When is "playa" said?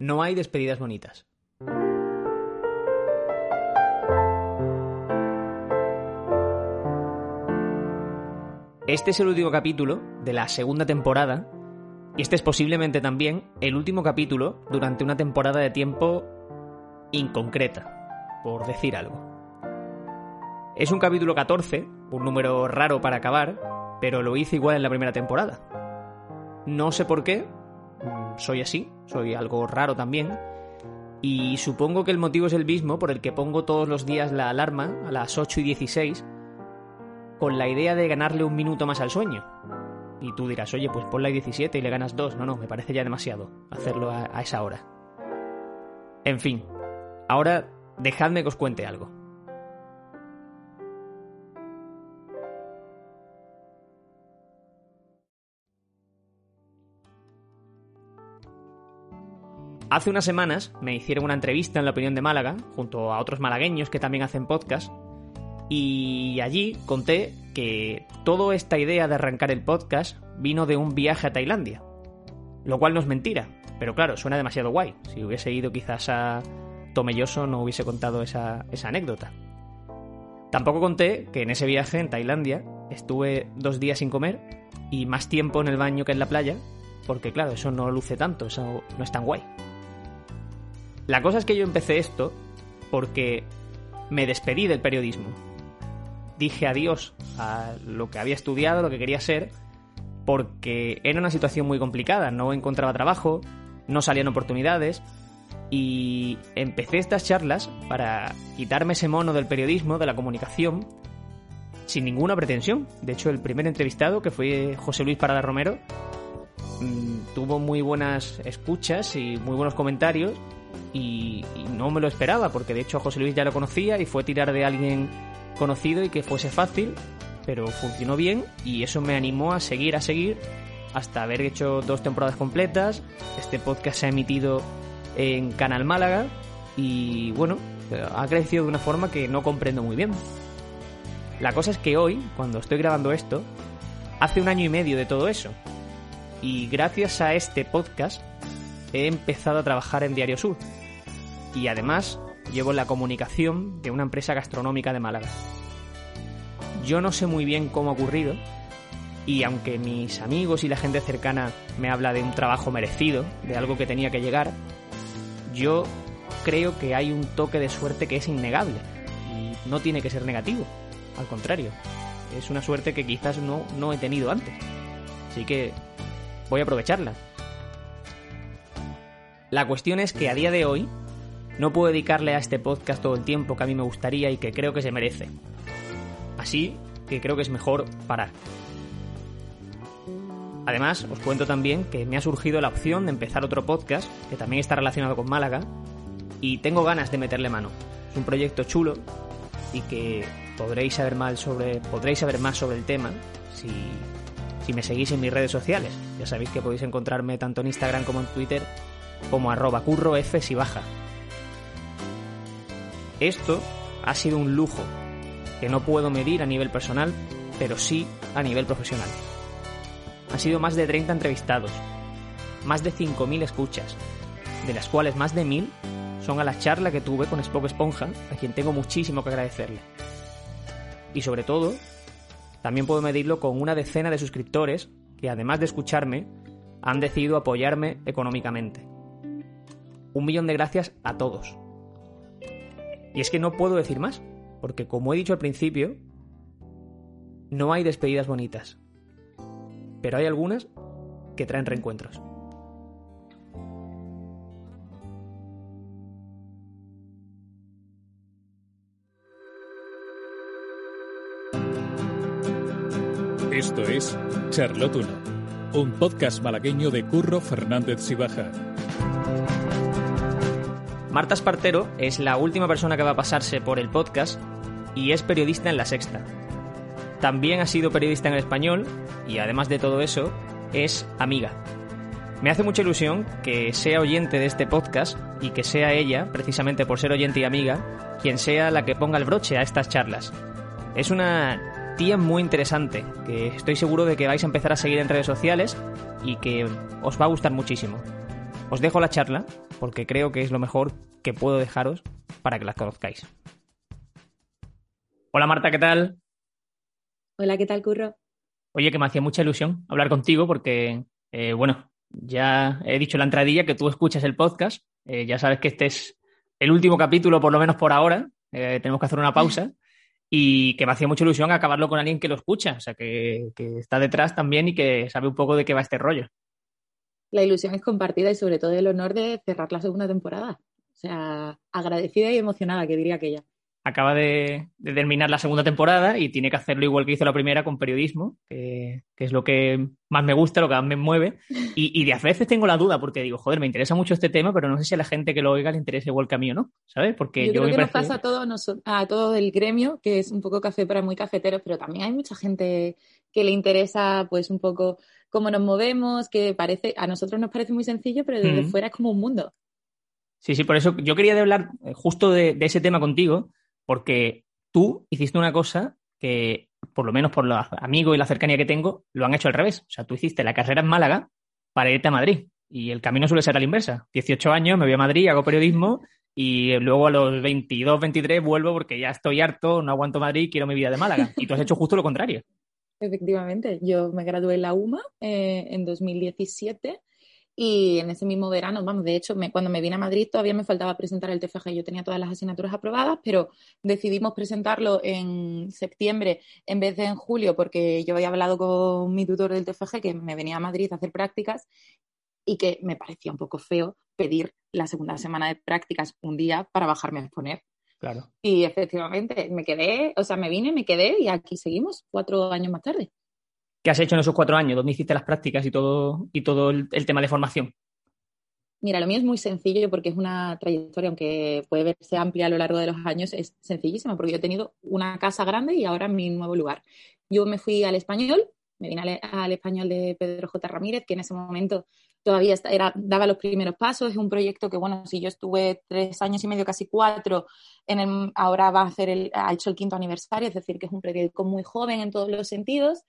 86.26-86.56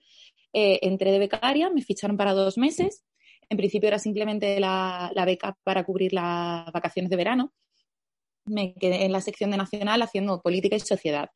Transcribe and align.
Eh, 0.52 0.80
entré 0.82 1.12
de 1.12 1.18
becaria, 1.18 1.70
me 1.70 1.82
ficharon 1.82 2.16
para 2.16 2.32
dos 2.32 2.58
meses. 2.58 3.04
En 3.48 3.56
principio 3.56 3.88
era 3.88 3.98
simplemente 3.98 4.60
la, 4.60 5.12
beca 5.26 5.56
para 5.64 5.84
cubrir 5.84 6.12
las 6.12 6.70
vacaciones 6.72 7.10
de 7.10 7.16
verano. 7.16 7.52
Me 8.44 8.74
quedé 8.74 9.04
en 9.04 9.12
la 9.12 9.20
sección 9.20 9.50
de 9.50 9.56
Nacional 9.56 10.02
haciendo 10.02 10.40
política 10.40 10.76
y 10.76 10.80
sociedad. 10.80 11.30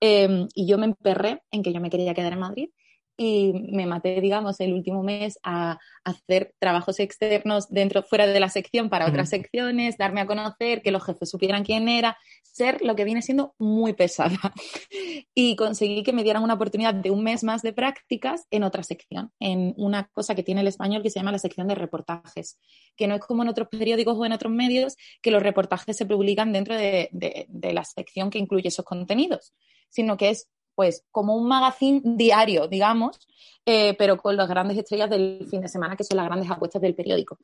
Em, 0.00 0.48
y 0.54 0.66
yo 0.68 0.78
me 0.78 0.86
emperré 0.86 1.42
en 1.50 1.62
que 1.62 1.72
yo 1.72 1.80
me 1.80 1.90
quería 1.90 2.14
quedar 2.14 2.32
en 2.32 2.40
Madrid 2.40 2.68
y 3.16 3.52
me 3.72 3.86
maté, 3.86 4.20
digamos, 4.20 4.60
el 4.60 4.74
último 4.74 5.02
mes 5.02 5.38
a 5.42 5.78
hacer 6.04 6.54
trabajos 6.58 7.00
externos 7.00 7.68
dentro, 7.70 8.02
fuera 8.02 8.26
de 8.26 8.40
la 8.40 8.50
sección 8.50 8.90
para 8.90 9.06
otras 9.08 9.30
secciones, 9.30 9.96
darme 9.96 10.20
a 10.20 10.26
conocer, 10.26 10.82
que 10.82 10.90
los 10.90 11.04
jefes 11.04 11.30
supieran 11.30 11.64
quién 11.64 11.88
era, 11.88 12.18
ser 12.42 12.82
lo 12.82 12.94
que 12.94 13.04
viene 13.04 13.22
siendo 13.22 13.54
muy 13.58 13.94
pesada. 13.94 14.38
Y 15.34 15.56
conseguí 15.56 16.02
que 16.02 16.14
me 16.14 16.22
dieran 16.22 16.42
una 16.42 16.54
oportunidad 16.54 16.94
de 16.94 17.10
un 17.10 17.22
mes 17.22 17.44
más 17.44 17.60
de 17.60 17.72
prácticas 17.72 18.46
en 18.50 18.64
otra 18.64 18.82
sección, 18.82 19.32
en 19.38 19.74
una 19.76 20.08
cosa 20.12 20.34
que 20.34 20.42
tiene 20.42 20.62
el 20.62 20.66
español 20.66 21.02
que 21.02 21.10
se 21.10 21.18
llama 21.18 21.32
la 21.32 21.38
sección 21.38 21.68
de 21.68 21.74
reportajes, 21.74 22.58
que 22.96 23.06
no 23.06 23.14
es 23.16 23.20
como 23.20 23.42
en 23.42 23.50
otros 23.50 23.68
periódicos 23.68 24.16
o 24.16 24.24
en 24.24 24.32
otros 24.32 24.52
medios, 24.52 24.96
que 25.20 25.30
los 25.30 25.42
reportajes 25.42 25.96
se 25.96 26.06
publican 26.06 26.52
dentro 26.52 26.74
de, 26.74 27.10
de 27.12 27.72
la 27.72 27.84
sección 27.84 28.30
que 28.30 28.38
incluye 28.38 28.68
esos 28.68 28.84
contenidos, 28.84 29.52
sino 29.90 30.16
que 30.16 30.30
es 30.30 30.48
pues 30.76 31.04
como 31.10 31.34
un 31.34 31.48
magazine 31.48 32.00
diario, 32.04 32.68
digamos, 32.68 33.26
eh, 33.64 33.94
pero 33.98 34.16
con 34.18 34.36
las 34.36 34.48
grandes 34.48 34.78
estrellas 34.78 35.10
del 35.10 35.44
fin 35.50 35.62
de 35.62 35.68
semana, 35.68 35.96
que 35.96 36.04
son 36.04 36.18
las 36.18 36.26
grandes 36.26 36.48
apuestas 36.48 36.80
del 36.82 36.94
periódico. 36.94 37.38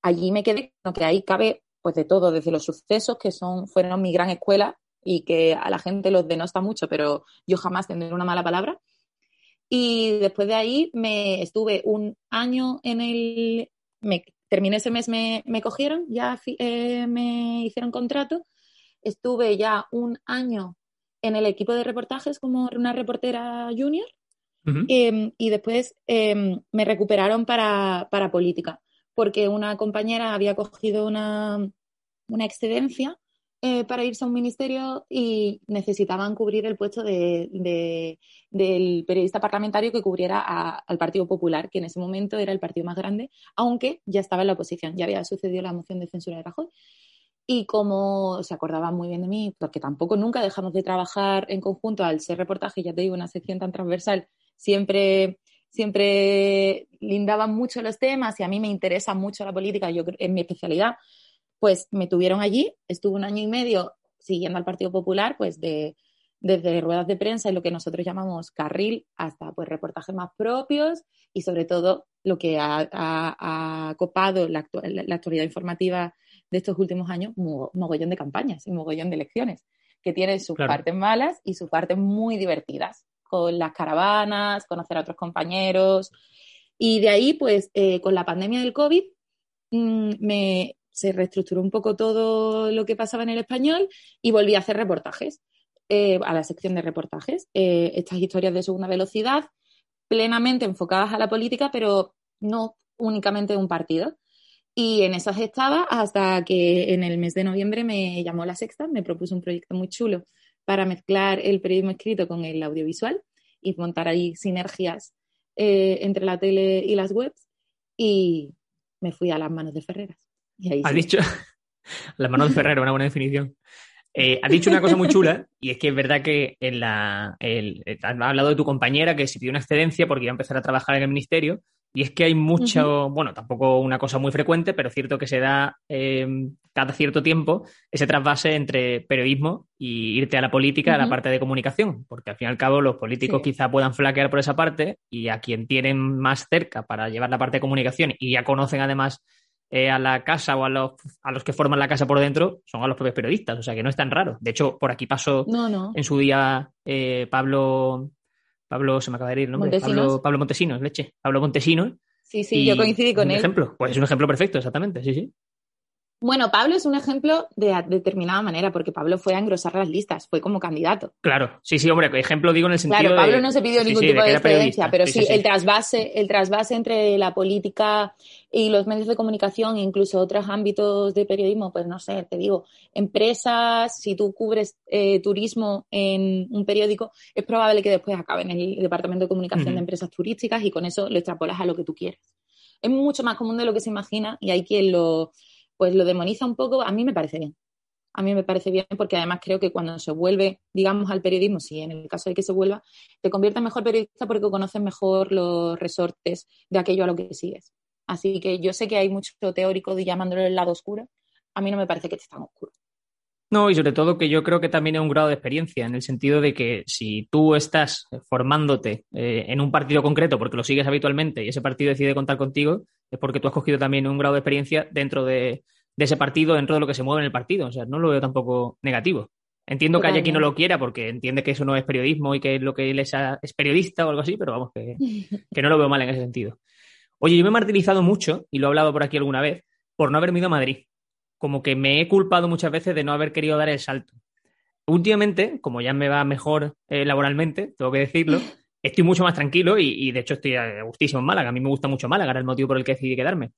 Allí 0.00 0.32
me 0.32 0.42
quedé, 0.42 0.72
que 0.94 1.04
ahí 1.04 1.22
cabe 1.22 1.62
pues 1.82 1.94
de 1.96 2.04
todo, 2.04 2.30
desde 2.30 2.50
los 2.50 2.64
sucesos, 2.64 3.18
que 3.18 3.32
son, 3.32 3.68
fueron 3.68 4.00
mi 4.00 4.12
gran 4.12 4.30
escuela 4.30 4.78
y 5.04 5.22
que 5.22 5.54
a 5.54 5.68
la 5.68 5.78
gente 5.78 6.10
los 6.10 6.26
denosta 6.26 6.60
mucho, 6.60 6.88
pero 6.88 7.24
yo 7.46 7.56
jamás 7.56 7.86
tendré 7.86 8.14
una 8.14 8.24
mala 8.24 8.42
palabra. 8.42 8.80
Y 9.68 10.18
después 10.18 10.48
de 10.48 10.54
ahí 10.54 10.90
me 10.94 11.42
estuve 11.42 11.82
un 11.84 12.16
año 12.30 12.80
en 12.82 13.00
el... 13.00 13.70
Me, 14.00 14.24
terminé 14.48 14.76
ese 14.76 14.90
mes, 14.90 15.08
me, 15.08 15.42
me 15.46 15.60
cogieron, 15.60 16.06
ya 16.08 16.40
eh, 16.46 17.06
me 17.08 17.64
hicieron 17.64 17.90
contrato. 17.90 18.46
Estuve 19.02 19.56
ya 19.56 19.86
un 19.90 20.18
año 20.24 20.76
en 21.26 21.36
el 21.36 21.46
equipo 21.46 21.74
de 21.74 21.84
reportajes 21.84 22.38
como 22.38 22.68
una 22.74 22.92
reportera 22.92 23.68
junior 23.76 24.06
em, 24.88 25.32
y 25.38 25.50
después 25.50 25.94
em, 26.06 26.60
me 26.72 26.84
recuperaron 26.84 27.44
para, 27.44 28.08
política 28.32 28.80
porque 29.14 29.48
una 29.48 29.76
compañera 29.76 30.34
había 30.34 30.54
cogido 30.54 31.06
una, 31.06 31.70
excedencia 32.40 33.18
eh, 33.62 33.84
para 33.84 34.04
irse 34.04 34.24
a 34.24 34.28
un 34.28 34.34
ministerio 34.34 35.06
y 35.08 35.62
necesitaban 35.66 36.34
cubrir 36.34 36.66
el 36.66 36.76
puesto 36.76 37.02
de, 37.02 38.18
del 38.50 39.04
periodista 39.06 39.40
parlamentario 39.40 39.92
que 39.92 40.02
cubriera 40.02 40.40
al 40.40 40.98
Partido 40.98 41.26
Popular, 41.26 41.70
que 41.70 41.78
en 41.78 41.86
ese 41.86 41.98
momento 41.98 42.36
era 42.36 42.52
el 42.52 42.60
partido 42.60 42.84
más 42.84 42.96
grande, 42.96 43.30
aunque 43.54 44.02
ya 44.04 44.20
estaba 44.20 44.42
en 44.42 44.48
la 44.48 44.52
oposición, 44.52 44.96
ya 44.96 45.06
había 45.06 45.24
sucedido 45.24 45.62
la 45.62 45.72
moción 45.72 45.98
de 46.00 46.08
censura 46.08 46.36
de 46.36 46.42
Rajoy 46.42 46.68
y 47.46 47.64
como 47.66 48.42
se 48.42 48.54
acordaban 48.54 48.94
muy 48.94 49.08
bien 49.08 49.22
de 49.22 49.28
mí, 49.28 49.54
porque 49.58 49.78
tampoco 49.78 50.16
nunca 50.16 50.42
dejamos 50.42 50.72
de 50.72 50.82
trabajar 50.82 51.46
en 51.48 51.60
conjunto 51.60 52.04
al 52.04 52.20
ser 52.20 52.38
reportaje, 52.38 52.82
ya 52.82 52.92
te 52.92 53.02
digo, 53.02 53.14
una 53.14 53.28
sección 53.28 53.58
tan 53.58 53.70
transversal, 53.70 54.26
siempre, 54.56 55.38
siempre 55.68 56.88
lindaban 57.00 57.54
mucho 57.54 57.82
los 57.82 57.98
temas 57.98 58.40
y 58.40 58.42
a 58.42 58.48
mí 58.48 58.58
me 58.58 58.68
interesa 58.68 59.14
mucho 59.14 59.44
la 59.44 59.52
política, 59.52 59.90
yo 59.90 60.02
en 60.18 60.34
mi 60.34 60.40
especialidad, 60.40 60.96
pues 61.60 61.86
me 61.92 62.08
tuvieron 62.08 62.40
allí, 62.40 62.74
estuve 62.88 63.14
un 63.14 63.24
año 63.24 63.42
y 63.42 63.46
medio 63.46 63.92
siguiendo 64.18 64.58
al 64.58 64.64
Partido 64.64 64.90
Popular, 64.90 65.36
pues 65.38 65.60
de, 65.60 65.96
desde 66.40 66.80
ruedas 66.80 67.06
de 67.06 67.16
prensa 67.16 67.48
y 67.48 67.52
lo 67.52 67.62
que 67.62 67.70
nosotros 67.70 68.04
llamamos 68.04 68.50
carril 68.50 69.06
hasta 69.16 69.52
pues 69.52 69.68
reportajes 69.68 70.14
más 70.14 70.30
propios 70.36 71.02
y 71.32 71.42
sobre 71.42 71.64
todo 71.64 72.06
lo 72.24 72.38
que 72.38 72.58
ha, 72.58 73.94
copado 73.96 74.48
la, 74.48 74.68
la 74.72 75.14
actualidad 75.14 75.44
informativa 75.44 76.12
de 76.50 76.58
estos 76.58 76.78
últimos 76.78 77.10
años 77.10 77.32
mogollón 77.36 78.10
de 78.10 78.16
campañas 78.16 78.66
y 78.66 78.72
mogollón 78.72 79.10
de 79.10 79.16
elecciones, 79.16 79.64
que 80.02 80.12
tienen 80.12 80.40
sus 80.40 80.56
partes 80.56 80.94
malas 80.94 81.40
y 81.44 81.54
sus 81.54 81.68
partes 81.68 81.98
muy 81.98 82.36
divertidas, 82.36 83.04
con 83.22 83.58
las 83.58 83.72
caravanas, 83.72 84.66
conocer 84.66 84.96
a 84.96 85.00
otros 85.00 85.16
compañeros. 85.16 86.12
Y 86.78 87.00
de 87.00 87.08
ahí, 87.08 87.32
pues, 87.34 87.70
eh, 87.74 88.00
con 88.00 88.14
la 88.14 88.24
pandemia 88.24 88.60
del 88.60 88.72
COVID, 88.72 89.02
mm, 89.70 90.10
me, 90.20 90.76
se 90.90 91.12
reestructuró 91.12 91.60
un 91.60 91.70
poco 91.70 91.96
todo 91.96 92.70
lo 92.70 92.86
que 92.86 92.96
pasaba 92.96 93.22
en 93.22 93.30
el 93.30 93.38
español 93.38 93.88
y 94.22 94.30
volví 94.30 94.54
a 94.54 94.60
hacer 94.60 94.76
reportajes, 94.76 95.42
eh, 95.88 96.18
a 96.24 96.32
la 96.32 96.44
sección 96.44 96.74
de 96.74 96.82
reportajes. 96.82 97.48
Eh, 97.54 97.92
estas 97.96 98.18
historias 98.18 98.54
de 98.54 98.62
segunda 98.62 98.88
velocidad, 98.88 99.44
plenamente 100.08 100.64
enfocadas 100.64 101.12
a 101.12 101.18
la 101.18 101.28
política, 101.28 101.70
pero 101.72 102.14
no 102.40 102.76
únicamente 102.96 103.52
de 103.52 103.58
un 103.58 103.68
partido. 103.68 104.16
Y 104.78 105.04
en 105.04 105.14
esas 105.14 105.38
estaba 105.38 105.84
hasta 105.84 106.44
que 106.44 106.92
en 106.92 107.02
el 107.02 107.16
mes 107.16 107.32
de 107.32 107.44
noviembre 107.44 107.82
me 107.82 108.22
llamó 108.22 108.44
La 108.44 108.54
Sexta, 108.54 108.86
me 108.86 109.02
propuso 109.02 109.34
un 109.34 109.40
proyecto 109.40 109.74
muy 109.74 109.88
chulo 109.88 110.24
para 110.66 110.84
mezclar 110.84 111.40
el 111.42 111.62
periodismo 111.62 111.92
escrito 111.92 112.28
con 112.28 112.44
el 112.44 112.62
audiovisual 112.62 113.22
y 113.62 113.74
montar 113.76 114.06
ahí 114.06 114.36
sinergias 114.36 115.14
eh, 115.56 116.00
entre 116.02 116.26
la 116.26 116.38
tele 116.38 116.84
y 116.86 116.94
las 116.94 117.10
webs. 117.10 117.48
Y 117.96 118.50
me 119.00 119.12
fui 119.12 119.30
a 119.30 119.38
las 119.38 119.50
manos 119.50 119.72
de 119.72 119.80
Ferreras. 119.80 120.18
Y 120.58 120.82
Has 120.84 120.94
dicho, 120.94 121.18
las 122.18 122.30
manos 122.30 122.48
de 122.50 122.54
Ferreras, 122.54 122.82
una 122.82 122.90
buena 122.90 123.06
definición. 123.06 123.56
Eh, 124.12 124.40
has 124.42 124.50
dicho 124.50 124.68
una 124.68 124.82
cosa 124.82 124.96
muy 124.96 125.08
chula 125.08 125.46
y 125.58 125.70
es 125.70 125.78
que 125.78 125.88
es 125.88 125.94
verdad 125.94 126.20
que 126.20 126.58
en 126.60 126.80
la, 126.80 127.36
el, 127.40 127.82
has 128.02 128.20
hablado 128.20 128.50
de 128.50 128.56
tu 128.56 128.64
compañera 128.64 129.16
que 129.16 129.26
se 129.26 129.38
pidió 129.38 129.50
una 129.50 129.60
excedencia 129.60 130.06
porque 130.06 130.24
iba 130.24 130.32
a 130.32 130.36
empezar 130.36 130.58
a 130.58 130.62
trabajar 130.62 130.96
en 130.96 131.02
el 131.02 131.08
ministerio 131.08 131.62
y 131.94 132.02
es 132.02 132.10
que 132.10 132.24
hay 132.24 132.34
mucho, 132.34 133.08
bueno, 133.10 133.32
tampoco 133.32 133.80
una 133.80 133.98
cosa 133.98 134.18
muy 134.18 134.30
frecuente, 134.30 134.74
pero 134.74 134.90
cierto 134.90 135.16
que 135.16 135.26
se 135.26 135.38
da 135.38 135.78
em, 135.88 136.54
cada 136.74 136.92
cierto 136.92 137.22
tiempo 137.22 137.64
ese 137.90 138.06
trasvase 138.06 138.54
entre 138.54 139.00
periodismo 139.00 139.66
y 139.78 140.18
irte 140.18 140.36
a 140.36 140.42
la 140.42 140.50
política, 140.50 140.94
a 140.94 140.98
la 140.98 141.08
parte 141.08 141.30
de 141.30 141.40
comunicación, 141.40 142.04
porque 142.06 142.30
al 142.30 142.36
fin 142.36 142.48
y 142.48 142.50
al 142.50 142.58
cabo 142.58 142.82
los 142.82 142.96
políticos 142.96 143.40
quizá 143.42 143.70
puedan 143.70 143.94
flaquear 143.94 144.28
por 144.28 144.38
esa 144.38 144.54
parte 144.54 144.98
y 145.08 145.28
a 145.28 145.40
quien 145.40 145.66
tienen 145.66 146.18
más 146.18 146.46
cerca 146.50 146.82
para 146.82 147.08
llevar 147.08 147.30
la 147.30 147.38
parte 147.38 147.56
de 147.56 147.62
comunicación 147.62 148.12
y 148.18 148.32
ya 148.32 148.44
conocen 148.44 148.82
además 148.82 149.24
eh, 149.70 149.90
a 149.90 149.98
la 149.98 150.22
casa 150.22 150.54
o 150.54 150.64
a 150.64 150.68
los, 150.68 150.92
a 151.22 151.32
los 151.32 151.42
que 151.42 151.52
forman 151.52 151.80
la 151.80 151.88
casa 151.88 152.06
por 152.06 152.20
dentro 152.20 152.60
son 152.66 152.84
a 152.84 152.86
los 152.86 152.96
propios 152.96 153.14
periodistas, 153.14 153.58
o 153.58 153.62
sea 153.62 153.74
que 153.74 153.82
no 153.82 153.88
es 153.88 153.96
tan 153.96 154.10
raro. 154.10 154.36
De 154.40 154.50
hecho, 154.50 154.78
por 154.78 154.90
aquí 154.90 155.06
pasó 155.06 155.44
en 155.94 156.04
su 156.04 156.18
día 156.18 156.70
eh, 156.84 157.26
Pablo 157.30 158.10
Pablo, 158.68 159.00
se 159.00 159.10
me 159.10 159.16
acaba 159.16 159.30
de 159.30 159.42
ir 159.42 159.46
el 159.46 159.52
nombre. 159.52 159.80
Pablo, 159.80 160.20
Pablo 160.22 160.38
Montesinos, 160.38 160.80
leche. 160.80 161.14
Pablo 161.20 161.40
Montesinos. 161.40 161.92
Sí, 162.22 162.42
sí, 162.42 162.64
yo 162.64 162.76
coincidí 162.76 163.14
con 163.14 163.30
él. 163.30 163.36
Ejemplo, 163.36 163.76
pues 163.78 163.92
es 163.92 163.96
un 163.96 164.04
ejemplo 164.04 164.26
perfecto, 164.26 164.58
exactamente, 164.58 165.02
sí, 165.02 165.14
sí. 165.14 165.32
Bueno, 166.26 166.50
Pablo 166.50 166.74
es 166.74 166.84
un 166.86 166.96
ejemplo 166.96 167.46
de, 167.54 167.72
determinada 167.86 168.42
manera, 168.42 168.72
porque 168.72 168.90
Pablo 168.90 169.16
fue 169.16 169.36
a 169.36 169.38
engrosar 169.38 169.76
las 169.76 169.88
listas, 169.88 170.26
fue 170.26 170.40
como 170.40 170.58
candidato. 170.58 171.12
Claro, 171.20 171.60
sí, 171.62 171.78
sí, 171.78 171.88
hombre, 171.88 172.10
ejemplo 172.18 172.52
digo 172.52 172.66
en 172.66 172.72
el 172.72 172.80
sentido 172.80 173.10
Claro, 173.10 173.14
Pablo 173.14 173.40
no 173.40 173.52
se 173.52 173.62
pidió 173.62 173.84
ningún 173.84 174.00
tipo 174.02 174.20
de, 174.20 174.32
experiencia, 174.32 174.90
pero 174.90 175.06
sí, 175.06 175.24
el 175.28 175.44
trasvase, 175.44 176.18
el 176.18 176.26
trasvase 176.26 176.74
entre 176.74 177.16
la 177.16 177.32
política 177.32 178.16
y 178.50 178.70
los 178.70 178.88
medios 178.88 179.06
de 179.06 179.14
comunicación, 179.14 179.78
incluso 179.78 180.18
otros 180.18 180.48
ámbitos 180.48 181.14
de 181.14 181.26
periodismo, 181.26 181.72
pues 181.72 181.86
no 181.86 182.00
sé, 182.00 182.26
te 182.28 182.36
digo, 182.38 182.64
empresas, 182.92 183.96
si 183.96 184.16
tú 184.16 184.32
cubres 184.32 184.76
eh, 184.88 185.20
turismo 185.20 185.86
en 185.92 186.48
un 186.50 186.64
periódico, 186.66 187.12
es 187.36 187.44
probable 187.44 187.84
que 187.84 187.90
después 187.90 188.18
acabe 188.18 188.42
en 188.42 188.50
el 188.50 188.82
departamento 188.82 189.26
de 189.26 189.28
comunicación 189.28 189.74
de 189.74 189.78
empresas 189.78 190.10
turísticas 190.10 190.64
y 190.64 190.72
con 190.72 190.86
eso 190.86 191.08
lo 191.08 191.18
extrapolas 191.18 191.60
a 191.60 191.66
lo 191.66 191.76
que 191.76 191.84
tú 191.84 191.94
quieres. 191.94 192.18
Es 192.82 192.90
mucho 192.90 193.22
más 193.22 193.36
común 193.36 193.56
de 193.56 193.64
lo 193.64 193.72
que 193.72 193.80
se 193.80 193.90
imagina 193.90 194.38
y 194.40 194.50
hay 194.50 194.64
quien 194.64 194.90
lo 194.90 195.30
pues 195.76 195.94
lo 195.94 196.04
demoniza 196.04 196.46
un 196.46 196.56
poco, 196.56 196.82
a 196.82 196.92
mí 196.92 197.04
me 197.04 197.12
parece 197.14 197.38
bien. 197.38 197.56
A 198.14 198.22
mí 198.22 198.34
me 198.34 198.44
parece 198.44 198.70
bien 198.70 198.86
porque 198.96 199.16
además 199.16 199.40
creo 199.42 199.60
que 199.60 199.70
cuando 199.72 199.98
se 199.98 200.10
vuelve, 200.10 200.60
digamos, 200.72 201.10
al 201.10 201.20
periodismo, 201.22 201.60
si 201.60 201.80
en 201.80 201.90
el 201.92 202.08
caso 202.08 202.30
de 202.30 202.34
que 202.34 202.42
se 202.42 202.52
vuelva, 202.52 202.82
te 203.20 203.30
convierte 203.30 203.58
en 203.58 203.64
mejor 203.64 203.84
periodista 203.84 204.26
porque 204.26 204.50
conoces 204.50 204.80
mejor 204.82 205.32
los 205.32 205.78
resortes 205.78 206.48
de 206.70 206.78
aquello 206.78 207.04
a 207.04 207.06
lo 207.08 207.16
que 207.16 207.34
sigues. 207.34 207.72
Así 208.06 208.40
que 208.40 208.58
yo 208.60 208.72
sé 208.72 208.88
que 208.88 208.96
hay 208.96 209.10
mucho 209.10 209.32
teórico 209.54 209.94
de 209.94 210.04
llamándolo 210.04 210.42
el 210.42 210.54
lado 210.54 210.72
oscuro. 210.72 211.08
A 211.54 211.60
mí 211.60 211.70
no 211.70 211.76
me 211.76 211.86
parece 211.86 212.08
que 212.08 212.16
esté 212.16 212.28
tan 212.28 212.42
oscuro. 212.42 212.72
No, 213.48 213.70
y 213.70 213.76
sobre 213.76 213.92
todo 213.92 214.18
que 214.18 214.28
yo 214.28 214.42
creo 214.42 214.60
que 214.60 214.68
también 214.68 214.96
es 214.96 215.02
un 215.02 215.08
grado 215.08 215.28
de 215.28 215.34
experiencia, 215.34 215.86
en 215.86 215.94
el 215.94 216.02
sentido 216.02 216.40
de 216.40 216.52
que 216.52 216.82
si 216.86 217.28
tú 217.30 217.54
estás 217.54 218.06
formándote 218.28 219.04
eh, 219.14 219.44
en 219.48 219.60
un 219.60 219.70
partido 219.70 220.02
concreto 220.02 220.36
porque 220.36 220.56
lo 220.56 220.64
sigues 220.64 220.86
habitualmente 220.86 221.44
y 221.44 221.48
ese 221.48 221.60
partido 221.60 221.90
decide 221.90 222.14
contar 222.14 222.38
contigo, 222.38 222.82
es 223.08 223.18
porque 223.20 223.38
tú 223.38 223.46
has 223.46 223.54
cogido 223.54 223.78
también 223.78 224.06
un 224.08 224.18
grado 224.18 224.34
de 224.34 224.40
experiencia 224.40 224.88
dentro 224.90 225.24
de, 225.24 225.62
ese 225.96 226.16
partido, 226.16 226.54
dentro 226.54 226.74
de 226.74 226.80
lo 226.80 226.88
que 226.88 226.94
se 226.94 227.04
mueve 227.04 227.22
en 227.22 227.26
el 227.26 227.32
partido. 227.32 227.68
O 227.68 227.72
sea, 227.72 227.84
no 227.86 228.00
lo 228.00 228.08
veo 228.08 228.20
tampoco 228.20 228.78
negativo. 228.82 229.30
Entiendo 229.64 230.00
que 230.00 230.08
haya 230.08 230.22
quien 230.22 230.34
no 230.34 230.40
lo 230.40 230.54
quiera 230.54 230.78
porque 230.78 231.08
entiende 231.08 231.42
que 231.42 231.52
eso 231.52 231.64
no 231.64 231.76
es 231.76 231.84
periodismo 231.84 232.34
y 232.34 232.40
que 232.40 232.58
lo 232.58 232.74
que 232.74 232.90
él 232.90 232.98
es, 232.98 233.12
es 233.42 233.52
periodista 233.52 234.06
o 234.06 234.10
algo 234.10 234.22
así, 234.22 234.36
pero 234.36 234.52
vamos, 234.52 234.70
que, 234.74 234.96
que 235.54 235.62
no 235.62 235.68
lo 235.68 235.78
veo 235.78 235.88
mal 235.88 236.02
en 236.02 236.08
ese 236.08 236.20
sentido. 236.20 236.58
Oye, 237.18 237.36
yo 237.36 237.44
me 237.44 237.48
he 237.48 237.52
martirizado 237.52 238.02
mucho, 238.02 238.46
y 238.50 238.58
lo 238.58 238.66
he 238.66 238.68
hablado 238.68 238.92
por 238.92 239.02
aquí 239.02 239.16
alguna 239.16 239.40
vez, 239.40 239.64
por 239.96 240.10
no 240.10 240.18
haberme 240.18 240.40
ido 240.40 240.46
a 240.46 240.50
Madrid 240.50 240.78
como 241.38 241.62
que 241.62 241.76
me 241.76 242.00
he 242.00 242.08
culpado 242.08 242.48
muchas 242.48 242.70
veces 242.70 242.94
de 242.94 243.04
no 243.04 243.12
haber 243.12 243.32
querido 243.32 243.56
dar 243.56 243.68
el 243.68 243.78
salto. 243.78 244.14
Últimamente, 244.86 245.60
como 245.60 245.80
ya 245.80 245.92
me 245.92 246.08
va 246.08 246.24
mejor 246.24 246.76
eh, 246.88 247.04
laboralmente, 247.04 247.74
tengo 247.76 247.90
que 247.90 247.98
decirlo, 247.98 248.40
estoy 248.82 249.04
mucho 249.04 249.24
más 249.24 249.34
tranquilo 249.34 249.78
y, 249.78 250.12
de 250.12 250.20
hecho 250.20 250.34
estoy 250.34 250.54
a 250.54 250.82
gustísimo 250.82 251.20
en 251.20 251.26
Málaga. 251.26 251.48
A 251.48 251.52
mí 251.52 251.60
me 251.60 251.68
gusta 251.68 251.88
mucho 251.88 252.08
Málaga, 252.08 252.30
era 252.30 252.40
el 252.40 252.46
motivo 252.46 252.68
por 252.68 252.78
el 252.78 252.84
que 252.84 252.92
decidí 252.92 253.16
quedarme. 253.16 253.52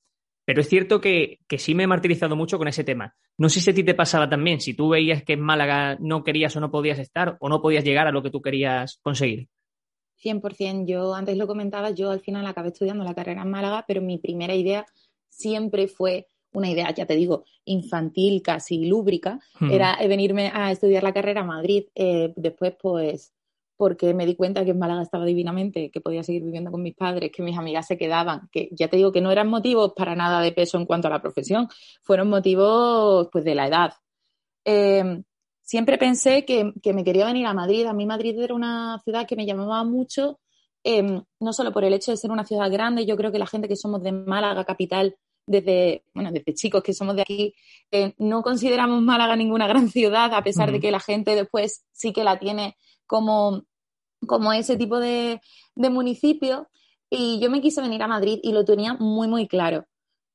Pero 0.44 0.62
es 0.62 0.68
cierto 0.68 1.00
que, 1.00 1.40
que, 1.46 1.58
sí 1.58 1.74
me 1.74 1.82
he 1.82 1.86
martirizado 1.86 2.34
mucho 2.34 2.56
con 2.56 2.68
ese 2.68 2.82
tema. 2.82 3.14
No 3.36 3.50
sé 3.50 3.60
si 3.60 3.70
a 3.70 3.74
ti 3.74 3.84
te 3.84 3.94
pasaba 3.94 4.30
también, 4.30 4.62
si 4.62 4.72
tú 4.72 4.88
veías 4.88 5.22
que 5.22 5.34
en 5.34 5.42
Málaga 5.42 5.98
no 6.00 6.24
querías 6.24 6.56
o 6.56 6.60
no 6.60 6.70
podías 6.70 6.98
estar 6.98 7.36
o 7.40 7.50
no 7.50 7.60
podías 7.60 7.84
llegar 7.84 8.06
a 8.06 8.12
lo 8.12 8.22
que 8.22 8.30
tú 8.30 8.40
querías 8.40 8.98
conseguir. 9.02 9.48
100%. 10.22 10.86
Yo 10.86 11.14
antes 11.14 11.36
lo 11.36 11.46
comentaba, 11.46 11.90
yo 11.90 12.10
al 12.10 12.20
final 12.20 12.46
acabé 12.46 12.68
estudiando 12.68 13.04
la 13.04 13.14
carrera 13.14 13.42
en 13.42 13.50
Málaga, 13.50 13.84
pero 13.86 14.00
mi 14.00 14.18
primera 14.18 14.54
idea 14.54 14.86
siempre 15.28 15.86
fue 15.86 16.26
una 16.58 16.70
idea, 16.70 16.92
ya 16.92 17.06
te 17.06 17.16
digo, 17.16 17.44
infantil, 17.64 18.42
casi 18.42 18.84
lúbrica, 18.84 19.40
hmm. 19.60 19.70
era 19.70 19.96
venirme 20.06 20.50
a 20.52 20.70
estudiar 20.70 21.02
la 21.02 21.14
carrera 21.14 21.40
a 21.40 21.44
Madrid. 21.44 21.84
Eh, 21.94 22.32
después, 22.36 22.74
pues, 22.80 23.32
porque 23.78 24.12
me 24.12 24.26
di 24.26 24.34
cuenta 24.34 24.64
que 24.64 24.72
en 24.72 24.78
Málaga 24.78 25.02
estaba 25.02 25.24
divinamente, 25.24 25.90
que 25.90 26.00
podía 26.00 26.24
seguir 26.24 26.42
viviendo 26.42 26.72
con 26.72 26.82
mis 26.82 26.96
padres, 26.96 27.30
que 27.32 27.42
mis 27.44 27.56
amigas 27.56 27.86
se 27.86 27.96
quedaban, 27.96 28.48
que 28.50 28.68
ya 28.72 28.88
te 28.88 28.96
digo 28.96 29.12
que 29.12 29.20
no 29.20 29.30
eran 29.30 29.48
motivos 29.48 29.92
para 29.96 30.16
nada 30.16 30.40
de 30.40 30.50
peso 30.50 30.78
en 30.78 30.84
cuanto 30.84 31.06
a 31.06 31.10
la 31.12 31.22
profesión, 31.22 31.68
fueron 32.02 32.28
motivos 32.28 33.28
pues 33.30 33.44
de 33.44 33.54
la 33.54 33.68
edad. 33.68 33.92
Eh, 34.64 35.22
siempre 35.62 35.96
pensé 35.96 36.44
que, 36.44 36.72
me 36.92 37.04
quería 37.04 37.26
venir 37.26 37.46
a 37.46 37.54
Madrid. 37.54 37.86
A 37.86 37.92
mí 37.92 38.04
Madrid 38.04 38.38
era 38.40 38.54
una 38.54 39.00
ciudad 39.04 39.26
que 39.26 39.36
me 39.36 39.46
llamaba 39.46 39.84
mucho, 39.84 40.40
eh, 40.82 41.22
no 41.38 41.52
solo 41.52 41.72
por 41.72 41.84
el 41.84 41.92
hecho 41.92 42.10
de 42.10 42.16
ser 42.16 42.30
una 42.30 42.44
ciudad 42.44 42.72
grande, 42.72 43.06
yo 43.06 43.16
creo 43.16 43.30
que 43.30 43.38
la 43.38 43.46
gente 43.46 43.68
que 43.68 43.76
somos 43.76 44.02
de 44.02 44.10
Málaga, 44.10 44.64
capital, 44.64 45.16
desde, 45.48 46.04
bueno, 46.14 46.30
desde 46.30 46.54
chicos 46.54 46.82
que 46.82 46.94
somos 46.94 47.16
de 47.16 47.22
aquí, 47.22 47.54
eh, 47.90 48.14
no 48.18 48.42
consideramos 48.42 49.02
Málaga 49.02 49.34
ninguna 49.34 49.66
gran 49.66 49.88
ciudad, 49.88 50.32
a 50.32 50.44
pesar 50.44 50.70
de 50.70 50.80
que 50.80 50.90
la 50.90 51.00
gente 51.00 51.34
después 51.34 51.84
sí 51.92 52.12
que 52.12 52.24
la 52.24 52.38
tiene 52.38 52.76
como, 53.06 53.64
como 54.26 54.52
ese 54.52 54.76
tipo 54.76 55.00
de, 55.00 55.40
municipio. 55.74 56.68
Y 57.10 57.40
yo 57.40 57.50
me 57.50 57.62
quise 57.62 57.80
venir 57.80 58.02
a 58.02 58.08
Madrid 58.08 58.38
y 58.42 58.52
lo 58.52 58.64
tenía 58.64 58.94
muy, 58.94 59.28
muy 59.28 59.48
claro. 59.48 59.86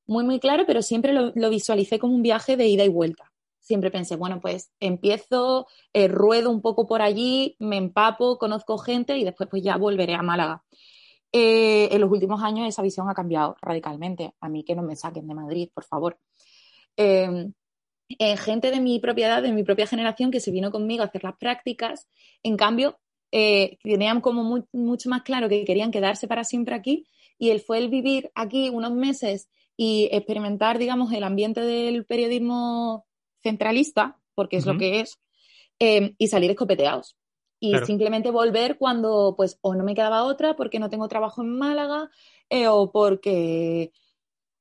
Muy, 0.06 0.24
muy 0.24 0.40
claro, 0.40 0.64
pero 0.66 0.82
siempre 0.82 1.12
lo, 1.12 1.50
visualicé 1.50 1.98
como 1.98 2.14
un 2.14 2.22
viaje 2.22 2.56
de 2.56 2.66
ida 2.66 2.84
y 2.84 2.88
vuelta. 2.88 3.32
Siempre 3.60 3.90
pensé, 3.90 4.16
bueno, 4.16 4.40
pues 4.40 4.70
empiezo, 4.80 5.66
eh, 5.94 6.08
ruedo 6.08 6.50
un 6.50 6.60
poco 6.60 6.86
por 6.86 7.00
allí, 7.00 7.56
me 7.58 7.78
empapo, 7.78 8.36
conozco 8.36 8.76
gente 8.76 9.16
y 9.16 9.24
después 9.24 9.48
pues 9.48 9.62
ya 9.62 9.76
volveré 9.78 10.14
a 10.14 10.22
Málaga. 10.22 10.64
Eh, 11.36 11.88
en 11.92 12.00
los 12.00 12.12
últimos 12.12 12.40
años 12.44 12.68
esa 12.68 12.80
visión 12.80 13.10
ha 13.10 13.14
cambiado 13.14 13.56
radicalmente. 13.60 14.34
A 14.40 14.48
mí 14.48 14.62
que 14.62 14.76
no 14.76 14.82
me 14.82 14.94
saquen 14.94 15.26
de 15.26 15.34
Madrid, 15.34 15.68
por 15.74 15.82
favor. 15.82 16.16
Em, 16.96 17.52
eh, 18.20 18.36
gente 18.36 18.70
de 18.70 18.80
mi 18.80 19.00
propiedad, 19.00 19.42
de 19.42 19.50
mi 19.50 19.64
propia 19.64 19.88
generación, 19.88 20.30
que 20.30 20.38
se 20.38 20.52
vino 20.52 20.70
conmigo 20.70 21.02
a 21.02 21.06
hacer 21.06 21.24
las 21.24 21.36
prácticas, 21.36 22.08
en 22.44 22.56
cambio, 22.56 23.00
eh, 23.32 23.78
tenían 23.82 24.20
como 24.20 24.64
mucho 24.72 25.08
más 25.08 25.22
claro 25.22 25.48
que 25.48 25.64
querían 25.64 25.90
quedarse 25.90 26.28
para 26.28 26.44
siempre 26.44 26.76
aquí 26.76 27.08
y 27.36 27.50
él 27.50 27.60
fue 27.60 27.78
el 27.78 27.88
vivir 27.88 28.30
aquí 28.36 28.70
unos 28.70 28.92
meses 28.92 29.48
y 29.76 30.08
experimentar, 30.12 30.78
digamos, 30.78 31.12
el 31.12 31.24
ambiente 31.24 31.62
del 31.62 32.06
periodismo 32.06 33.06
centralista, 33.42 34.20
porque 34.36 34.58
es 34.58 34.66
lo 34.66 34.78
que 34.78 35.00
es, 35.00 35.18
y 35.80 36.28
salir 36.28 36.50
escopeteados 36.52 37.16
y 37.64 37.86
simplemente 37.86 38.30
volver 38.30 38.76
cuando 38.76 39.34
pues 39.36 39.58
o 39.62 39.74
no 39.74 39.84
me 39.84 39.94
quedaba 39.94 40.24
otra 40.24 40.54
porque 40.54 40.78
no 40.78 40.90
tengo 40.90 41.08
trabajo 41.08 41.40
en 41.42 41.56
Málaga 41.56 42.10
eh, 42.50 42.68
o 42.68 42.92
porque 42.92 43.92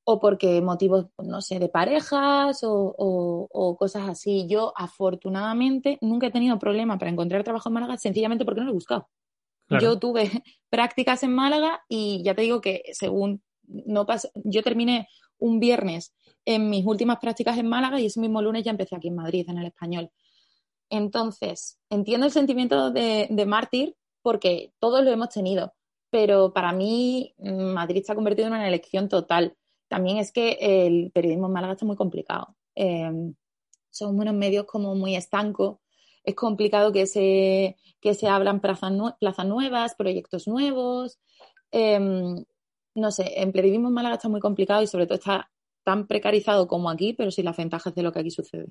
o 0.06 0.20
porque 0.20 0.62
motivos, 0.62 1.08
no 1.18 1.42
sé, 1.42 1.60
de 1.60 1.70
parejas 1.70 2.60
o, 2.64 3.76
cosas 3.80 4.10
así. 4.10 4.48
Yo, 4.48 4.74
afortunadamente, 4.76 5.98
nunca 6.02 6.28
he 6.28 6.32
tenido 6.32 6.60
problema 6.60 6.98
para 6.98 7.10
encontrar 7.10 7.44
trabajo 7.44 7.70
en 7.70 7.74
Málaga, 7.74 7.98
sencillamente 7.98 8.44
porque 8.44 8.60
no 8.60 8.66
lo 8.66 8.72
he 8.72 8.76
buscado. 8.76 9.10
Yo 9.82 9.98
tuve 10.00 10.30
prácticas 10.70 11.24
en 11.24 11.34
Málaga 11.34 11.84
y 11.88 12.22
ya 12.24 12.36
te 12.36 12.42
digo 12.42 12.60
que 12.60 12.84
según 12.92 13.42
no 13.64 14.06
pasa, 14.06 14.30
yo 14.44 14.62
terminé 14.62 15.08
un 15.38 15.60
viernes 15.60 16.14
en 16.46 16.70
mis 16.70 16.86
últimas 16.86 17.20
prácticas 17.20 17.58
en 17.58 17.70
Málaga 17.70 18.00
y 18.00 18.08
ese 18.08 18.20
mismo 18.20 18.42
lunes 18.42 18.64
ya 18.64 18.72
empecé 18.72 18.96
aquí 18.96 19.08
en 19.08 19.16
Madrid, 19.16 19.46
en 19.48 19.58
el 19.58 19.68
español. 19.68 20.10
Entonces, 20.94 21.80
entiendo 21.90 22.28
el 22.28 22.32
sentimiento 22.32 22.92
de, 22.92 23.46
mártir 23.48 23.96
porque 24.22 24.74
todos 24.78 25.04
lo 25.04 25.10
hemos 25.10 25.30
tenido, 25.30 25.74
pero 26.12 26.54
para 26.54 26.72
mí 26.72 27.34
mm, 27.40 27.74
Madrid 27.74 28.04
se 28.06 28.12
ha 28.12 28.16
convertido 28.16 28.48
en 28.48 28.54
una 28.54 28.68
elección 28.68 29.10
total. 29.10 29.58
También 29.88 30.18
es 30.18 30.32
que 30.32 30.52
el 30.62 31.12
periodismo 31.12 31.48
en 31.48 31.54
Málaga 31.54 31.74
está 31.74 31.86
muy 31.88 31.96
complicado. 31.96 32.56
Em, 32.76 33.34
son 33.90 34.20
unos 34.20 34.36
medios 34.36 34.66
como 34.66 34.94
muy 34.94 35.16
estancos. 35.16 35.80
Es 36.24 36.36
complicado 36.36 36.92
que 36.92 37.08
se, 37.08 37.76
que 38.00 38.14
se 38.14 38.28
abran 38.28 38.62
plazas, 38.62 38.92
nuevas, 38.92 39.96
proyectos 39.96 40.48
nuevos. 40.48 41.20
Em, 41.72 42.46
no 42.94 43.12
sé, 43.12 43.34
el 43.42 43.52
periodismo 43.52 43.88
en 43.88 43.96
Málaga 43.96 44.16
está 44.16 44.30
muy 44.30 44.42
complicado 44.42 44.84
y 44.84 44.88
sobre 44.88 45.08
todo 45.08 45.16
está 45.16 45.52
tan 45.84 46.06
precarizado 46.06 46.68
como 46.68 46.92
aquí, 46.92 47.14
pero 47.14 47.32
sin 47.32 47.46
las 47.46 47.58
ventajas 47.58 47.96
de 47.96 48.04
lo 48.04 48.12
que 48.12 48.20
aquí 48.20 48.32
sucede. 48.32 48.68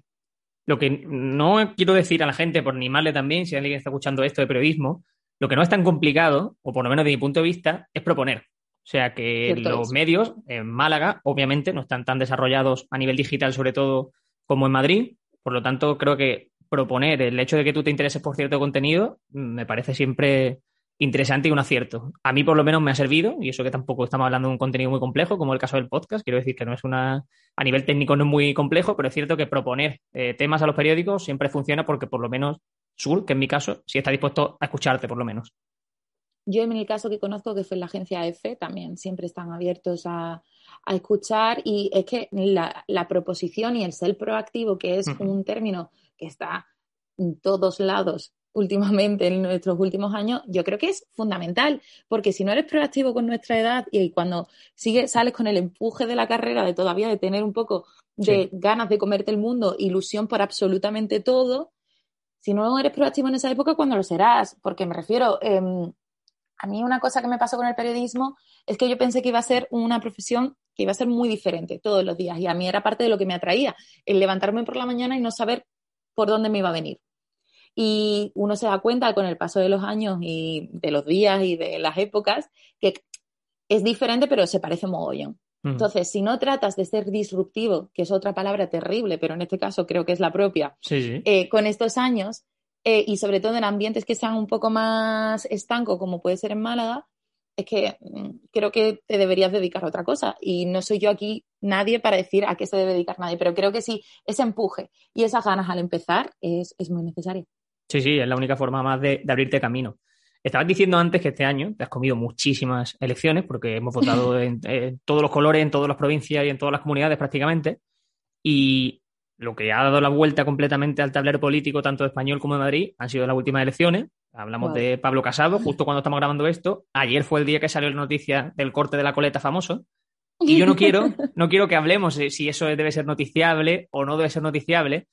Lo 0.67 0.79
que 0.79 0.91
no 1.07 1.75
quiero 1.77 1.95
decir 1.95 2.23
a 2.23 2.27
la 2.27 2.33
gente, 2.33 2.63
por 2.63 2.75
animarle 2.75 3.13
también, 3.13 3.47
si 3.47 3.57
alguien 3.57 3.77
está 3.77 3.91
escuchando 3.91 4.23
esto 4.23 4.41
de 4.41 4.47
periodismo, 4.47 5.05
lo 5.41 5.49
que 5.49 5.57
no 5.57 5.63
es 5.63 5.69
tan 5.69 5.83
complicado, 5.83 6.57
o 6.63 6.73
por 6.73 6.85
lo 6.85 6.91
menos 6.91 7.05
de 7.05 7.11
mi 7.11 7.17
punto 7.17 7.41
de 7.41 7.45
vista, 7.45 7.89
es 7.93 8.03
proponer. 8.03 8.39
O 8.39 8.87
sea 8.87 9.15
que 9.15 9.55
los 9.57 9.91
medios 9.91 10.35
en 10.49 10.69
Málaga, 10.69 11.21
obviamente, 11.25 11.73
no 11.73 11.83
están 11.83 12.05
tan 12.05 12.19
desarrollados 12.19 12.87
a 12.91 12.99
nivel 12.99 13.17
digital, 13.17 13.53
sobre 13.53 13.73
todo, 13.73 14.13
como 14.47 14.67
en 14.67 14.73
Madrid. 14.73 15.17
Por 15.43 15.53
lo 15.53 15.63
tanto, 15.63 15.99
creo 15.99 16.17
que 16.17 16.51
proponer 16.69 17.21
el 17.23 17.39
hecho 17.39 17.57
de 17.57 17.65
que 17.65 17.73
tú 17.73 17.83
te 17.83 17.91
intereses 17.91 18.23
por 18.23 18.35
cierto 18.35 18.59
contenido 18.59 19.19
me 19.29 19.67
parece 19.67 19.95
siempre 19.95 20.61
interesante 21.03 21.49
y 21.49 21.51
un 21.51 21.59
acierto. 21.59 22.13
A 22.23 22.33
mí 22.33 22.45
por 22.45 22.57
lo 22.57 22.65
menos 22.65 22.81
me 22.81 22.91
ha 22.91 22.95
servido, 22.95 23.37
y 23.41 23.49
eso 23.49 23.65
que 23.65 23.71
tampoco 23.71 24.05
estamos 24.05 24.27
hablando 24.27 24.49
de 24.49 24.53
un 24.53 24.59
contenido 24.59 24.91
muy 24.91 25.01
complejo, 25.01 25.37
como 25.37 25.53
el 25.53 25.59
caso 25.59 25.77
del 25.77 25.89
podcast, 25.89 26.25
quiero 26.25 26.39
decir 26.39 26.55
que 26.55 26.65
no 26.65 26.75
es 26.75 26.85
una, 26.85 27.25
a 27.57 27.65
nivel 27.65 27.85
técnico 27.85 28.17
no 28.17 28.25
es 28.25 28.31
muy 28.31 28.55
complejo, 28.55 28.97
pero 28.97 29.09
es 29.09 29.15
cierto 29.15 29.37
que 29.37 29.47
proponer 29.47 30.01
eh, 30.13 30.35
temas 30.35 30.63
a 30.63 30.67
los 30.67 30.77
periódicos 30.77 31.25
siempre 31.25 31.49
funciona 31.49 31.85
porque 31.85 32.07
por 32.07 32.21
lo 32.21 32.29
menos 32.29 32.59
Sur, 32.95 33.25
que 33.25 33.33
en 33.33 33.39
mi 33.39 33.49
caso, 33.49 33.83
sí 33.87 33.99
está 33.99 34.11
dispuesto 34.11 34.57
a 34.61 34.67
escucharte 34.67 35.09
por 35.09 35.19
lo 35.19 35.25
menos. 35.25 35.53
Yo 36.45 36.63
en 36.63 36.73
el 36.73 36.87
caso 36.87 37.09
que 37.09 37.19
conozco, 37.19 37.55
que 37.55 37.65
fue 37.65 37.77
en 37.77 37.81
la 37.81 37.87
agencia 37.87 38.27
EFE, 38.27 38.57
también 38.57 38.97
siempre 38.97 39.27
están 39.27 39.53
abiertos 39.53 40.03
a, 40.07 40.43
escuchar 40.87 41.63
y 41.65 41.91
es 41.93 42.05
que 42.05 42.29
la, 42.33 43.09
proposición 43.09 43.77
y 43.77 43.85
el 43.85 43.93
ser 43.93 44.17
proactivo, 44.17 44.79
que 44.79 44.99
es 44.99 45.07
un 45.19 45.45
término 45.45 45.91
que 46.17 46.27
está 46.27 46.67
en 47.17 47.41
todos 47.41 47.79
lados 47.79 48.35
últimamente 48.53 49.27
en 49.27 49.43
nuestros 49.43 49.79
últimos 49.79 50.15
años, 50.15 50.43
yo 50.47 50.65
creo 50.65 50.79
que 50.79 50.91
es 50.91 51.07
fundamental, 51.13 51.81
porque 52.09 52.33
si 52.33 52.45
no 52.45 52.53
eres 52.53 52.67
proactivo 52.67 53.15
con 53.15 53.27
nuestra 53.27 53.59
edad 53.59 53.87
y 53.91 54.11
cuando 54.11 54.49
sigue, 54.75 55.09
sales 55.09 55.33
con 55.33 55.47
el 55.47 55.57
empuje 55.57 56.07
de 56.07 56.17
la 56.17 56.29
carrera, 56.29 56.65
de 56.65 56.75
todavía 56.75 57.09
de 57.09 57.17
tener 57.17 57.43
un 57.43 57.53
poco 57.53 57.87
de 58.17 58.51
ganas 58.53 58.89
de 58.89 58.99
comerte 58.99 59.31
el 59.31 59.39
mundo, 59.39 59.75
ilusión 59.79 60.29
por 60.29 60.43
absolutamente 60.43 61.21
todo, 61.21 61.73
si 62.41 62.55
no 62.55 62.79
eres 62.79 62.93
proactivo 62.93 63.29
en 63.29 63.37
esa 63.37 63.51
época, 63.51 63.75
¿cuándo 63.75 63.97
lo 63.97 64.03
serás? 64.03 64.57
Porque 64.63 64.85
me 64.85 64.95
refiero, 64.95 65.39
em, 65.41 65.93
a 66.59 66.67
mí 66.67 66.83
una 66.83 67.01
cosa 67.01 67.23
que 67.23 67.29
me 67.29 67.39
pasó 67.39 67.57
con 67.57 67.67
el 67.67 67.75
periodismo 67.75 68.37
es 68.67 68.77
que 68.77 68.89
yo 68.89 68.99
pensé 68.99 69.23
que 69.23 69.29
iba 69.31 69.39
a 69.39 69.43
ser 69.43 69.69
una 69.71 70.01
profesión 70.01 70.57
que 70.75 70.85
iba 70.85 70.93
a 70.93 70.95
ser 70.95 71.07
muy 71.07 71.29
diferente 71.29 71.79
todos 71.79 72.05
los 72.05 72.17
días 72.17 72.39
y 72.39 72.47
a 72.47 72.55
mí 72.55 72.67
era 72.67 72.83
parte 72.83 73.05
de 73.05 73.11
lo 73.11 73.19
que 73.19 73.27
me 73.27 73.35
atraía, 73.35 73.77
el 74.07 74.19
levantarme 74.19 74.65
por 74.65 74.77
la 74.77 74.87
mañana 74.87 75.17
y 75.17 75.21
no 75.21 75.31
saber 75.31 75.67
por 76.15 76.29
dónde 76.29 76.49
me 76.49 76.59
iba 76.59 76.71
a 76.71 76.73
venir. 76.73 77.01
Y 77.75 78.33
uno 78.35 78.57
se 78.57 78.67
da 78.67 78.81
cuenta 78.81 79.15
con 79.15 79.25
el 79.25 79.37
paso 79.37 79.61
de 79.61 79.69
los 79.69 79.83
años 79.83 80.19
y 80.21 80.69
de 80.73 80.91
los 80.91 81.07
días 81.07 81.43
y 81.43 81.57
de 81.57 81.79
las 81.79 81.97
épocas 81.99 82.51
que 82.81 82.95
es 83.69 83.83
diferente, 83.83 84.27
pero 84.27 84.47
se 84.47 84.61
parece 84.61 84.87
mogollón. 84.87 85.39
Mm. 85.63 85.71
Entonces, 85.71 86.11
si 86.11 86.23
no 86.23 86.39
tratas 86.39 86.77
de 86.77 86.85
ser 86.85 87.11
disruptivo, 87.11 87.91
que 87.95 88.03
es 88.03 88.11
otra 88.11 88.35
palabra 88.35 88.69
terrible, 88.69 89.19
pero 89.19 89.35
en 89.35 89.43
este 89.43 89.59
caso 89.59 89.87
creo 89.87 90.05
que 90.05 90.13
es 90.13 90.21
la 90.21 90.33
propia, 90.33 90.77
eh, 90.91 91.49
con 91.49 91.67
estos 91.67 91.97
años, 91.97 92.45
eh, 92.85 93.05
y 93.07 93.17
sobre 93.17 93.41
todo 93.41 93.57
en 93.57 93.65
ambientes 93.65 94.05
que 94.05 94.15
sean 94.15 94.35
un 94.35 94.47
poco 94.47 94.69
más 94.71 95.47
estancos, 95.47 95.99
como 95.99 96.21
puede 96.21 96.37
ser 96.37 96.53
en 96.53 96.61
Málaga, 96.61 97.07
es 97.57 97.65
que 97.65 97.97
mm, 98.01 98.31
creo 98.51 98.73
que 98.73 99.03
te 99.07 99.19
deberías 99.19 99.53
dedicar 99.53 99.85
a 99.85 99.89
otra 99.89 100.05
cosa. 100.05 100.37
Y 100.41 100.67
no 100.67 100.83
soy 100.83 100.99
yo 100.99 101.11
aquí 101.11 101.45
nadie 101.61 102.01
para 102.01 102.17
decir 102.17 102.45
a 102.47 102.57
qué 102.57 102.67
se 102.67 102.77
debe 102.77 102.93
dedicar 102.93 103.19
nadie, 103.19 103.37
pero 103.37 103.55
creo 103.55 103.73
que 103.73 103.83
sí, 103.83 104.03
ese 104.27 104.43
empuje 104.43 104.91
y 105.15 105.25
esas 105.25 105.45
ganas 105.45 105.71
al 105.71 105.79
empezar 105.79 106.33
es, 106.41 106.75
es 106.79 106.91
muy 106.91 107.03
necesario. 107.05 107.47
Sí, 107.93 108.01
sí, 108.01 108.19
es 108.19 108.27
la 108.27 108.37
única 108.37 108.57
forma 108.57 108.83
más 108.83 109.03
de, 109.03 109.23
abrirte 109.29 109.61
camino. 109.61 109.99
Estabas 110.43 110.67
diciendo 110.67 110.97
antes 110.97 111.21
que 111.21 111.29
este 111.29 111.45
año 111.45 111.75
te 111.77 111.85
has 111.85 111.91
comido 111.91 112.17
muchísimas 112.17 112.97
elecciones 113.01 113.45
porque 113.45 113.77
hemos 113.77 113.93
votado 113.93 114.41
en, 114.41 114.63
todos 115.05 115.21
los 115.21 115.31
colores, 115.31 115.61
en 115.61 115.71
todas 115.71 115.89
las 115.89 115.99
provincias 115.99 116.43
y 116.47 116.49
en 116.49 116.57
todas 116.57 116.73
las 116.73 116.81
comunidades 116.81 117.19
prácticamente. 117.19 117.81
Y 118.43 119.03
lo 119.37 119.55
que 119.55 119.75
ha 119.75 119.85
dado 119.85 120.01
la 120.01 120.09
vuelta 120.09 120.47
completamente 120.47 121.03
al 121.03 121.13
tablero 121.13 121.39
político, 121.39 121.83
tanto 121.83 122.05
de 122.05 122.09
español 122.09 122.41
como 122.41 122.55
de 122.55 122.61
Madrid, 122.61 122.93
han 122.97 123.11
sido 123.11 123.27
las 123.27 123.37
últimas 123.37 123.61
elecciones. 123.61 124.07
Hablamos 124.33 124.73
de 124.73 124.97
Pablo 124.97 125.21
Casado, 125.21 125.59
justo 125.59 125.85
cuando 125.85 125.99
estamos 125.99 126.19
grabando 126.19 126.47
esto. 126.47 126.87
Ayer 126.95 127.25
fue 127.25 127.41
el 127.41 127.47
día 127.47 127.61
que 127.61 127.69
salió 127.69 127.91
la 127.91 127.97
noticia 127.97 128.55
del 128.57 128.73
corte 128.73 128.97
de 128.97 129.03
la 129.03 129.13
coleta 129.13 129.39
famoso. 129.39 129.85
Y 130.41 130.57
yo 130.57 130.65
no 130.65 130.77
quiero, 130.77 131.13
no 131.37 131.51
quiero 131.51 131.69
que 131.69 131.77
hablemos 131.77 132.17
de 132.17 132.31
si 132.31 132.49
eso 132.49 132.65
debe 132.65 132.91
ser 132.91 133.05
noticiable 133.05 133.89
o 133.91 134.07
no 134.07 134.17
debe 134.17 134.31
ser 134.31 134.43
noticiable, 134.43 135.09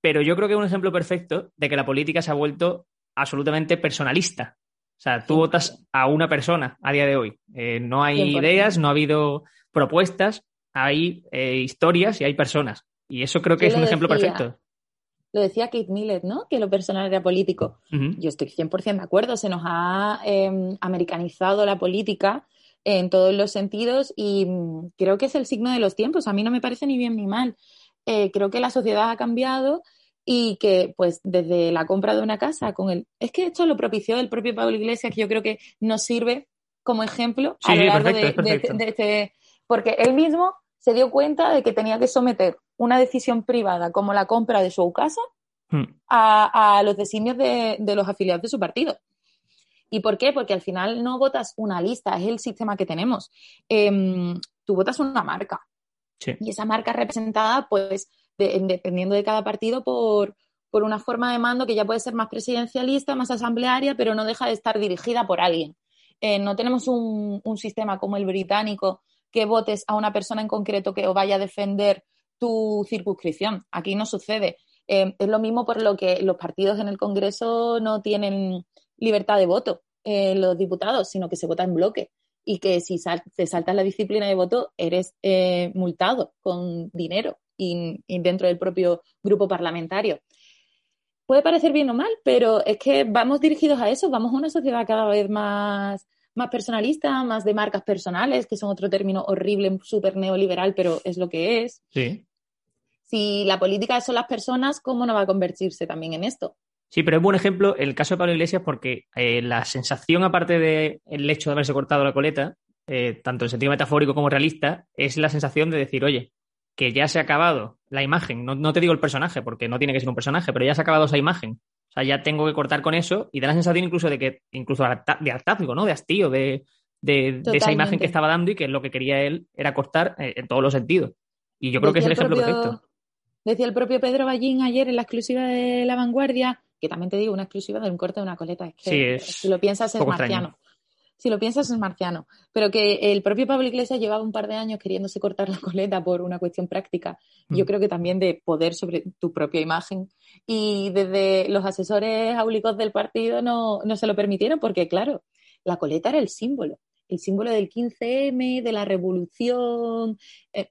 pero 0.00 0.22
yo 0.22 0.36
creo 0.36 0.48
que 0.48 0.54
es 0.54 0.58
un 0.58 0.66
ejemplo 0.66 0.92
perfecto 0.92 1.50
de 1.56 1.68
que 1.68 1.76
la 1.76 1.86
política 1.86 2.22
se 2.22 2.30
ha 2.30 2.34
vuelto 2.34 2.86
absolutamente 3.14 3.76
personalista. 3.76 4.56
O 4.98 5.02
sea, 5.02 5.24
tú 5.26 5.36
votas 5.36 5.86
a 5.92 6.06
una 6.06 6.28
persona 6.28 6.78
a 6.82 6.92
día 6.92 7.06
de 7.06 7.16
hoy. 7.16 7.38
Eh, 7.54 7.80
no 7.80 8.04
hay 8.04 8.36
ideas, 8.36 8.76
no 8.76 8.88
ha 8.88 8.90
habido 8.90 9.44
propuestas, 9.72 10.44
hay 10.74 11.24
eh, 11.32 11.56
historias 11.56 12.20
y 12.20 12.24
hay 12.24 12.34
personas. 12.34 12.84
Y 13.08 13.22
eso 13.22 13.40
creo 13.42 13.56
que 13.56 13.66
es 13.66 13.74
un 13.74 13.82
ejemplo 13.82 14.08
perfecto. 14.08 14.58
Lo 15.32 15.40
decía 15.40 15.68
Kate 15.68 15.86
Millett, 15.88 16.24
¿no? 16.24 16.46
Que 16.50 16.58
lo 16.58 16.68
personal 16.68 17.06
era 17.06 17.22
político. 17.22 17.78
Yo 17.90 18.28
estoy 18.28 18.48
100% 18.48 18.96
de 18.96 19.02
acuerdo. 19.02 19.36
Se 19.36 19.48
nos 19.48 19.62
ha 19.64 20.20
em, 20.24 20.76
americanizado 20.80 21.64
la 21.64 21.78
política 21.78 22.46
en 22.84 23.10
todos 23.10 23.34
los 23.34 23.52
sentidos 23.52 24.12
y 24.16 24.46
mm, 24.46 24.92
creo 24.96 25.18
que 25.18 25.26
es 25.26 25.34
el 25.34 25.46
signo 25.46 25.70
de 25.70 25.78
los 25.78 25.94
tiempos. 25.94 26.26
A 26.26 26.32
mí 26.32 26.42
no 26.42 26.50
me 26.50 26.60
parece 26.60 26.86
ni 26.86 26.98
bien 26.98 27.16
ni 27.16 27.26
mal. 27.26 27.56
Eh, 28.12 28.32
creo 28.32 28.50
que 28.50 28.58
la 28.58 28.70
sociedad 28.70 29.08
ha 29.08 29.16
cambiado 29.16 29.84
y 30.24 30.56
que 30.56 30.94
pues 30.96 31.20
desde 31.22 31.70
la 31.70 31.86
compra 31.86 32.16
de 32.16 32.22
una 32.22 32.38
casa 32.38 32.72
con 32.72 32.90
el... 32.90 33.06
Es 33.20 33.30
que 33.30 33.46
esto 33.46 33.66
lo 33.66 33.76
propició 33.76 34.18
el 34.18 34.28
propio 34.28 34.52
Pablo 34.52 34.74
Iglesias, 34.74 35.14
que 35.14 35.20
yo 35.20 35.28
creo 35.28 35.44
que 35.44 35.60
nos 35.78 36.02
sirve 36.02 36.48
como 36.82 37.04
ejemplo 37.04 37.56
a 37.62 37.74
lo 37.76 37.84
largo 37.84 38.12
de, 38.12 38.34
este... 38.80 39.32
Porque 39.68 39.90
él 39.90 40.14
mismo 40.14 40.54
se 40.80 40.92
dio 40.92 41.12
cuenta 41.12 41.54
de 41.54 41.62
que 41.62 41.72
tenía 41.72 42.00
que 42.00 42.08
someter 42.08 42.58
una 42.76 42.98
decisión 42.98 43.44
privada 43.44 43.92
como 43.92 44.12
la 44.12 44.26
compra 44.26 44.60
de 44.60 44.72
su 44.72 44.92
casa 44.92 45.20
hmm. 45.68 45.84
a, 46.08 46.82
los 46.84 46.96
designios 46.96 47.36
de, 47.36 47.76
los 47.94 48.08
afiliados 48.08 48.42
de 48.42 48.48
su 48.48 48.58
partido. 48.58 48.98
¿Y 49.88 50.00
por 50.00 50.18
qué? 50.18 50.32
Porque 50.32 50.52
al 50.52 50.62
final 50.62 51.04
no 51.04 51.16
votas 51.16 51.54
una 51.56 51.80
lista, 51.80 52.16
es 52.16 52.26
el 52.26 52.40
sistema 52.40 52.76
que 52.76 52.86
tenemos. 52.86 53.30
Em, 53.68 54.34
tú 54.64 54.74
votas 54.74 54.98
una 54.98 55.22
marca. 55.22 55.60
Y 56.40 56.50
esa 56.50 56.64
marca 56.64 56.92
representada, 56.92 57.66
pues, 57.68 58.10
dependiendo 58.36 59.14
de 59.14 59.24
cada 59.24 59.44
partido, 59.44 59.82
por, 59.82 60.34
una 60.72 60.98
forma 60.98 61.32
de 61.32 61.38
mando 61.38 61.66
que 61.66 61.74
ya 61.74 61.84
puede 61.84 62.00
ser 62.00 62.14
más 62.14 62.28
presidencialista, 62.28 63.14
más 63.14 63.30
asamblearia, 63.30 63.96
pero 63.96 64.14
no 64.14 64.24
deja 64.24 64.46
de 64.46 64.52
estar 64.52 64.78
dirigida 64.78 65.26
por 65.26 65.40
alguien. 65.40 65.76
Eh, 66.20 66.38
no 66.38 66.54
tenemos 66.54 66.86
un, 66.86 67.40
sistema 67.56 67.98
como 67.98 68.16
el 68.16 68.26
británico 68.26 69.02
que 69.32 69.46
votes 69.46 69.84
a 69.86 69.96
una 69.96 70.12
persona 70.12 70.42
en 70.42 70.48
concreto 70.48 70.94
que 70.94 71.06
vaya 71.06 71.36
a 71.36 71.38
defender 71.38 72.04
tu 72.38 72.86
circunscripción. 72.88 73.64
Aquí 73.70 73.94
no 73.94 74.06
sucede. 74.06 74.58
Eh, 74.86 75.14
es 75.18 75.28
lo 75.28 75.38
mismo 75.38 75.64
por 75.64 75.82
lo 75.82 75.96
que 75.96 76.22
los 76.22 76.36
partidos 76.36 76.78
en 76.78 76.88
el 76.88 76.98
Congreso 76.98 77.80
no 77.80 78.02
tienen 78.02 78.64
libertad 78.96 79.38
de 79.38 79.46
voto, 79.46 79.82
eh, 80.04 80.34
los 80.34 80.56
diputados, 80.56 81.10
sino 81.10 81.28
que 81.28 81.36
se 81.36 81.46
vota 81.46 81.64
en 81.64 81.74
bloque 81.74 82.10
y 82.44 82.58
que 82.58 82.80
si 82.80 82.96
te 83.34 83.46
saltas 83.46 83.74
la 83.74 83.82
disciplina 83.82 84.26
de 84.26 84.34
voto 84.34 84.72
eres 84.76 85.14
eh, 85.22 85.70
multado 85.74 86.34
con 86.40 86.90
dinero 86.92 87.38
y, 87.56 88.02
dentro 88.20 88.46
del 88.46 88.58
propio 88.58 89.02
grupo 89.22 89.46
parlamentario. 89.46 90.20
Puede 91.26 91.42
parecer 91.42 91.72
bien 91.72 91.90
o 91.90 91.94
mal, 91.94 92.10
pero 92.24 92.64
es 92.64 92.78
que 92.78 93.04
vamos 93.04 93.40
dirigidos 93.40 93.80
a 93.80 93.90
eso, 93.90 94.10
vamos 94.10 94.32
a 94.32 94.36
una 94.36 94.50
sociedad 94.50 94.86
cada 94.86 95.06
vez 95.06 95.28
más, 95.28 96.08
más 96.34 96.48
personalista, 96.48 97.22
más 97.22 97.44
de 97.44 97.54
marcas 97.54 97.82
personales, 97.82 98.46
que 98.46 98.56
son 98.56 98.70
otro 98.70 98.90
término 98.90 99.22
horrible, 99.22 99.78
súper 99.82 100.16
neoliberal, 100.16 100.74
pero 100.74 101.00
es 101.04 101.18
lo 101.18 101.28
que 101.28 101.62
es. 101.62 101.82
Sí. 101.90 102.26
Si 103.04 103.44
la 103.44 103.58
política 103.60 104.00
son 104.00 104.16
las 104.16 104.26
personas, 104.26 104.80
¿cómo 104.80 105.06
no 105.06 105.14
va 105.14 105.22
a 105.22 105.26
convertirse 105.26 105.86
también 105.86 106.14
en 106.14 106.24
esto? 106.24 106.56
Sí, 106.90 107.04
pero 107.04 107.18
es 107.18 107.22
buen 107.22 107.36
ejemplo 107.36 107.76
el 107.76 107.94
caso 107.94 108.14
de 108.14 108.18
Pablo 108.18 108.32
Iglesias 108.32 108.62
porque 108.64 109.04
eh, 109.14 109.40
la 109.42 109.64
sensación, 109.64 110.24
aparte 110.24 110.58
del 110.58 111.30
hecho 111.30 111.50
de 111.50 111.52
haberse 111.52 111.72
cortado 111.72 112.02
la 112.04 112.12
coleta, 112.12 112.56
eh, 112.88 113.20
tanto 113.22 113.44
en 113.44 113.48
sentido 113.48 113.70
metafórico 113.70 114.12
como 114.12 114.28
realista, 114.28 114.86
es 114.94 115.16
la 115.16 115.28
sensación 115.28 115.70
de 115.70 115.78
decir, 115.78 116.04
oye, 116.04 116.32
que 116.74 116.92
ya 116.92 117.06
se 117.06 117.20
ha 117.20 117.22
acabado 117.22 117.78
la 117.90 118.02
imagen, 118.02 118.44
no, 118.44 118.72
te 118.72 118.80
digo 118.80 118.92
el 118.92 118.98
personaje, 118.98 119.40
porque 119.40 119.68
no 119.68 119.78
tiene 119.78 119.92
que 119.92 120.00
ser 120.00 120.08
un 120.08 120.16
personaje, 120.16 120.52
pero 120.52 120.64
ya 120.64 120.74
se 120.74 120.80
ha 120.80 120.82
acabado 120.82 121.04
esa 121.04 121.16
imagen. 121.16 121.60
O 121.90 121.92
sea, 121.92 122.02
ya 122.02 122.22
tengo 122.22 122.46
que 122.46 122.54
cortar 122.54 122.82
con 122.82 122.94
eso 122.94 123.28
y 123.32 123.40
da 123.40 123.48
la 123.48 123.54
sensación 123.54 123.84
incluso 123.84 124.10
de 124.10 124.18
que, 124.18 124.42
incluso 124.50 124.84
de 124.84 125.30
hartazgo, 125.30 125.74
¿no? 125.74 125.84
De 125.84 125.92
hastío, 125.92 126.28
de, 126.30 126.64
esa 127.02 127.70
imagen 127.70 127.98
que 127.98 128.06
estaba 128.06 128.28
dando 128.28 128.50
y 128.50 128.54
que 128.56 128.66
lo 128.66 128.82
que 128.82 128.90
quería 128.90 129.22
él 129.22 129.46
era 129.54 129.74
cortar 129.74 130.16
eh, 130.18 130.34
en 130.36 130.48
todos 130.48 130.62
los 130.62 130.72
sentidos. 130.72 131.12
Y 131.60 131.70
yo 131.70 131.80
creo 131.80 131.92
que 131.92 132.00
es 132.00 132.06
el 132.06 132.12
ejemplo 132.12 132.36
perfecto. 132.36 132.82
Decía 133.44 133.66
el 133.66 133.74
propio 133.74 134.00
Pedro 134.00 134.26
Ballín 134.26 134.62
ayer 134.62 134.88
en 134.88 134.96
la 134.96 135.02
exclusiva 135.02 135.42
de 135.42 135.84
La 135.84 135.96
Vanguardia 135.96 136.62
que 136.80 136.88
también 136.88 137.10
te 137.10 137.16
digo, 137.16 137.32
una 137.32 137.44
exclusiva 137.44 137.80
de 137.80 137.90
un 137.90 137.96
corte 137.96 138.20
de 138.20 138.24
una 138.24 138.36
coleta. 138.36 138.66
Es 138.66 138.74
que 138.74 139.18
si 139.20 139.48
lo 139.48 139.60
piensas 139.60 139.94
es 139.94 140.06
marciano. 140.06 140.58
Si 141.16 141.28
lo 141.28 141.38
piensas 141.38 141.70
es 141.70 141.78
marciano. 141.78 142.26
Pero 142.52 142.70
que 142.70 143.12
el 143.12 143.22
propio 143.22 143.46
Pablo 143.46 143.68
Iglesias 143.68 144.00
llevaba 144.00 144.22
un 144.22 144.32
par 144.32 144.48
de 144.48 144.54
años 144.54 144.78
queriéndose 144.78 145.20
cortar 145.20 145.50
la 145.50 145.58
coleta 145.58 146.02
por 146.02 146.22
una 146.22 146.38
cuestión 146.38 146.66
práctica. 146.66 147.18
Yo 147.50 147.64
mm. 147.64 147.66
creo 147.66 147.80
que 147.80 147.88
también 147.88 148.18
de 148.18 148.40
poder 148.42 148.74
sobre 148.74 149.04
tu 149.18 149.32
propia 149.32 149.60
imagen. 149.60 150.08
Y 150.46 150.90
desde 150.90 151.48
los 151.50 151.64
asesores 151.66 152.34
áulicos 152.34 152.78
del 152.78 152.92
partido 152.92 153.42
no, 153.42 153.80
se 153.96 154.06
lo 154.06 154.16
permitieron 154.16 154.58
porque, 154.58 154.88
claro, 154.88 155.22
la 155.62 155.76
coleta 155.76 156.08
era 156.08 156.18
el 156.18 156.30
símbolo. 156.30 156.78
El 157.08 157.18
símbolo 157.18 157.50
del 157.50 157.68
15M, 157.68 158.62
de 158.62 158.72
la 158.72 158.86
revolución. 158.86 160.18
Eh, 160.54 160.70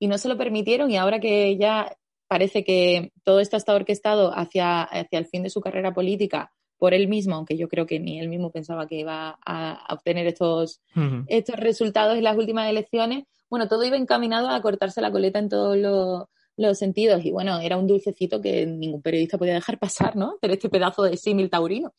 y 0.00 0.08
no 0.08 0.18
se 0.18 0.28
lo 0.28 0.36
permitieron 0.36 0.90
y 0.90 0.96
ahora 0.96 1.20
que 1.20 1.56
ya 1.56 1.96
parece 2.28 2.64
que 2.64 3.12
todo 3.24 3.40
esto 3.40 3.56
está 3.56 3.74
orquestado 3.74 4.32
hacia, 4.36 4.82
hacia 4.82 5.18
el 5.18 5.26
fin 5.26 5.42
de 5.42 5.50
su 5.50 5.60
carrera 5.60 5.92
política 5.92 6.52
por 6.78 6.94
él 6.94 7.08
mismo, 7.08 7.36
aunque 7.36 7.56
yo 7.56 7.68
creo 7.68 7.86
que 7.86 8.00
ni 8.00 8.20
él 8.20 8.28
mismo 8.28 8.50
pensaba 8.50 8.86
que 8.86 8.96
iba 8.96 9.38
a, 9.46 9.94
obtener 9.94 10.26
estos, 10.26 10.82
estos 11.28 11.56
resultados 11.56 12.18
en 12.18 12.24
las 12.24 12.36
últimas 12.36 12.68
elecciones, 12.68 13.24
bueno, 13.48 13.68
todo 13.68 13.84
iba 13.84 13.96
encaminado 13.96 14.48
a 14.48 14.60
cortarse 14.60 15.00
la 15.00 15.12
coleta 15.12 15.38
en 15.38 15.48
todos 15.48 15.76
los, 15.76 16.78
sentidos 16.78 17.24
y 17.24 17.30
bueno, 17.32 17.58
era 17.58 17.76
un 17.76 17.86
dulcecito 17.86 18.40
que 18.40 18.66
ningún 18.66 19.02
periodista 19.02 19.38
podía 19.38 19.54
dejar 19.54 19.78
pasar, 19.78 20.14
¿no? 20.14 20.36
Pero 20.40 20.54
este 20.54 20.68
pedazo 20.68 21.02
de 21.02 21.16
símil 21.16 21.50
taurino. 21.50 21.94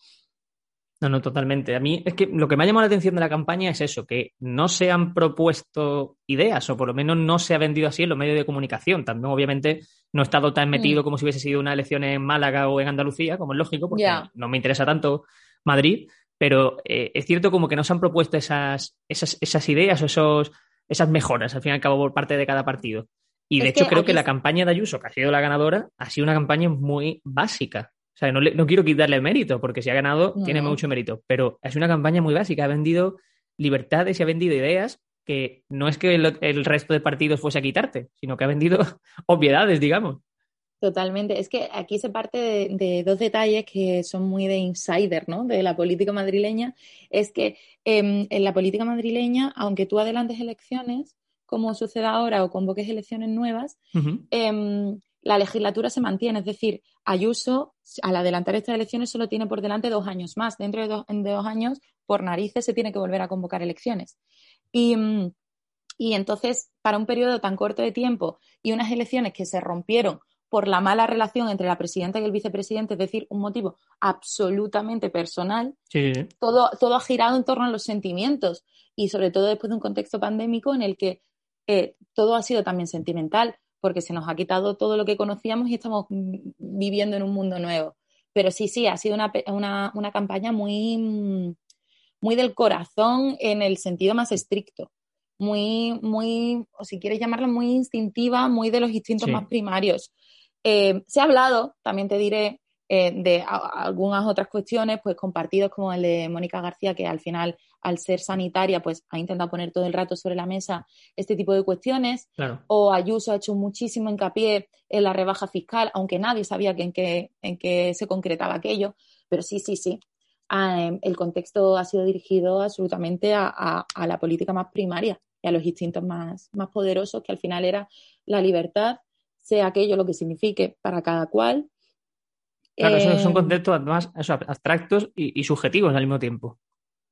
No, 1.01 1.09
no, 1.09 1.21
totalmente. 1.21 1.75
A 1.75 1.79
mí 1.79 2.01
es 2.05 2.13
que 2.13 2.25
lo 2.25 2.47
que 2.47 2.55
me 2.55 2.63
ha 2.63 2.67
llamado 2.67 2.83
la 2.83 2.87
atención 2.87 3.15
de 3.15 3.21
la 3.21 3.29
campaña 3.29 3.69
es 3.69 3.81
eso, 3.81 4.05
que 4.05 4.31
no 4.39 4.67
se 4.69 4.91
han 4.91 5.13
propuesto 5.13 6.17
ideas, 6.25 6.69
o 6.69 6.77
por 6.77 6.87
lo 6.87 6.93
menos 6.93 7.17
no 7.17 7.37
se 7.37 7.53
ha 7.53 7.57
vendido 7.57 7.89
así 7.89 8.03
en 8.03 8.09
los 8.09 8.17
medios 8.17 8.37
de 8.37 8.45
comunicación. 8.45 9.03
También, 9.03 9.31
obviamente, 9.31 9.81
no 10.13 10.21
he 10.21 10.23
estado 10.23 10.53
tan 10.53 10.69
metido 10.69 11.01
mm. 11.01 11.03
como 11.03 11.17
si 11.17 11.25
hubiese 11.25 11.39
sido 11.39 11.59
una 11.59 11.73
elección 11.73 12.03
en 12.05 12.23
Málaga 12.23 12.69
o 12.69 12.79
en 12.79 12.87
Andalucía, 12.87 13.37
como 13.37 13.53
es 13.53 13.57
lógico, 13.57 13.89
porque 13.89 14.05
no 14.33 14.47
me 14.47 14.57
interesa 14.57 14.85
tanto 14.85 15.25
Madrid, 15.65 16.07
pero 16.37 16.77
eh, 16.85 17.11
es 17.13 17.25
cierto 17.25 17.51
como 17.51 17.67
que 17.67 17.75
no 17.75 17.83
se 17.83 17.91
han 17.91 17.99
propuesto 17.99 18.37
esas, 18.37 18.97
esas, 19.09 19.37
esas 19.41 19.67
ideas 19.67 20.01
o 20.01 20.05
esos, 20.05 20.51
esas 20.87 21.09
mejoras, 21.09 21.55
al 21.55 21.61
fin 21.61 21.71
y 21.71 21.75
al 21.75 21.81
cabo, 21.81 21.97
por 21.97 22.13
parte 22.13 22.37
de 22.37 22.45
cada 22.45 22.63
partido. 22.63 23.07
Y 23.49 23.59
de 23.59 23.69
hecho, 23.69 23.85
creo 23.87 24.03
que 24.03 24.13
la 24.13 24.23
campaña 24.23 24.65
de 24.65 24.71
Ayuso, 24.71 24.99
que 24.99 25.07
ha 25.07 25.11
sido 25.11 25.29
la 25.29 25.39
ganadora, 25.41 25.89
ha 25.97 26.09
sido 26.09 26.23
una 26.23 26.33
campaña 26.33 26.69
muy 26.69 27.21
básica. 27.23 27.91
O 28.15 28.17
sea, 28.17 28.31
no, 28.31 28.39
no 28.39 28.65
quiero 28.65 28.85
quitarle 28.85 29.19
mérito, 29.19 29.59
porque 29.59 29.81
si 29.81 29.89
ha 29.89 29.93
ganado, 29.93 30.33
tiene 30.45 30.61
mucho 30.61 30.87
mérito. 30.87 31.21
Pero 31.27 31.59
es 31.61 31.75
una 31.75 31.89
campaña 31.89 32.21
muy 32.21 32.33
básica. 32.33 32.63
Ha 32.63 32.67
vendido 32.67 33.17
libertades 33.57 34.19
y 34.19 34.23
ha 34.23 34.25
vendido 34.25 34.55
ideas 34.55 35.01
que 35.25 35.63
no 35.67 35.89
es 35.89 35.97
que 35.97 36.15
el, 36.15 36.65
resto 36.65 36.93
de 36.93 37.01
partidos 37.01 37.41
fuese 37.41 37.59
a 37.59 37.61
quitarte, 37.61 38.09
sino 38.15 38.37
que 38.37 38.45
ha 38.45 38.47
vendido 38.47 38.79
obviedades, 39.25 39.81
digamos. 39.81 40.17
Totalmente. 40.79 41.39
Es 41.39 41.49
que 41.49 41.67
aquí 41.73 41.99
se 41.99 42.09
parte 42.09 42.69
de, 42.69 43.03
dos 43.03 43.19
detalles 43.19 43.65
que 43.65 44.03
son 44.03 44.23
muy 44.23 44.47
de 44.47 44.57
insider, 44.57 45.27
¿no? 45.27 45.43
De 45.43 45.63
la 45.63 45.75
política 45.75 46.13
madrileña. 46.13 46.75
Es 47.09 47.31
que 47.31 47.57
em, 47.83 48.27
en 48.29 48.43
la 48.43 48.53
política 48.53 48.85
madrileña, 48.85 49.51
aunque 49.55 49.85
tú 49.85 49.99
adelantes 49.99 50.39
elecciones, 50.39 51.15
como 51.45 51.73
sucede 51.73 52.05
ahora, 52.05 52.43
o 52.43 52.51
convoques 52.51 52.87
elecciones 52.87 53.29
nuevas, 53.29 53.77
la 55.25 55.37
legislatura 55.37 55.89
se 55.89 55.99
mantiene. 55.99 56.39
Es 56.39 56.45
decir, 56.45 56.81
Ayuso, 57.03 57.75
al 58.03 58.15
adelantar 58.15 58.55
estas 58.55 58.75
elecciones, 58.75 59.09
solo 59.09 59.27
tiene 59.27 59.47
por 59.47 59.61
delante 59.61 59.89
dos 59.89 60.07
años 60.07 60.37
más. 60.37 60.57
Dentro 60.57 60.81
de 60.81 60.87
dos, 60.87 61.05
de 61.07 61.31
dos 61.31 61.45
años, 61.45 61.79
por 62.05 62.23
narices, 62.23 62.63
se 62.63 62.73
tiene 62.73 62.93
que 62.93 62.99
volver 62.99 63.21
a 63.21 63.27
convocar 63.27 63.61
elecciones. 63.61 64.17
Mm, 64.71 65.27
y, 65.97 66.13
entonces, 66.13 66.69
para 66.81 66.97
un 66.97 67.07
periodo 67.07 67.39
tan 67.39 67.55
corto 67.55 67.81
de 67.81 67.91
tiempo 67.91 68.39
y 68.61 68.71
unas 68.71 68.91
elecciones 68.91 69.33
que 69.33 69.45
se 69.45 69.59
rompieron 69.59 70.19
por 70.47 70.67
la 70.67 70.79
mala 70.79 71.07
relación 71.07 71.49
entre 71.49 71.67
la 71.67 71.77
presidenta 71.77 72.19
y 72.19 72.23
el 72.23 72.31
vicepresidente, 72.31 72.93
es 72.93 72.99
decir, 72.99 73.25
un 73.29 73.41
motivo 73.41 73.77
absolutamente 73.99 75.09
personal, 75.09 75.75
todo, 76.39 76.69
todo 76.79 76.95
ha 76.95 77.01
girado 77.01 77.35
en 77.35 77.43
torno 77.43 77.65
a 77.65 77.71
los 77.71 77.83
sentimientos 77.83 78.63
y 78.95 79.09
sobre 79.09 79.31
todo 79.31 79.47
después 79.47 79.69
de 79.69 79.75
un 79.75 79.81
contexto 79.81 80.19
pandémico 80.19 80.75
en 80.75 80.83
el 80.83 80.97
que 80.97 81.21
eh, 81.67 81.95
todo 82.13 82.35
ha 82.35 82.43
sido 82.43 82.63
también 82.63 82.87
sentimental, 82.87 83.55
porque 83.85 84.01
se 84.01 84.13
nos 84.13 84.27
ha 84.27 84.35
quitado 84.35 84.77
todo 84.77 84.97
lo 84.97 85.05
que 85.05 85.15
conocíamos 85.15 85.69
y 85.69 85.75
estamos 85.75 86.07
viviendo 86.09 87.15
en 87.15 87.21
un 87.21 87.31
mundo 87.31 87.59
nuevo. 87.59 87.95
Pero 88.33 88.49
sí, 88.49 88.67
sí, 88.67 88.87
ha 88.87 88.97
sido 88.97 89.13
una, 89.13 89.31
una, 89.45 89.91
una 89.93 90.11
campaña 90.11 90.51
muy, 90.51 91.55
muy 92.19 92.35
del 92.35 92.55
corazón 92.55 93.37
en 93.39 93.61
el 93.61 93.77
sentido 93.77 94.15
más 94.15 94.31
estricto, 94.31 94.91
muy, 95.37 95.99
muy, 96.01 96.65
o 96.79 96.83
si 96.83 96.99
quieres 96.99 97.19
llamarlo, 97.19 97.47
muy 97.47 97.73
instintiva, 97.73 98.47
muy 98.47 98.71
de 98.71 98.79
los 98.79 98.89
instintos 98.89 99.29
más 99.29 99.45
primarios. 99.45 100.11
Eh, 100.63 101.03
se 101.05 101.19
ha 101.19 101.25
hablado, 101.25 101.75
también 101.83 102.07
te 102.07 102.17
diré, 102.17 102.59
eh, 102.89 103.11
de 103.15 103.45
algunas 103.47 104.25
otras 104.25 104.47
cuestiones, 104.47 104.99
pues 105.03 105.15
compartidos 105.15 105.69
como 105.69 105.93
el 105.93 106.01
de 106.01 106.27
Mónica 106.27 106.59
García, 106.59 106.95
que 106.95 107.05
al 107.05 107.19
final, 107.19 107.55
al 107.85 107.99
ser 107.99 108.19
sanitaria, 108.19 108.81
pues 108.81 109.05
ha 109.11 109.19
intentado 109.19 109.51
poner 109.51 109.71
todo 109.71 109.85
el 109.85 109.93
rato 109.93 110.15
sobre 110.15 110.33
la 110.33 110.47
mesa 110.47 110.87
este 111.15 111.35
tipo 111.35 111.53
de 111.53 111.61
cuestiones. 111.61 112.29
O 112.65 112.91
Ayuso 112.91 113.31
ha 113.31 113.35
hecho 113.35 113.53
muchísimo 113.53 114.09
hincapié 114.09 114.69
en 114.89 115.03
la 115.03 115.13
rebaja 115.13 115.47
fiscal, 115.47 115.91
aunque 115.93 116.17
nadie 116.17 116.43
sabía 116.43 116.71
en, 116.75 116.91
qué, 116.91 117.31
en 117.43 117.57
qué 117.59 117.93
se 117.93 118.07
concretaba 118.07 118.55
aquello. 118.55 118.95
Pero 119.29 119.43
sí, 119.43 119.59
sí, 119.59 119.75
sí. 119.75 119.99
Em, 120.49 120.97
el 121.03 121.15
contexto 121.15 121.77
ha 121.77 121.85
sido 121.85 122.05
dirigido 122.05 122.63
absolutamente 122.63 123.35
a, 123.35 123.85
la 124.07 124.19
política 124.19 124.51
más 124.51 124.67
primaria 124.73 125.21
y 125.43 125.47
a 125.47 125.51
los 125.51 125.63
instintos 125.63 126.03
más, 126.03 126.49
más 126.53 126.69
poderosos, 126.69 127.21
que 127.21 127.31
al 127.31 127.37
final 127.37 127.65
era 127.65 127.87
la 128.25 128.41
libertad, 128.41 128.97
sea 129.37 129.67
aquello 129.67 129.95
lo 129.95 130.07
que 130.07 130.15
signifique 130.15 130.75
para 130.81 131.03
cada 131.03 131.27
cual. 131.27 131.69
Claro, 132.75 132.99
son, 132.99 133.27
em, 133.27 133.33
conceptos 133.33 133.81
más 133.83 134.11
abstractos 134.15 135.11
y, 135.15 135.43
subjetivos 135.43 135.93
al 135.93 136.01
mismo 136.01 136.17
tiempo. 136.17 136.57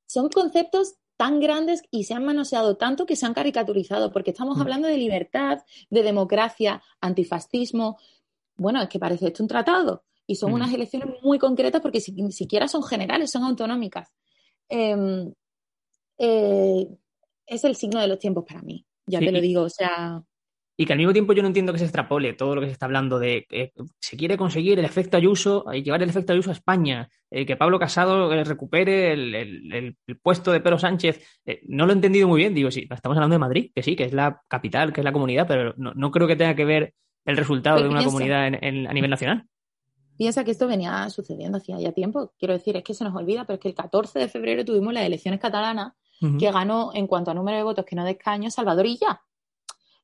Son 0.06 0.28
conceptos 0.28 0.94
tan 1.16 1.40
grandes 1.40 1.82
y 1.90 2.04
se 2.04 2.14
han 2.14 2.24
manoseado 2.24 2.76
tanto 2.76 3.06
que 3.06 3.16
se 3.16 3.26
han 3.26 3.34
caricaturizado, 3.34 4.12
porque 4.12 4.30
estamos 4.30 4.58
mm. 4.58 4.60
hablando 4.60 4.88
de 4.88 4.98
libertad, 4.98 5.58
de 5.90 6.02
democracia, 6.02 6.82
antifascismo. 7.00 7.98
Bueno, 8.56 8.82
es 8.82 8.88
que 8.88 8.98
parece 8.98 9.28
esto 9.28 9.42
un 9.42 9.48
tratado 9.48 10.04
y 10.26 10.36
son 10.36 10.52
unas 10.52 10.72
elecciones 10.72 11.08
muy 11.22 11.38
concretas 11.38 11.80
porque 11.80 12.02
ni 12.14 12.32
siquiera 12.32 12.68
son 12.68 12.82
generales, 12.82 13.30
son 13.30 13.44
autonómicas. 13.44 14.12
Em, 14.68 15.32
eh, 16.18 16.88
es 17.46 17.64
el 17.64 17.76
signo 17.76 18.00
de 18.00 18.08
los 18.08 18.18
tiempos 18.18 18.44
para 18.46 18.62
mí, 18.62 18.86
ya 19.06 19.20
te 19.20 19.32
lo 19.32 19.40
digo, 19.40 19.62
o 19.62 19.70
sea... 19.70 20.22
Y 20.76 20.86
que 20.86 20.92
al 20.92 20.98
mismo 20.98 21.12
tiempo 21.12 21.32
yo 21.32 21.42
no 21.42 21.48
entiendo 21.48 21.72
que 21.72 21.78
se 21.78 21.84
extrapole 21.84 22.32
todo 22.32 22.54
lo 22.54 22.60
que 22.60 22.66
se 22.66 22.72
está 22.72 22.86
hablando 22.86 23.18
de 23.20 23.46
que 23.48 23.72
se 24.00 24.16
quiere 24.16 24.36
conseguir 24.36 24.78
el 24.78 24.84
efecto 24.84 25.16
Ayuso 25.16 25.64
y 25.72 25.82
llevar 25.82 26.02
el 26.02 26.08
efecto 26.08 26.32
Ayuso 26.32 26.50
a 26.50 26.54
España, 26.54 27.08
eh, 27.30 27.46
que 27.46 27.56
Pablo 27.56 27.78
Casado 27.78 28.32
eh, 28.32 28.42
recupere 28.42 29.12
el, 29.12 29.96
puesto 30.20 30.50
de 30.50 30.60
Pedro 30.60 30.78
Sánchez. 30.78 31.24
no 31.68 31.86
lo 31.86 31.92
he 31.92 31.94
entendido 31.94 32.26
muy 32.26 32.38
bien, 32.40 32.54
digo, 32.54 32.70
sí, 32.70 32.88
estamos 32.90 33.16
hablando 33.16 33.34
de 33.34 33.38
Madrid, 33.38 33.70
que 33.74 33.82
sí, 33.82 33.94
que 33.94 34.04
es 34.04 34.12
la 34.12 34.42
capital, 34.48 34.92
que 34.92 35.00
es 35.00 35.04
la 35.04 35.12
comunidad, 35.12 35.46
pero 35.46 35.74
no, 35.76 36.10
creo 36.10 36.26
que 36.26 36.36
tenga 36.36 36.56
que 36.56 36.64
ver 36.64 36.94
el 37.24 37.36
resultado 37.36 37.82
de 37.82 37.88
una 37.88 38.04
comunidad 38.04 38.46
a 38.46 38.50
nivel 38.92 39.10
nacional 39.10 39.46
piensa 40.16 40.44
que 40.44 40.52
esto 40.52 40.66
venía 40.66 41.08
sucediendo 41.10 41.58
hacía 41.58 41.78
ya 41.80 41.92
tiempo. 41.92 42.32
Quiero 42.38 42.54
decir, 42.54 42.76
es 42.76 42.84
que 42.84 42.94
se 42.94 43.04
nos 43.04 43.14
olvida, 43.14 43.44
pero 43.44 43.54
es 43.54 43.60
que 43.60 43.68
el 43.68 43.74
14 43.74 44.18
de 44.18 44.28
febrero 44.28 44.64
tuvimos 44.64 44.92
las 44.94 45.04
elecciones 45.04 45.40
catalanas 45.40 45.92
que 46.38 46.50
ganó 46.50 46.92
en 46.94 47.06
cuanto 47.06 47.30
a 47.30 47.34
número 47.34 47.58
de 47.58 47.64
votos 47.64 47.84
que 47.84 47.96
no 47.96 48.04
de 48.04 48.12
escaño 48.12 48.50
Salvador 48.50 48.86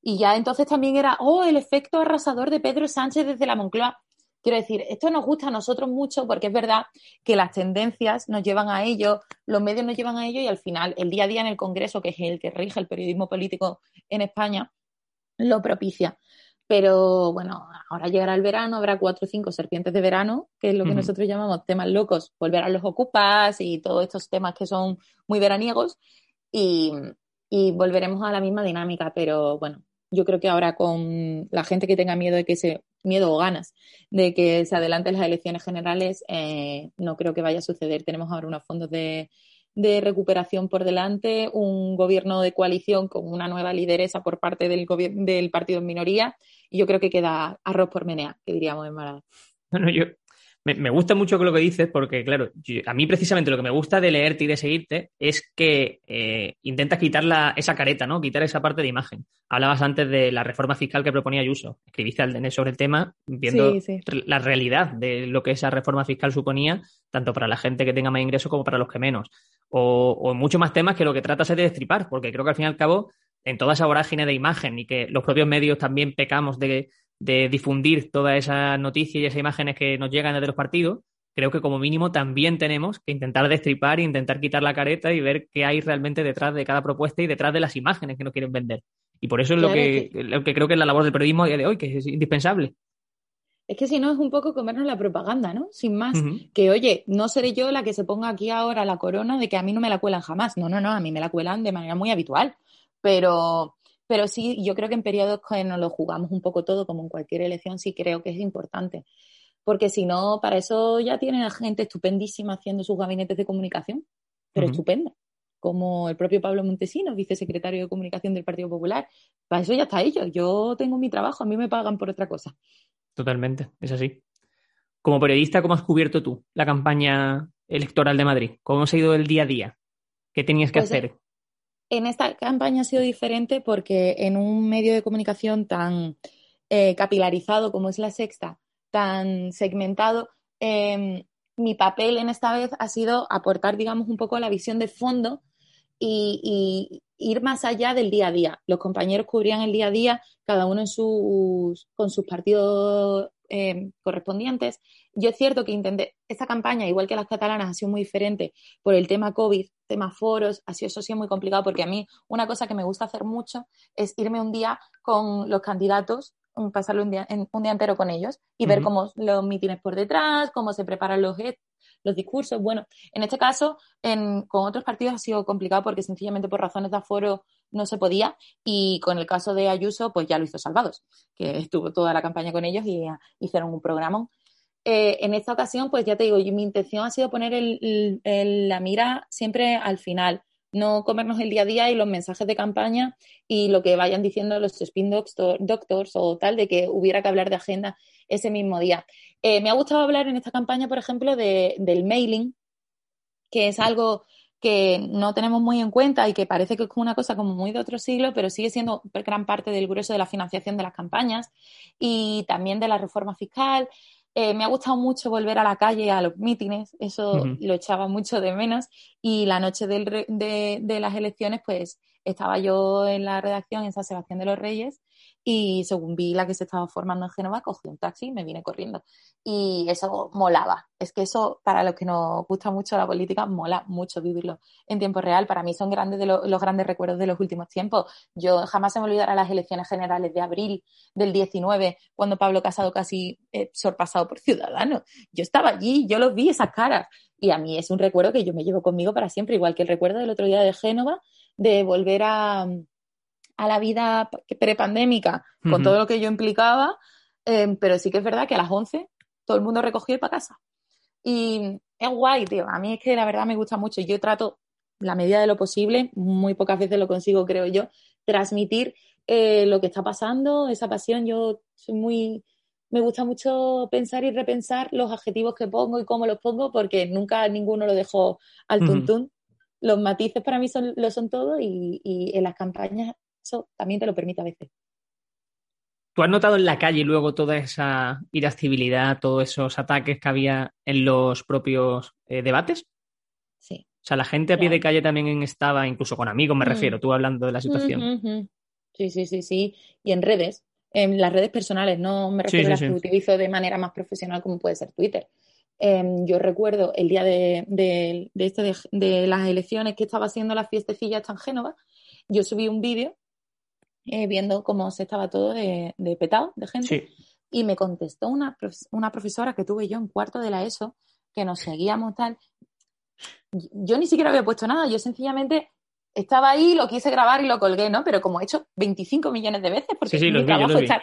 y 0.02 0.18
ya. 0.18 0.36
Entonces 0.36 0.66
también 0.66 0.96
era, 0.96 1.16
oh, 1.20 1.44
el 1.44 1.56
efecto 1.56 2.00
arrasador 2.00 2.50
de 2.50 2.60
Pedro 2.60 2.88
Sánchez 2.88 3.26
desde 3.26 3.46
la 3.46 3.56
Moncloa. 3.56 3.98
Quiero 4.42 4.56
decir, 4.56 4.82
esto 4.88 5.10
nos 5.10 5.26
gusta 5.26 5.48
a 5.48 5.50
nosotros 5.50 5.88
mucho 5.90 6.26
porque 6.26 6.46
es 6.46 6.52
verdad 6.52 6.84
que 7.24 7.36
las 7.36 7.52
tendencias 7.52 8.28
nos 8.28 8.42
llevan 8.42 8.70
a 8.70 8.84
ello, 8.84 9.20
los 9.46 9.60
medios 9.60 9.84
nos 9.84 9.96
llevan 9.96 10.16
a 10.16 10.26
ello 10.26 10.40
y 10.40 10.46
al 10.46 10.58
final 10.58 10.94
el 10.96 11.10
día 11.10 11.24
a 11.24 11.26
día 11.26 11.42
en 11.42 11.46
el 11.46 11.56
Congreso, 11.56 12.00
que 12.00 12.10
es 12.10 12.16
el 12.20 12.38
que 12.40 12.50
rige 12.50 12.80
el 12.80 12.88
periodismo 12.88 13.28
político 13.28 13.80
en 14.08 14.22
España, 14.22 14.72
lo 15.36 15.60
propicia. 15.60 16.18
Pero 16.70 17.32
bueno, 17.32 17.66
ahora 17.90 18.06
llegará 18.06 18.32
el 18.36 18.42
verano, 18.42 18.76
habrá 18.76 18.96
cuatro 18.96 19.26
o 19.26 19.28
cinco 19.28 19.50
serpientes 19.50 19.92
de 19.92 20.00
verano, 20.00 20.48
que 20.60 20.68
es 20.68 20.74
lo 20.76 20.84
que 20.84 20.94
nosotros 20.94 21.26
llamamos 21.26 21.66
temas 21.66 21.88
locos, 21.88 22.32
volverán 22.38 22.72
los 22.72 22.84
ocupas 22.84 23.60
y 23.60 23.80
todos 23.80 24.04
estos 24.04 24.28
temas 24.28 24.54
que 24.54 24.66
son 24.66 24.96
muy 25.26 25.40
veraniegos 25.40 25.98
y, 26.52 26.92
volveremos 27.72 28.22
a 28.22 28.30
la 28.30 28.40
misma 28.40 28.62
dinámica. 28.62 29.12
Pero 29.12 29.58
bueno, 29.58 29.82
yo 30.10 30.24
creo 30.24 30.40
que 30.40 30.48
ahora 30.48 30.74
con 30.74 31.48
la 31.50 31.64
gente 31.64 31.86
que 31.86 31.96
tenga 31.96 32.16
miedo 32.16 32.36
de 32.36 32.44
que 32.44 32.56
se, 32.56 32.82
miedo 33.02 33.32
o 33.32 33.38
ganas 33.38 33.74
de 34.10 34.34
que 34.34 34.64
se 34.66 34.76
adelanten 34.76 35.14
las 35.14 35.26
elecciones 35.26 35.62
generales, 35.62 36.24
eh, 36.28 36.90
no 36.96 37.16
creo 37.16 37.34
que 37.34 37.42
vaya 37.42 37.58
a 37.58 37.62
suceder. 37.62 38.02
Tenemos 38.02 38.30
ahora 38.32 38.48
unos 38.48 38.64
fondos 38.64 38.90
de 38.90 39.28
recuperación 40.00 40.68
por 40.68 40.84
delante, 40.84 41.48
un 41.52 41.96
gobierno 41.96 42.42
de 42.42 42.52
coalición 42.52 43.08
con 43.08 43.26
una 43.26 43.48
nueva 43.48 43.72
lideresa 43.72 44.22
por 44.22 44.40
parte 44.40 44.68
del, 44.68 44.86
del 44.86 45.50
partido 45.50 45.78
en 45.78 45.86
minoría, 45.86 46.36
y 46.68 46.78
yo 46.78 46.86
creo 46.86 47.00
que 47.00 47.10
queda 47.10 47.60
arroz 47.64 47.88
por 47.88 48.04
menea, 48.04 48.36
que 48.44 48.52
diríamos 48.52 48.86
en 48.86 48.94
Málaga. 48.94 49.22
Bueno, 49.70 49.90
yo 49.90 50.04
me, 50.64 50.90
gusta 50.90 51.14
mucho 51.14 51.38
lo 51.38 51.52
que 51.52 51.60
dices, 51.60 51.88
porque, 51.90 52.24
claro, 52.24 52.50
a 52.86 52.94
mí 52.94 53.06
precisamente 53.06 53.50
lo 53.50 53.56
que 53.56 53.62
me 53.62 53.70
gusta 53.70 54.00
de 54.00 54.10
leerte 54.10 54.44
y 54.44 54.46
de 54.46 54.56
seguirte 54.56 55.10
es 55.18 55.50
que 55.54 56.00
eh, 56.06 56.54
intentas 56.62 56.98
quitar 56.98 57.24
la, 57.24 57.54
esa 57.56 57.74
careta, 57.74 58.06
¿no? 58.06 58.20
Quitar 58.20 58.42
esa 58.42 58.60
parte 58.60 58.82
de 58.82 58.88
imagen. 58.88 59.24
Hablabas 59.48 59.82
antes 59.82 60.08
de 60.08 60.30
la 60.30 60.44
reforma 60.44 60.74
fiscal 60.74 61.02
que 61.02 61.12
proponía 61.12 61.40
Ayuso. 61.40 61.78
Escribiste 61.86 62.22
al 62.22 62.52
sobre 62.52 62.70
el 62.70 62.76
tema 62.76 63.14
viendo 63.26 63.74
la 64.26 64.38
realidad 64.38 64.92
de 64.92 65.26
lo 65.26 65.42
que 65.42 65.52
esa 65.52 65.70
reforma 65.70 66.04
fiscal 66.04 66.32
suponía, 66.32 66.82
tanto 67.10 67.32
para 67.32 67.48
la 67.48 67.56
gente 67.56 67.84
que 67.84 67.92
tenga 67.92 68.10
más 68.10 68.22
ingresos 68.22 68.50
como 68.50 68.64
para 68.64 68.78
los 68.78 68.88
que 68.88 68.98
menos 68.98 69.30
o, 69.70 70.12
o 70.20 70.34
muchos 70.34 70.58
más 70.58 70.72
temas 70.72 70.96
que 70.96 71.04
lo 71.04 71.14
que 71.14 71.22
trata 71.22 71.44
es 71.44 71.48
de 71.48 71.56
destripar, 71.56 72.08
porque 72.08 72.32
creo 72.32 72.44
que 72.44 72.50
al 72.50 72.56
fin 72.56 72.64
y 72.64 72.66
al 72.66 72.76
cabo, 72.76 73.10
en 73.44 73.56
toda 73.56 73.72
esa 73.72 73.86
vorágine 73.86 74.26
de 74.26 74.34
imagen 74.34 74.78
y 74.78 74.86
que 74.86 75.06
los 75.08 75.24
propios 75.24 75.46
medios 75.46 75.78
también 75.78 76.14
pecamos 76.14 76.58
de, 76.58 76.90
difundir 77.20 78.10
toda 78.10 78.36
esa 78.36 78.78
noticia 78.78 79.20
y 79.20 79.26
esas 79.26 79.38
imágenes 79.38 79.76
que 79.76 79.98
nos 79.98 80.10
llegan 80.10 80.34
desde 80.34 80.46
los 80.46 80.56
partidos, 80.56 81.00
creo 81.36 81.50
que 81.50 81.60
como 81.60 81.78
mínimo 81.78 82.10
también 82.10 82.58
tenemos 82.58 82.98
que 82.98 83.12
intentar 83.12 83.48
destripar 83.48 84.00
e 84.00 84.04
intentar 84.04 84.40
quitar 84.40 84.62
la 84.62 84.74
careta 84.74 85.12
y 85.12 85.20
ver 85.20 85.48
qué 85.52 85.64
hay 85.64 85.80
realmente 85.80 86.24
detrás 86.24 86.54
de 86.54 86.64
cada 86.64 86.82
propuesta 86.82 87.22
y 87.22 87.26
detrás 87.26 87.52
de 87.52 87.60
las 87.60 87.76
imágenes 87.76 88.16
que 88.16 88.24
nos 88.24 88.32
quieren 88.32 88.52
vender. 88.52 88.82
Y 89.20 89.28
por 89.28 89.40
eso 89.40 89.54
es 89.54 89.60
lo, 89.60 89.72
que, 89.72 90.10
lo 90.12 90.42
que 90.42 90.54
creo 90.54 90.66
que 90.66 90.74
es 90.74 90.78
la 90.78 90.86
labor 90.86 91.04
del 91.04 91.12
periodismo 91.12 91.44
a 91.44 91.46
día 91.46 91.58
de 91.58 91.66
hoy, 91.66 91.76
que 91.76 91.98
es 91.98 92.06
indispensable. 92.06 92.74
Es 93.68 93.76
que 93.76 93.86
si 93.86 94.00
no 94.00 94.10
es 94.10 94.18
un 94.18 94.30
poco 94.30 94.52
comernos 94.52 94.84
la 94.84 94.98
propaganda, 94.98 95.54
¿no? 95.54 95.68
Sin 95.70 95.94
más. 95.94 96.18
Que 96.52 96.70
oye, 96.70 97.04
no 97.06 97.28
seré 97.28 97.52
yo 97.52 97.70
la 97.70 97.84
que 97.84 97.92
se 97.92 98.02
ponga 98.02 98.28
aquí 98.28 98.50
ahora 98.50 98.84
la 98.84 98.96
corona 98.96 99.38
de 99.38 99.48
que 99.48 99.56
a 99.56 99.62
mí 99.62 99.72
no 99.72 99.80
me 99.80 99.88
la 99.88 99.98
cuelan 99.98 100.22
jamás. 100.22 100.56
No, 100.56 100.68
no, 100.68 100.80
no, 100.80 100.90
a 100.90 100.98
mí 100.98 101.12
me 101.12 101.20
la 101.20 101.28
cuelan 101.28 101.62
de 101.62 101.70
manera 101.70 101.94
muy 101.94 102.10
habitual. 102.10 102.56
Pero, 103.00 103.76
pero 104.10 104.26
sí, 104.26 104.60
yo 104.64 104.74
creo 104.74 104.88
que 104.88 104.96
en 104.96 105.04
periodos 105.04 105.40
que 105.48 105.62
nos 105.62 105.78
lo 105.78 105.88
jugamos 105.88 106.32
un 106.32 106.40
poco 106.42 106.64
todo, 106.64 106.84
como 106.84 107.04
en 107.04 107.08
cualquier 107.08 107.42
elección, 107.42 107.78
sí 107.78 107.94
creo 107.94 108.24
que 108.24 108.30
es 108.30 108.38
importante. 108.38 109.04
Porque 109.62 109.88
si 109.88 110.04
no, 110.04 110.40
para 110.42 110.56
eso 110.56 110.98
ya 110.98 111.16
tienen 111.20 111.42
a 111.42 111.50
gente 111.50 111.82
estupendísima 111.82 112.54
haciendo 112.54 112.82
sus 112.82 112.98
gabinetes 112.98 113.36
de 113.36 113.44
comunicación, 113.44 114.04
pero 114.52 114.66
estupenda. 114.66 115.12
Como 115.60 116.08
el 116.08 116.16
propio 116.16 116.40
Pablo 116.40 116.64
Montesinos, 116.64 117.14
vicesecretario 117.14 117.82
de 117.82 117.88
comunicación 117.88 118.34
del 118.34 118.42
Partido 118.42 118.68
Popular. 118.68 119.06
Para 119.46 119.62
eso 119.62 119.74
ya 119.74 119.84
está 119.84 120.02
ellos. 120.02 120.28
Yo 120.32 120.74
tengo 120.76 120.98
mi 120.98 121.08
trabajo, 121.08 121.44
a 121.44 121.46
mí 121.46 121.56
me 121.56 121.68
pagan 121.68 121.96
por 121.96 122.10
otra 122.10 122.28
cosa. 122.28 122.56
Totalmente, 123.14 123.70
es 123.78 123.92
así. 123.92 124.24
Como 125.02 125.20
periodista, 125.20 125.62
¿cómo 125.62 125.74
has 125.74 125.82
cubierto 125.82 126.20
tú 126.20 126.42
la 126.54 126.66
campaña 126.66 127.48
electoral 127.68 128.16
de 128.16 128.24
Madrid? 128.24 128.50
¿Cómo 128.64 128.82
ha 128.82 128.96
ido 128.96 129.14
el 129.14 129.28
día 129.28 129.44
a 129.44 129.46
día? 129.46 129.78
¿Qué 130.32 130.42
tenías 130.42 130.72
que 130.72 130.80
pues, 130.80 130.90
hacer? 130.90 131.14
En 131.90 132.06
esta 132.06 132.36
campaña 132.36 132.82
ha 132.82 132.84
sido 132.84 133.02
diferente 133.02 133.60
porque 133.60 134.14
en 134.18 134.36
un 134.36 134.68
medio 134.68 134.94
de 134.94 135.02
comunicación 135.02 135.66
tan 135.66 136.16
eh, 136.70 136.94
capilarizado 136.94 137.72
como 137.72 137.88
es 137.88 137.98
la 137.98 138.12
sexta, 138.12 138.60
tan 138.92 139.52
segmentado, 139.52 140.28
em, 140.60 141.24
mi 141.56 141.74
papel 141.74 142.16
en 142.18 142.28
esta 142.28 142.56
vez 142.56 142.70
ha 142.78 142.88
sido 142.88 143.26
aportar, 143.28 143.76
digamos, 143.76 144.08
un 144.08 144.16
poco 144.16 144.38
la 144.38 144.48
visión 144.48 144.78
de 144.78 144.86
fondo 144.86 145.42
y, 145.98 147.02
ir 147.22 147.42
más 147.42 147.66
allá 147.66 147.92
del 147.92 148.10
día 148.10 148.28
a 148.28 148.32
día. 148.32 148.62
Los 148.66 148.78
compañeros 148.78 149.26
cubrían 149.26 149.60
el 149.60 149.72
día 149.72 149.88
a 149.88 149.90
día, 149.90 150.22
cada 150.46 150.64
uno 150.64 150.84
con 151.94 152.10
sus 152.10 152.24
partidos 152.26 153.30
eh, 153.50 153.90
correspondientes. 154.02 154.80
Yo 155.12 155.30
es 155.30 155.36
cierto 155.36 155.64
que 155.64 155.72
intenté, 155.72 156.14
esta 156.28 156.46
campaña, 156.46 156.86
igual 156.86 157.06
que 157.06 157.16
las 157.16 157.26
catalanas, 157.26 157.68
ha 157.68 157.74
sido 157.74 157.90
muy 157.90 158.00
diferente 158.00 158.54
por 158.82 158.94
el 158.94 159.06
tema 159.06 159.34
COVID, 159.34 159.66
tema 159.86 160.10
foros, 160.10 160.62
ha 160.66 160.74
sido 160.74 160.86
eso 160.86 161.02
sí 161.02 161.14
muy 161.14 161.28
complicado 161.28 161.64
porque 161.64 161.82
a 161.82 161.86
mí 161.86 162.06
una 162.28 162.46
cosa 162.46 162.66
que 162.66 162.74
me 162.74 162.84
gusta 162.84 163.04
hacer 163.04 163.24
mucho 163.24 163.66
es 163.96 164.14
irme 164.16 164.40
un 164.40 164.52
día 164.52 164.78
con 165.02 165.50
los 165.50 165.60
candidatos 165.60 166.34
pasarlo 166.72 167.02
un 167.02 167.10
día, 167.10 167.26
un 167.52 167.62
día 167.62 167.72
entero 167.72 167.96
con 167.96 168.10
ellos 168.10 168.38
y 168.58 168.66
ver 168.66 168.82
cómo 168.82 169.10
los 169.16 169.44
mítines 169.44 169.80
por 169.80 169.94
detrás, 169.94 170.50
cómo 170.52 170.72
se 170.72 170.84
preparan 170.84 171.22
los, 171.22 171.36
los 172.04 172.14
discursos. 172.14 172.60
Bueno, 172.60 172.86
en 173.12 173.22
este 173.22 173.38
caso, 173.38 173.78
con 174.02 174.66
otros 174.66 174.84
partidos 174.84 175.14
ha 175.14 175.18
sido 175.18 175.44
complicado 175.44 175.82
porque 175.82 176.02
sencillamente 176.02 176.48
por 176.48 176.60
razones 176.60 176.90
de 176.90 176.98
aforo 176.98 177.44
no 177.70 177.86
se 177.86 177.98
podía 177.98 178.36
y 178.64 179.00
con 179.00 179.18
el 179.18 179.26
caso 179.26 179.54
de 179.54 179.68
Ayuso, 179.68 180.12
pues 180.12 180.26
ya 180.26 180.38
lo 180.38 180.44
hizo 180.44 180.58
Salvados, 180.58 181.04
que 181.34 181.58
estuvo 181.58 181.92
toda 181.92 182.12
la 182.12 182.22
campaña 182.22 182.52
con 182.52 182.64
ellos 182.64 182.84
y 182.86 183.04
hicieron 183.38 183.72
un 183.72 183.80
programa. 183.80 184.28
Eh, 184.84 185.18
en 185.20 185.34
esta 185.34 185.52
ocasión, 185.52 185.90
pues 185.90 186.04
ya 186.06 186.16
te 186.16 186.24
digo, 186.24 186.36
mi 186.38 186.62
intención 186.62 187.04
ha 187.04 187.10
sido 187.10 187.30
poner 187.30 187.52
la 188.22 188.80
mira 188.80 189.26
siempre 189.30 189.76
al 189.76 189.98
final 189.98 190.42
no 190.72 191.04
comernos 191.04 191.40
el 191.40 191.50
día 191.50 191.62
a 191.62 191.64
día 191.64 191.90
y 191.90 191.94
los 191.94 192.06
mensajes 192.06 192.46
de 192.46 192.56
campaña 192.56 193.16
y 193.48 193.68
lo 193.68 193.82
que 193.82 193.96
vayan 193.96 194.22
diciendo 194.22 194.60
los 194.60 194.80
spin 194.80 195.10
doctors 195.10 196.12
o 196.14 196.38
tal 196.38 196.56
de 196.56 196.68
que 196.68 196.88
hubiera 196.88 197.22
que 197.22 197.28
hablar 197.28 197.50
de 197.50 197.56
agenda 197.56 197.98
ese 198.28 198.50
mismo 198.50 198.78
día. 198.78 199.06
Eh, 199.42 199.60
me 199.60 199.70
ha 199.70 199.74
gustado 199.74 200.00
hablar 200.00 200.28
en 200.28 200.36
esta 200.36 200.50
campaña, 200.50 200.88
por 200.88 200.98
ejemplo, 200.98 201.34
del 201.36 202.04
mailing, 202.04 202.54
que 203.50 203.68
es 203.68 203.80
algo 203.80 204.24
que 204.60 204.98
no 205.10 205.32
tenemos 205.34 205.62
muy 205.62 205.80
en 205.80 205.90
cuenta 205.90 206.28
y 206.28 206.34
que 206.34 206.46
parece 206.46 206.76
que 206.76 206.84
es 206.84 206.88
una 206.94 207.14
cosa 207.14 207.34
como 207.34 207.54
muy 207.54 207.72
de 207.72 207.78
otro 207.78 207.98
siglo, 207.98 208.32
pero 208.34 208.50
sigue 208.50 208.70
siendo 208.70 209.02
gran 209.12 209.46
parte 209.46 209.70
del 209.70 209.88
grueso 209.88 210.12
de 210.12 210.18
la 210.18 210.26
financiación 210.26 210.76
de 210.76 210.82
las 210.82 210.92
campañas 210.92 211.50
y 211.98 212.44
también 212.46 212.78
de 212.78 212.88
la 212.88 212.98
reforma 212.98 213.34
fiscal. 213.34 213.88
Eh, 214.34 214.54
me 214.54 214.62
ha 214.62 214.68
gustado 214.68 214.96
mucho 214.96 215.30
volver 215.30 215.58
a 215.58 215.64
la 215.64 215.76
calle, 215.76 216.10
a 216.10 216.22
los 216.22 216.36
mítines, 216.36 216.96
eso 217.00 217.44
lo 217.58 217.74
echaba 217.74 218.06
mucho 218.06 218.40
de 218.40 218.52
menos. 218.52 218.86
Y 219.22 219.46
la 219.46 219.60
noche 219.60 219.86
de, 219.86 220.26
de, 220.28 221.00
las 221.00 221.14
elecciones, 221.14 221.62
pues 221.64 221.98
estaba 222.24 222.58
yo 222.58 223.06
en 223.08 223.24
la 223.24 223.40
redacción 223.40 223.84
en 223.84 223.92
San 223.92 224.04
Sebastián 224.04 224.38
de 224.38 224.44
los 224.46 224.58
Reyes 224.58 225.00
y 225.42 225.84
según 225.84 226.16
vi 226.16 226.34
la 226.34 226.46
que 226.46 226.54
se 226.54 226.64
estaba 226.64 226.86
formando 226.86 227.24
en 227.24 227.30
Génova, 227.30 227.62
cogí 227.62 227.88
un 227.88 227.96
taxi 227.96 228.26
y 228.26 228.32
me 228.32 228.44
vine 228.44 228.62
corriendo. 228.62 229.02
Y 229.42 229.86
eso 229.88 230.30
molaba. 230.34 230.86
Es 230.98 231.12
que 231.12 231.22
eso, 231.22 231.60
para 231.64 231.82
los 231.82 231.94
que 231.94 232.04
nos 232.04 232.46
gusta 232.46 232.70
mucho 232.70 232.96
la 232.98 233.06
política, 233.06 233.46
mola 233.46 233.84
mucho 233.86 234.20
vivirlo 234.20 234.60
en 234.86 234.98
tiempo 234.98 235.20
real. 235.22 235.46
Para 235.46 235.62
mí 235.62 235.72
son 235.72 235.88
grandes 235.90 236.18
de 236.18 236.26
los 236.26 236.60
grandes 236.60 236.86
recuerdos 236.86 237.18
de 237.18 237.26
los 237.26 237.40
últimos 237.40 237.68
tiempos. 237.68 238.04
Yo 238.34 238.66
jamás 238.66 238.92
se 238.92 239.00
me 239.00 239.06
olvidará 239.06 239.34
las 239.34 239.50
elecciones 239.50 239.88
generales 239.88 240.34
de 240.34 240.40
abril 240.42 240.84
del 241.14 241.32
19, 241.32 241.96
cuando 242.14 242.36
Pablo 242.36 242.62
Casado 242.62 242.92
casi 242.92 243.38
eh, 243.52 243.70
sorpasado 243.72 244.28
por 244.28 244.40
Ciudadanos. 244.40 245.02
Yo 245.32 245.42
estaba 245.42 245.70
allí, 245.70 246.06
yo 246.06 246.18
los 246.18 246.34
vi, 246.34 246.50
esas 246.50 246.70
caras. 246.72 247.06
Y 247.38 247.50
a 247.50 247.58
mí 247.58 247.78
es 247.78 247.90
un 247.90 247.98
recuerdo 247.98 248.32
que 248.32 248.44
yo 248.44 248.52
me 248.52 248.64
llevo 248.64 248.82
conmigo 248.82 249.14
para 249.14 249.30
siempre, 249.30 249.54
igual 249.54 249.74
que 249.74 249.82
el 249.82 249.88
recuerdo 249.88 250.18
del 250.18 250.28
otro 250.28 250.44
día 250.44 250.60
de 250.60 250.74
Génova, 250.74 251.22
de 251.60 251.82
volver 251.82 252.22
a, 252.22 252.62
a 252.62 253.68
la 253.68 253.78
vida 253.78 254.30
prepandémica 254.58 255.44
con 255.62 255.82
todo 255.82 255.98
lo 255.98 256.06
que 256.06 256.18
yo 256.18 256.26
implicaba, 256.26 256.96
em, 257.44 257.76
pero 257.76 257.98
sí 257.98 258.10
que 258.10 258.16
es 258.16 258.24
verdad 258.24 258.48
que 258.48 258.54
a 258.54 258.58
las 258.58 258.70
11 258.70 259.10
todo 259.44 259.58
el 259.58 259.62
mundo 259.62 259.82
recogió 259.82 260.14
y 260.14 260.18
para 260.18 260.30
casa. 260.30 260.58
Y 261.22 261.78
es 261.98 262.08
guay, 262.08 262.46
tío. 262.46 262.66
A 262.66 262.78
mí 262.78 262.94
es 262.94 263.00
que 263.00 263.14
la 263.14 263.26
verdad 263.26 263.44
me 263.44 263.56
gusta 263.56 263.76
mucho. 263.76 264.00
Yo 264.00 264.18
trato, 264.18 264.58
la 265.00 265.14
medida 265.14 265.38
de 265.38 265.46
lo 265.46 265.58
posible, 265.58 266.10
muy 266.14 266.54
pocas 266.54 266.78
veces 266.78 266.98
lo 266.98 267.06
consigo, 267.06 267.44
creo 267.44 267.66
yo, 267.66 267.90
transmitir 268.24 268.94
eh, 269.26 269.66
lo 269.66 269.82
que 269.82 269.88
está 269.88 270.02
pasando, 270.02 270.68
esa 270.68 270.88
pasión. 270.88 271.26
Yo 271.26 271.60
soy 271.74 271.94
muy. 271.94 272.42
Me 272.88 273.02
gusta 273.02 273.26
mucho 273.26 273.88
pensar 273.90 274.24
y 274.24 274.30
repensar 274.30 274.88
los 274.92 275.12
adjetivos 275.12 275.54
que 275.54 275.68
pongo 275.68 276.00
y 276.00 276.06
cómo 276.06 276.24
los 276.26 276.38
pongo, 276.38 276.72
porque 276.72 277.04
nunca 277.04 277.46
ninguno 277.48 277.84
lo 277.84 277.94
dejo 277.94 278.38
al 278.68 278.80
tuntún. 278.80 279.30
Los 279.80 279.98
matices 279.98 280.42
para 280.42 280.58
mí 280.58 280.68
son, 280.68 280.92
lo 280.96 281.10
son 281.10 281.30
todo 281.30 281.58
y 281.58 282.00
en 282.34 282.44
las 282.44 282.54
campañas 282.54 283.14
eso 283.42 283.68
también 283.76 284.00
te 284.00 284.06
lo 284.06 284.14
permite 284.14 284.40
a 284.40 284.44
veces. 284.44 284.70
¿Tú 286.12 286.22
has 286.22 286.28
notado 286.28 286.56
en 286.56 286.64
la 286.64 286.78
calle 286.78 287.04
luego 287.04 287.34
toda 287.34 287.56
esa 287.56 288.20
irascibilidad, 288.32 289.20
todos 289.20 289.48
esos 289.48 289.78
ataques 289.78 290.18
que 290.18 290.28
había 290.28 290.74
en 290.84 291.04
los 291.04 291.44
propios 291.44 292.14
eh, 292.26 292.42
debates? 292.42 292.86
Sí. 293.58 293.86
O 293.88 294.04
sea, 294.04 294.16
la 294.16 294.24
gente 294.24 294.52
a 294.52 294.58
pie 294.58 294.70
de 294.70 294.80
calle 294.80 295.02
también 295.02 295.42
estaba, 295.42 295.86
incluso 295.86 296.16
con 296.16 296.28
amigos 296.28 296.56
me 296.56 296.64
mm. 296.64 296.68
refiero, 296.68 297.00
tú 297.00 297.12
hablando 297.12 297.46
de 297.46 297.52
la 297.52 297.60
situación. 297.60 298.48
Sí, 298.92 299.10
sí, 299.10 299.26
sí, 299.26 299.42
sí. 299.42 299.76
Y 300.02 300.12
en 300.12 300.22
redes, 300.22 300.64
en 300.92 301.20
las 301.20 301.32
redes 301.32 301.50
personales, 301.50 301.98
no 301.98 302.30
me 302.30 302.42
refiero 302.42 302.66
a 302.66 302.70
las 302.70 302.80
que 302.80 302.90
utilizo 302.90 303.38
de 303.38 303.48
manera 303.48 303.78
más 303.78 303.92
profesional 303.92 304.42
como 304.42 304.58
puede 304.58 304.74
ser 304.74 304.90
Twitter. 304.92 305.28
Em, 305.82 306.26
yo 306.26 306.38
recuerdo 306.38 306.92
el 306.94 307.08
día 307.08 307.24
de, 307.24 307.64
de, 307.66 308.30
de, 308.34 308.76
de, 308.92 309.26
las 309.26 309.48
elecciones 309.48 309.96
que 309.96 310.04
estaba 310.04 310.26
haciendo 310.26 310.54
la 310.54 310.66
fiestecilla 310.66 311.22
en 311.26 311.36
Génova, 311.38 311.74
yo 312.28 312.44
subí 312.44 312.68
un 312.68 312.82
vídeo 312.82 313.16
eh, 314.04 314.26
viendo 314.26 314.62
cómo 314.62 314.90
se 314.90 315.04
estaba 315.04 315.30
todo 315.30 315.54
de, 315.54 315.94
petado, 316.18 316.52
de 316.56 316.66
gente. 316.66 317.08
Y 317.50 317.64
me 317.64 317.76
contestó 317.76 318.28
una, 318.28 318.58
una 318.90 319.10
profesora 319.10 319.54
que 319.54 319.64
tuve 319.64 319.88
yo 319.88 319.96
en 319.96 320.08
cuarto 320.08 320.38
de 320.38 320.50
la 320.50 320.64
ESO, 320.64 320.96
que 321.34 321.46
nos 321.46 321.60
seguíamos 321.60 322.14
tal. 322.14 322.36
Yo 323.50 323.96
ni 323.96 324.06
siquiera 324.06 324.28
había 324.28 324.44
puesto 324.44 324.66
nada, 324.66 324.86
yo 324.86 324.98
sencillamente 324.98 325.70
estaba 326.14 326.50
ahí, 326.50 326.74
lo 326.74 326.88
quise 326.88 327.10
grabar 327.10 327.42
y 327.42 327.48
lo 327.48 327.58
colgué, 327.58 327.88
¿no? 327.88 328.04
Pero 328.04 328.20
como 328.20 328.40
he 328.40 328.44
hecho 328.44 328.66
25 328.76 329.32
millones 329.32 329.62
de 329.62 329.70
veces, 329.70 329.96
porque 329.98 330.16
es, 330.18 330.22
mi 330.22 330.44
trabajo 330.44 330.78
estar, 330.78 331.02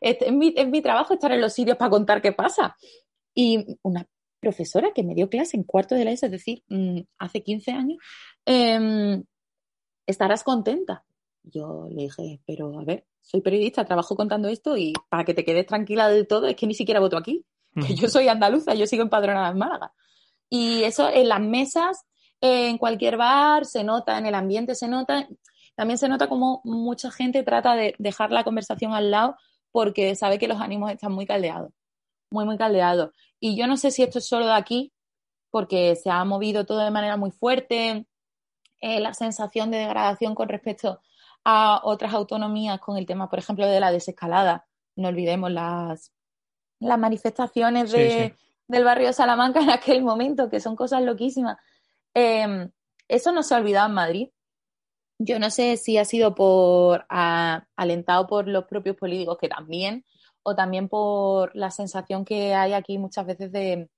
es, 0.00 0.32
mi, 0.32 0.52
es 0.56 0.68
mi 0.68 0.82
trabajo 0.82 1.14
estar 1.14 1.30
en 1.30 1.40
los 1.40 1.52
sitios 1.52 1.76
para 1.76 1.90
contar 1.90 2.20
qué 2.20 2.32
pasa. 2.32 2.76
Y 3.34 3.78
una 3.82 4.06
profesora 4.40 4.92
que 4.94 5.02
me 5.02 5.14
dio 5.14 5.28
clase 5.28 5.56
en 5.56 5.64
cuarto 5.64 5.94
de 5.94 6.04
la 6.04 6.12
ESO, 6.12 6.26
es 6.26 6.32
decir, 6.32 6.62
mm, 6.68 7.00
hace 7.18 7.42
15 7.42 7.72
años, 7.72 7.98
em, 8.46 9.22
estarás 10.06 10.42
contenta. 10.42 11.04
Yo 11.42 11.86
le 11.90 12.04
dije, 12.04 12.40
pero 12.46 12.78
a 12.78 12.84
ver, 12.84 13.06
soy 13.22 13.40
periodista, 13.40 13.84
trabajo 13.84 14.16
contando 14.16 14.48
esto 14.48 14.76
y 14.76 14.92
para 15.08 15.24
que 15.24 15.34
te 15.34 15.44
quedes 15.44 15.66
tranquila 15.66 16.08
del 16.08 16.26
todo 16.26 16.46
es 16.46 16.56
que 16.56 16.66
ni 16.66 16.74
siquiera 16.74 17.00
voto 17.00 17.16
aquí, 17.16 17.44
que 17.86 17.94
yo 17.94 18.08
soy 18.08 18.28
andaluza, 18.28 18.74
yo 18.74 18.86
sigo 18.86 19.02
empadronada 19.02 19.50
en 19.50 19.58
Málaga. 19.58 19.92
Y 20.48 20.82
eso 20.82 21.08
en 21.08 21.28
las 21.28 21.40
mesas, 21.40 22.04
en 22.40 22.78
cualquier 22.78 23.16
bar, 23.16 23.64
se 23.66 23.84
nota, 23.84 24.18
en 24.18 24.26
el 24.26 24.34
ambiente 24.34 24.74
se 24.74 24.88
nota. 24.88 25.28
También 25.76 25.98
se 25.98 26.08
nota 26.08 26.28
como 26.28 26.60
mucha 26.64 27.10
gente 27.10 27.42
trata 27.42 27.74
de 27.74 27.94
dejar 27.98 28.32
la 28.32 28.44
conversación 28.44 28.92
al 28.92 29.10
lado 29.10 29.36
porque 29.70 30.14
sabe 30.16 30.38
que 30.38 30.48
los 30.48 30.60
ánimos 30.60 30.90
están 30.90 31.12
muy 31.12 31.26
caldeados, 31.26 31.72
muy, 32.30 32.44
muy 32.44 32.56
caldeados. 32.56 33.10
Y 33.38 33.56
yo 33.56 33.66
no 33.66 33.76
sé 33.76 33.90
si 33.90 34.02
esto 34.02 34.18
es 34.18 34.26
solo 34.26 34.46
de 34.46 34.52
aquí, 34.52 34.92
porque 35.50 35.96
se 35.96 36.10
ha 36.10 36.24
movido 36.24 36.64
todo 36.64 36.78
de 36.78 36.90
manera 36.90 37.16
muy 37.16 37.30
fuerte, 37.30 38.06
eh, 38.80 39.00
la 39.00 39.14
sensación 39.14 39.70
de 39.70 39.78
degradación 39.78 40.34
con 40.34 40.48
respecto 40.48 41.00
a 41.44 41.80
otras 41.84 42.14
autonomías 42.14 42.80
con 42.80 42.96
el 42.96 43.06
tema, 43.06 43.28
por 43.28 43.38
ejemplo, 43.38 43.66
de 43.66 43.80
la 43.80 43.92
desescalada. 43.92 44.66
No 44.96 45.08
olvidemos 45.08 45.50
las, 45.50 46.12
las 46.78 46.98
manifestaciones 46.98 47.92
de, 47.92 48.36
del 48.68 48.84
barrio 48.84 49.08
de 49.08 49.12
Salamanca 49.12 49.60
en 49.60 49.70
aquel 49.70 50.02
momento, 50.02 50.48
que 50.48 50.60
son 50.60 50.76
cosas 50.76 51.02
loquísimas. 51.02 51.58
Em, 52.14 52.70
eso 53.08 53.32
no 53.32 53.42
se 53.42 53.54
ha 53.54 53.58
olvidado 53.58 53.88
en 53.88 53.94
Madrid. 53.94 54.28
Yo 55.18 55.38
no 55.38 55.50
sé 55.50 55.76
si 55.76 55.98
ha 55.98 56.04
sido 56.04 56.34
por 56.34 57.04
alentado 57.08 58.26
por 58.26 58.48
los 58.48 58.64
propios 58.64 58.96
políticos, 58.96 59.36
que 59.38 59.48
también, 59.48 60.06
o 60.42 60.54
también 60.54 60.88
por 60.88 61.54
la 61.54 61.70
sensación 61.70 62.24
que 62.24 62.54
hay 62.54 62.72
aquí 62.72 62.98
muchas 62.98 63.26
veces 63.26 63.52
de, 63.52 63.88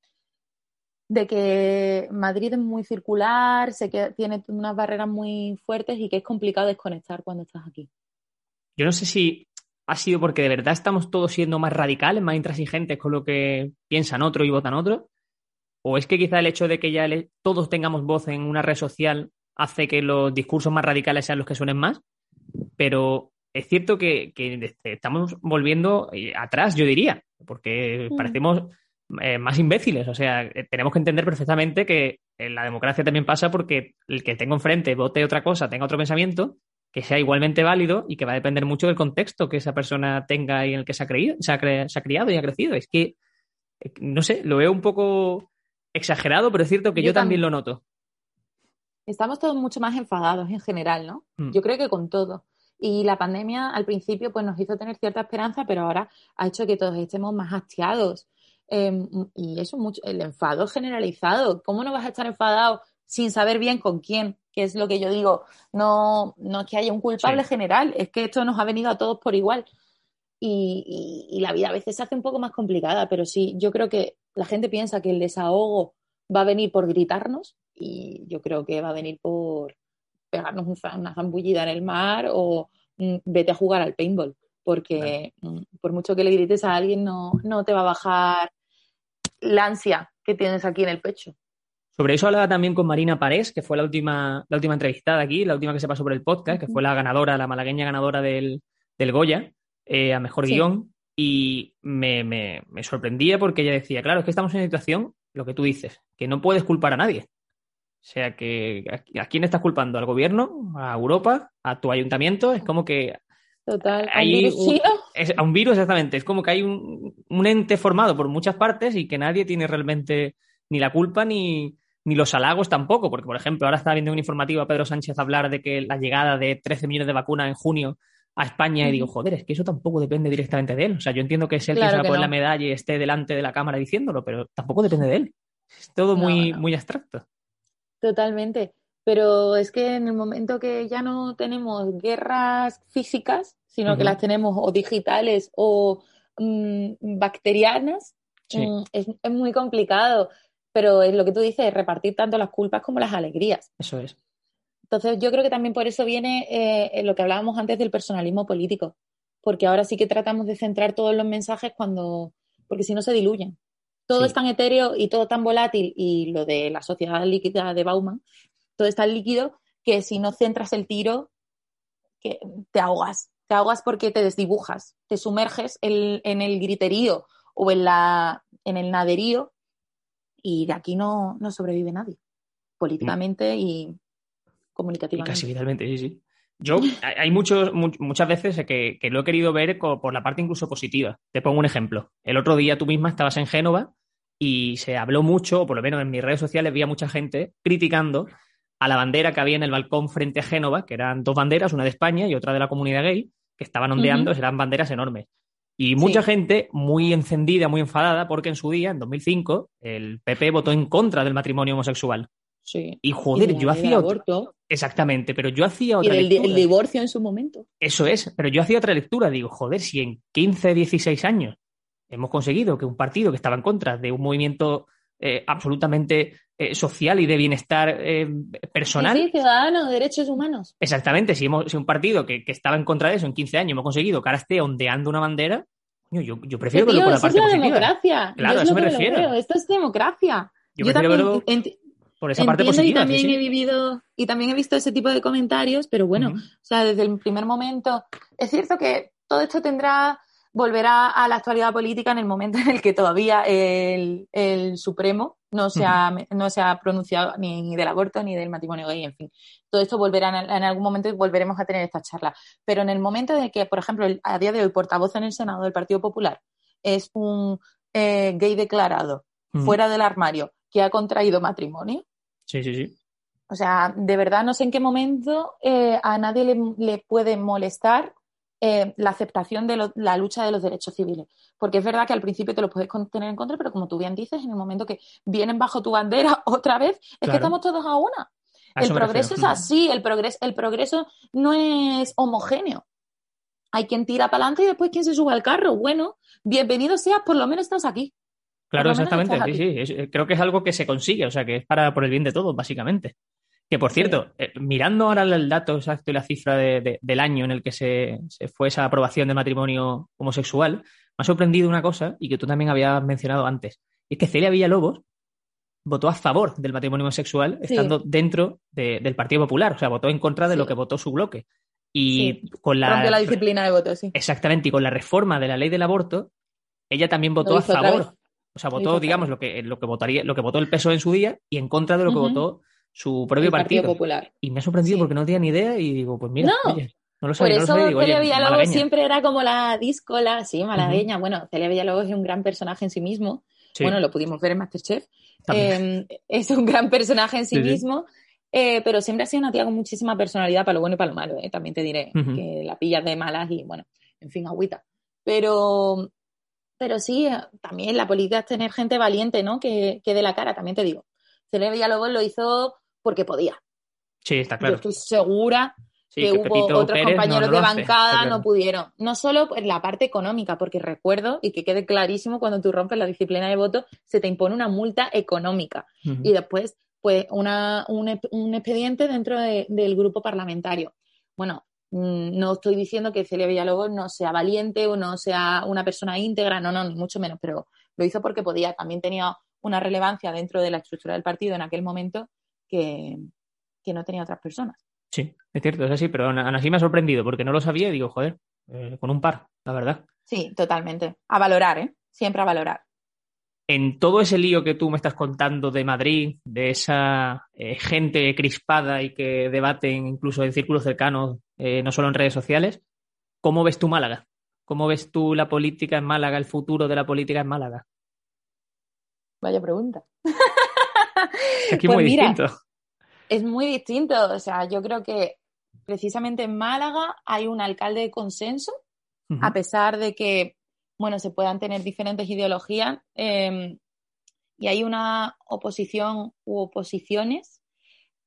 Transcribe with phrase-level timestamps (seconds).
[1.08, 6.18] de que Madrid es muy circular, sé que tiene unas barreras muy fuertes y que
[6.18, 7.88] es complicado desconectar cuando estás aquí.
[8.76, 9.46] Yo no sé si
[9.86, 13.72] ha sido porque de verdad estamos todos siendo más radicales, más intransigentes con lo que
[13.88, 15.02] piensan otros y votan otros,
[15.84, 17.06] o es que quizá el hecho de que ya
[17.42, 21.46] todos tengamos voz en una red social hace que los discursos más radicales sean los
[21.46, 22.00] que suenen más,
[22.76, 24.32] pero es cierto que,
[24.84, 28.16] estamos volviendo eh, atrás, yo diría, porque mm.
[28.16, 28.62] parecemos
[29.20, 30.08] eh, más imbéciles.
[30.08, 34.34] O sea, eh, tenemos que entender perfectamente que la democracia también pasa porque el que
[34.34, 36.56] tengo enfrente vote otra cosa, tenga otro pensamiento,
[36.92, 40.26] que sea igualmente válido y que va a depender mucho del contexto que esa persona
[40.26, 42.74] tenga y en el que se ha, creído, se ha, criado y ha crecido.
[42.74, 43.14] Es que,
[44.00, 45.50] no sé, lo veo un poco
[45.94, 47.82] exagerado, pero es cierto que yo, también lo noto
[49.06, 51.24] estamos todos mucho más enfadados en general, ¿no?
[51.36, 51.50] Mm.
[51.52, 52.44] Yo creo que con todo.
[52.84, 56.66] Y la pandemia al principio pues nos hizo tener cierta esperanza, pero ahora ha hecho
[56.66, 58.26] que todos estemos más hastiados.
[58.66, 61.62] Em, y eso, mucho, el enfado generalizado.
[61.62, 64.36] ¿Cómo no vas a estar enfadado sin saber bien con quién?
[64.52, 65.44] Que es lo que yo digo.
[65.72, 68.98] No, no es que haya un culpable general, es que esto nos ha venido a
[68.98, 69.64] todos por igual.
[70.40, 73.70] Y, y la vida a veces se hace un poco más complicada, pero sí, yo
[73.70, 75.94] creo que la gente piensa que el desahogo
[76.34, 79.76] va a venir por gritarnos y yo creo que va a venir por
[80.32, 85.58] pegarnos una zambullida en el mar o mm, vete a jugar al paintball, porque mm,
[85.80, 88.50] por mucho que le grites a alguien no, no te va a bajar
[89.40, 91.34] la ansia que tienes aquí en el pecho.
[91.94, 95.44] Sobre eso hablaba también con Marina Parés, que fue la última, la última entrevistada aquí,
[95.44, 98.22] la última que se pasó por el podcast, que fue la ganadora, la malagueña ganadora
[98.22, 98.62] del,
[98.96, 99.52] del Goya,
[99.84, 104.30] eh, a mejor guion, y me, me, me, sorprendía porque ella decía, claro, es que
[104.30, 107.26] estamos en una situación, lo que tú dices, que no puedes culpar a nadie.
[108.02, 108.84] O sea que,
[109.16, 109.96] ¿a quién estás culpando?
[109.96, 110.72] ¿Al gobierno?
[110.76, 111.52] ¿A Europa?
[111.62, 112.52] ¿A tu ayuntamiento?
[112.52, 113.16] Es como que.
[113.64, 114.10] Total.
[114.12, 114.80] Hay ¿A un virus?
[115.36, 116.16] a un virus, exactamente.
[116.16, 120.34] Es como que hay un, ente formado por muchas partes y que nadie tiene realmente
[120.68, 123.08] ni la culpa ni, ni los halagos tampoco.
[123.08, 125.96] Porque, por ejemplo, ahora estaba viendo un informativo a Pedro Sánchez hablar de que la
[125.96, 127.98] llegada de 13 millones de vacunas en junio
[128.34, 130.96] a España y digo, joder, es que eso tampoco depende directamente de él.
[130.96, 132.72] O sea, yo entiendo que es él quien se va a poner la medalla y
[132.72, 135.34] esté delante de la cámara diciéndolo, pero tampoco depende de él.
[135.68, 137.26] Es todo muy, muy abstracto.
[138.02, 138.74] Totalmente.
[139.04, 144.18] Pero es que en el momento que ya no tenemos guerras físicas, sino que las
[144.18, 146.02] tenemos o digitales o
[146.36, 148.14] mm, bacterianas,
[148.52, 150.28] mm, es, muy complicado.
[150.72, 153.72] Pero es lo que tú dices, repartir tanto las culpas como las alegrías.
[153.78, 154.16] Eso es.
[154.84, 158.46] Entonces, yo creo que también por eso viene eh, lo que hablábamos antes del personalismo
[158.46, 158.96] político.
[159.42, 162.32] Porque ahora sí que tratamos de centrar todos los mensajes cuando.
[162.68, 163.58] Porque si no se diluyen
[164.12, 167.82] todo es tan etéreo y todo tan volátil y lo de la sociedad líquida de
[167.82, 168.20] Bauman,
[168.76, 171.30] todo es tan líquido que si no centras el tiro,
[172.20, 172.38] que
[172.70, 173.30] te ahogas.
[173.46, 178.90] Te ahogas porque te desdibujas, te sumerges en, el griterío o en, la, en el
[178.90, 179.54] naderío
[180.42, 182.18] y de aquí no, no sobrevive nadie,
[182.76, 183.96] políticamente y
[184.74, 185.30] comunicativamente.
[185.30, 186.22] Y casi vitalmente, sí, sí.
[186.58, 190.68] Yo, hay muchos, muchas veces que, que, lo he querido ver por la parte incluso
[190.68, 191.18] positiva.
[191.32, 192.12] Te pongo un ejemplo.
[192.22, 193.94] El otro día tú misma estabas en Génova
[194.44, 197.52] y se habló mucho, o por lo menos en mis redes sociales había mucha gente
[197.62, 198.26] criticando
[198.80, 201.72] a la bandera que había en el balcón frente a Génova, que eran dos banderas,
[201.72, 205.26] una de España y otra de la comunidad gay, que estaban ondeando, eran banderas enormes.
[205.78, 210.50] Y mucha gente muy encendida, muy enfadada, porque en su día, en 2005, el PP
[210.50, 212.26] votó en contra del matrimonio homosexual.
[212.64, 212.98] Sí.
[213.00, 214.56] Y joder, yo hacía aborto.
[214.68, 217.66] Exactamente, pero yo hacía otra y el divorcio en su momento.
[217.78, 219.30] Eso es, pero yo hacía otra lectura.
[219.30, 221.54] Digo, joder, si en 15, 16 años
[222.12, 224.86] hemos conseguido que un partido que estaba en contra de un movimiento
[225.18, 228.28] eh, absolutamente eh, social y de bienestar eh,
[228.72, 229.16] personal.
[229.16, 230.76] Sí, ciudadano, derechos humanos.
[230.78, 233.72] Exactamente, si, hemos, si un partido que, estaba en contra de eso en 15 años
[233.72, 235.64] hemos conseguido que ahora esté ondeando una bandera,
[236.10, 237.64] yo, yo prefiero verlo por la parte es la positiva.
[237.64, 238.34] democracia.
[238.36, 239.32] Claro, a eso me refiero.
[239.32, 240.52] Esto es democracia.
[240.74, 241.42] Yo, prefiero verlo
[242.18, 242.88] por esa parte positiva.
[242.90, 246.64] Y también he vivido, y también he visto ese tipo de comentarios, pero bueno, o
[246.64, 248.04] sea, desde el primer momento,
[248.36, 250.20] es cierto que todo esto tendrá
[250.52, 254.28] volverá a la actualidad política en el momento en el que todavía el,
[254.76, 259.04] Supremo no se, ha, no se ha pronunciado ni del aborto ni del matrimonio gay,
[259.04, 259.30] en fin.
[259.70, 262.34] Todo esto volverá en, algún momento y volveremos a tener esta charla.
[262.64, 265.32] Pero en el momento de que, por ejemplo, a día de hoy, portavoz en el
[265.32, 266.40] Senado del Partido Popular
[266.82, 267.58] es un
[267.92, 269.24] eh, gay declarado
[269.64, 272.04] fuera del armario que ha contraído matrimonio.
[272.46, 272.98] Sí, sí, sí.
[273.48, 277.36] O sea, de verdad no sé en qué momento eh, a nadie le, le puede
[277.36, 278.14] molestar
[278.64, 281.26] eh, la aceptación de la lucha de los derechos civiles.
[281.58, 283.98] Porque es verdad que al principio te lo puedes tener en contra, pero como tú
[283.98, 287.60] bien dices, en el momento que vienen bajo tu bandera otra vez, es que estamos
[287.60, 288.30] todos a una.
[288.76, 292.86] el progreso es así, el progreso, el progreso no es homogéneo.
[293.72, 295.74] Hay quien tira para adelante y después quien se sube al carro.
[295.74, 298.14] Bueno, bienvenido seas, por lo menos estás aquí.
[298.68, 300.08] Claro, exactamente, sí, sí.
[300.08, 302.22] creo que es algo que se consigue, o sea, que es para por el bien
[302.22, 303.16] de todos, básicamente.
[303.72, 307.52] Que por cierto, eh, mirando ahora el dato exacto y la cifra del año en
[307.52, 308.20] el que se,
[308.54, 310.82] fue esa aprobación de matrimonio homosexual, me
[311.16, 313.80] ha sorprendido una cosa y que tú también habías mencionado antes.
[314.10, 315.00] Y es que Celia Villalobos
[315.86, 320.18] votó a favor del matrimonio homosexual estando dentro del Partido Popular, o sea, votó en
[320.18, 321.46] contra de lo que votó su bloque.
[321.94, 324.10] Y con la, la disciplina de voto, sí.
[324.12, 326.30] Exactamente, y con la reforma de la ley del aborto,
[326.90, 328.16] ella también votó a favor.
[328.54, 331.00] O sea, votó, digamos, lo que, lo que votaría, lo que votó el peso en
[331.00, 332.60] su día y en contra de lo que votó
[332.92, 333.82] su propio partido.
[333.84, 334.32] Popular.
[334.40, 336.76] Y me ha sorprendido porque no tenía ni idea y digo, pues mira, no.
[337.20, 341.18] no lo sabía, Por eso Celia Villalobos siempre era como la díscola, sí, malagueña.
[341.18, 343.42] Bueno, Celia Villalobos es un gran personaje en sí mismo.
[343.80, 345.06] Bueno, lo pudimos ver en Masterchef.
[345.52, 348.06] Eh, es un gran personaje en sí, mismo.
[348.54, 351.08] Eh, pero siempre ha sido una tía con muchísima personalidad para lo bueno y para
[351.08, 353.84] lo malo, eh, también te diré, que la pillas de malas y bueno,
[354.20, 354.84] en fin, agüita.
[355.24, 356.10] Pero,
[356.76, 357.30] pero sí,
[357.62, 359.58] también la política es tener gente valiente, ¿no?
[359.58, 361.06] Que, que de la cara, también te digo.
[361.50, 363.60] Celia Villalobos lo hizo porque podía.
[364.20, 364.74] Sí, está claro.
[364.74, 365.74] Yo estoy segura
[366.14, 368.92] que, hubo otros compañeros de bancada no pudieron.
[368.98, 372.98] No solo en la parte económica, porque recuerdo y que quede clarísimo cuando tú rompes
[372.98, 375.86] la disciplina de voto, se te impone una multa económica.
[376.04, 378.08] Y después pues una, un,
[378.54, 380.94] expediente dentro del grupo parlamentario.
[381.36, 385.84] Bueno, mm, no estoy diciendo que Celia Villalobos no sea valiente o no sea una
[385.84, 388.74] persona íntegra, no, no, ni mucho menos, pero lo hizo porque podía.
[388.74, 392.28] También tenía una relevancia dentro de la estructura del partido en aquel momento
[392.72, 394.76] que, no tenía otras personas.
[395.10, 397.88] Sí, es cierto, es así, pero aún así me ha sorprendido porque no lo sabía
[397.88, 400.04] y digo, joder, eh, con un par, la verdad.
[400.24, 401.16] Sí, totalmente.
[401.28, 401.94] A valorar, ¿eh?
[402.10, 402.82] Siempre a valorar
[403.68, 408.34] en todo ese lío que tú me estás contando de Madrid, de esa eh, gente
[408.34, 412.82] crispada y que debaten incluso en círculos cercanos, eh, no solo en redes sociales,
[413.40, 414.26] ¿cómo ves tú Málaga?
[414.64, 417.86] ¿Cómo ves tú la política en Málaga, el futuro de la política en Málaga?
[419.40, 420.04] Vaya pregunta.
[421.70, 422.46] Es que pues muy distinto.
[423.28, 424.32] Es muy distinto.
[424.32, 425.36] O sea, yo creo que
[425.84, 428.72] precisamente en Málaga hay un alcalde de consenso,
[429.40, 430.56] a pesar de que
[431.02, 433.78] bueno, se puedan tener diferentes ideologías em,
[434.56, 437.60] y hay una oposición u oposiciones,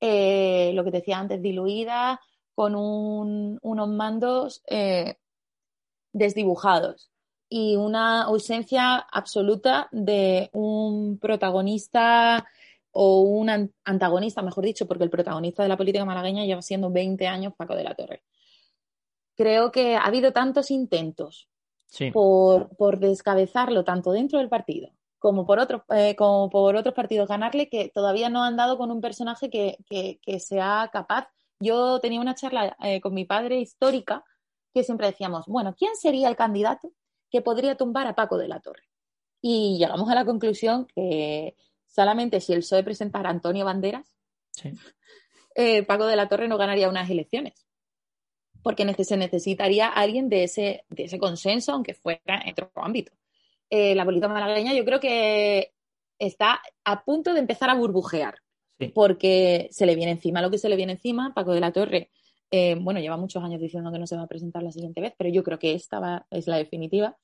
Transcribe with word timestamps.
eh, 0.02 0.72
lo 0.74 0.84
que 0.84 0.92
te 0.92 0.98
decía 0.98 1.20
antes, 1.20 1.42
diluida 1.42 2.20
con 2.54 2.76
unos 2.76 3.90
mandos 3.90 4.62
eh, 4.68 5.16
desdibujados 6.12 7.12
y 7.48 7.78
una 7.78 8.24
ausencia 8.24 8.98
absoluta 8.98 9.88
de 9.94 10.50
un 10.52 11.18
protagonista 11.18 12.46
o 12.98 13.20
un 13.20 13.70
antagonista, 13.84 14.42
mejor 14.42 14.64
dicho, 14.64 14.88
porque 14.88 15.04
el 15.04 15.10
protagonista 15.10 15.62
de 15.62 15.70
la 15.70 15.76
política 15.76 16.06
malagueña 16.06 16.46
lleva 16.46 16.62
siendo 16.62 16.90
20 16.90 17.28
años 17.28 17.54
Paco 17.58 17.76
de 17.76 17.84
la 17.84 17.94
Torre. 17.94 18.24
Creo 19.36 19.70
que 19.70 19.98
ha 19.98 20.06
habido 20.06 20.32
tantos 20.32 20.72
intentos 20.72 21.50
por, 22.14 23.00
descabezarlo 23.00 23.84
tanto 23.84 24.14
dentro 24.14 24.40
del 24.40 24.48
partido 24.48 24.92
como 25.20 25.46
por, 25.46 25.60
otros, 25.60 25.82
eh, 25.90 26.16
como 26.16 26.50
por 26.50 26.76
otros 26.78 26.94
partidos, 26.94 27.28
ganarle 27.28 27.68
que 27.68 27.90
todavía 27.94 28.30
no 28.30 28.44
han 28.44 28.56
dado 28.56 28.78
con 28.78 28.92
un 28.92 29.02
personaje 29.02 29.50
que, 29.50 30.40
sea 30.40 30.90
capaz. 30.94 31.28
Yo 31.60 32.00
tenía 32.00 32.22
una 32.22 32.36
charla 32.36 32.78
eh, 32.82 33.02
con 33.02 33.14
mi 33.14 33.26
padre 33.26 33.60
histórica 33.60 34.24
que 34.74 34.84
siempre 34.84 35.08
decíamos, 35.08 35.48
bueno, 35.48 35.76
¿quién 35.78 35.96
sería 35.96 36.30
el 36.30 36.36
candidato 36.38 36.94
que 37.30 37.42
podría 37.42 37.76
tumbar 37.76 38.08
a 38.08 38.16
Paco 38.16 38.38
de 38.38 38.48
la 38.48 38.62
Torre? 38.62 38.84
Y 39.42 39.78
llegamos 39.80 40.10
a 40.10 40.16
la 40.16 40.24
conclusión 40.24 40.86
que 40.96 41.56
solamente 41.96 42.42
si 42.42 42.54
el 42.54 42.60
PSOE 42.60 42.84
presentara 42.84 43.30
a 43.30 43.32
Antonio 43.32 43.64
Banderas, 43.64 44.14
eh, 45.56 45.84
Paco 45.84 46.06
de 46.06 46.16
la 46.16 46.28
Torre 46.28 46.48
no 46.48 46.58
ganaría 46.58 46.90
unas 46.90 47.10
elecciones 47.10 47.66
porque 48.66 49.04
se 49.04 49.16
necesitaría 49.16 49.88
alguien 49.88 50.28
de 50.28 50.46
ese, 50.46 50.86
de 50.90 51.04
ese 51.04 51.20
consenso, 51.20 51.72
aunque 51.72 51.94
fuera 51.94 52.42
en 52.44 52.52
otro 52.52 52.72
ámbito. 52.78 53.12
Eh, 53.70 53.94
la 53.94 54.04
política 54.04 54.28
malagueña 54.28 54.74
yo 54.74 54.84
creo 54.84 55.00
que 55.00 55.72
está 56.18 56.60
a 56.84 57.04
punto 57.04 57.36
de 57.36 57.42
empezar 57.42 57.70
a 57.70 57.76
burbujear, 57.76 58.40
porque 58.96 59.68
se 59.70 59.86
le 59.86 59.96
viene 59.96 60.14
encima 60.14 60.42
lo 60.42 60.50
que 60.50 60.58
se 60.58 60.68
le 60.68 60.78
viene 60.78 60.94
encima. 60.94 61.32
Paco 61.36 61.54
de 61.54 61.60
la 61.60 61.72
Torre, 61.72 62.10
eh, 62.50 62.76
bueno, 62.82 63.00
lleva 63.00 63.18
muchos 63.18 63.44
años 63.44 63.62
diciendo 63.62 63.92
que 63.92 64.00
no 64.00 64.08
se 64.08 64.16
va 64.16 64.24
a 64.24 64.28
presentar 64.28 64.64
la 64.64 64.72
siguiente 64.72 65.00
vez, 65.00 65.14
pero 65.16 65.30
yo 65.30 65.44
creo 65.44 65.60
que 65.60 65.76
esta 65.76 66.26
es 66.32 66.48
la 66.48 66.58
definitiva. 66.58 67.16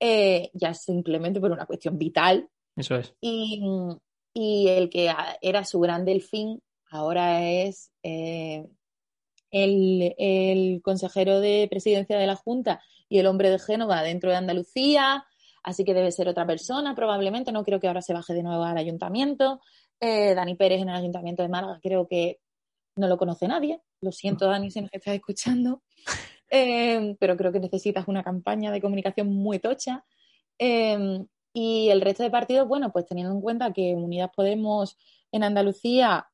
Eh, 0.00 0.50
ya 0.52 0.74
simplemente 0.74 1.38
por 1.38 1.52
una 1.52 1.66
cuestión 1.66 1.96
vital. 1.96 2.48
Eso 2.76 2.96
es. 2.96 3.14
Y, 3.20 3.62
y 4.32 4.68
el 4.68 4.90
que 4.90 5.12
era 5.40 5.64
su 5.64 5.80
gran 5.80 6.04
delfín 6.04 6.62
ahora 6.90 7.42
es 7.42 7.90
el, 9.50 10.80
consejero 10.82 11.40
de 11.40 11.66
presidencia 11.70 12.18
de 12.18 12.26
la 12.26 12.36
Junta 12.36 12.82
y 13.08 13.18
el 13.18 13.26
hombre 13.26 13.50
de 13.50 13.58
Génova 13.58 14.02
dentro 14.02 14.30
de 14.30 14.36
Andalucía, 14.36 15.24
así 15.62 15.84
que 15.84 15.94
debe 15.94 16.12
ser 16.12 16.28
otra 16.28 16.46
persona 16.46 16.94
probablemente, 16.94 17.52
no 17.52 17.64
creo 17.64 17.80
que 17.80 17.88
ahora 17.88 18.02
se 18.02 18.12
baje 18.12 18.34
de 18.34 18.42
nuevo 18.42 18.64
al 18.64 18.76
ayuntamiento. 18.76 19.60
Eh, 20.00 20.34
Dani 20.34 20.54
Pérez 20.56 20.82
en 20.82 20.90
el 20.90 20.96
ayuntamiento 20.96 21.42
de 21.42 21.48
Málaga 21.48 21.80
creo 21.82 22.06
que 22.06 22.40
no 22.96 23.08
lo 23.08 23.16
conoce 23.16 23.48
nadie, 23.48 23.80
lo 24.00 24.12
siento 24.12 24.46
Dani 24.46 24.70
si 24.70 24.80
nos 24.80 24.92
estás 24.92 25.14
escuchando, 25.14 25.82
eh, 26.50 27.16
pero 27.18 27.36
creo 27.36 27.52
que 27.52 27.60
necesitas 27.60 28.08
una 28.08 28.22
campaña 28.22 28.70
de 28.70 28.80
comunicación 28.80 29.28
muy 29.28 29.58
tocha. 29.58 30.04
Eh, 30.58 31.24
y 31.58 31.88
el 31.88 32.02
resto 32.02 32.22
de 32.22 32.28
partidos, 32.28 32.68
bueno, 32.68 32.92
pues 32.92 33.06
teniendo 33.06 33.32
en 33.32 33.40
cuenta 33.40 33.72
que 33.72 33.94
Unidas 33.94 34.30
Podemos 34.36 34.98
en 35.32 35.42
Andalucía 35.42 36.28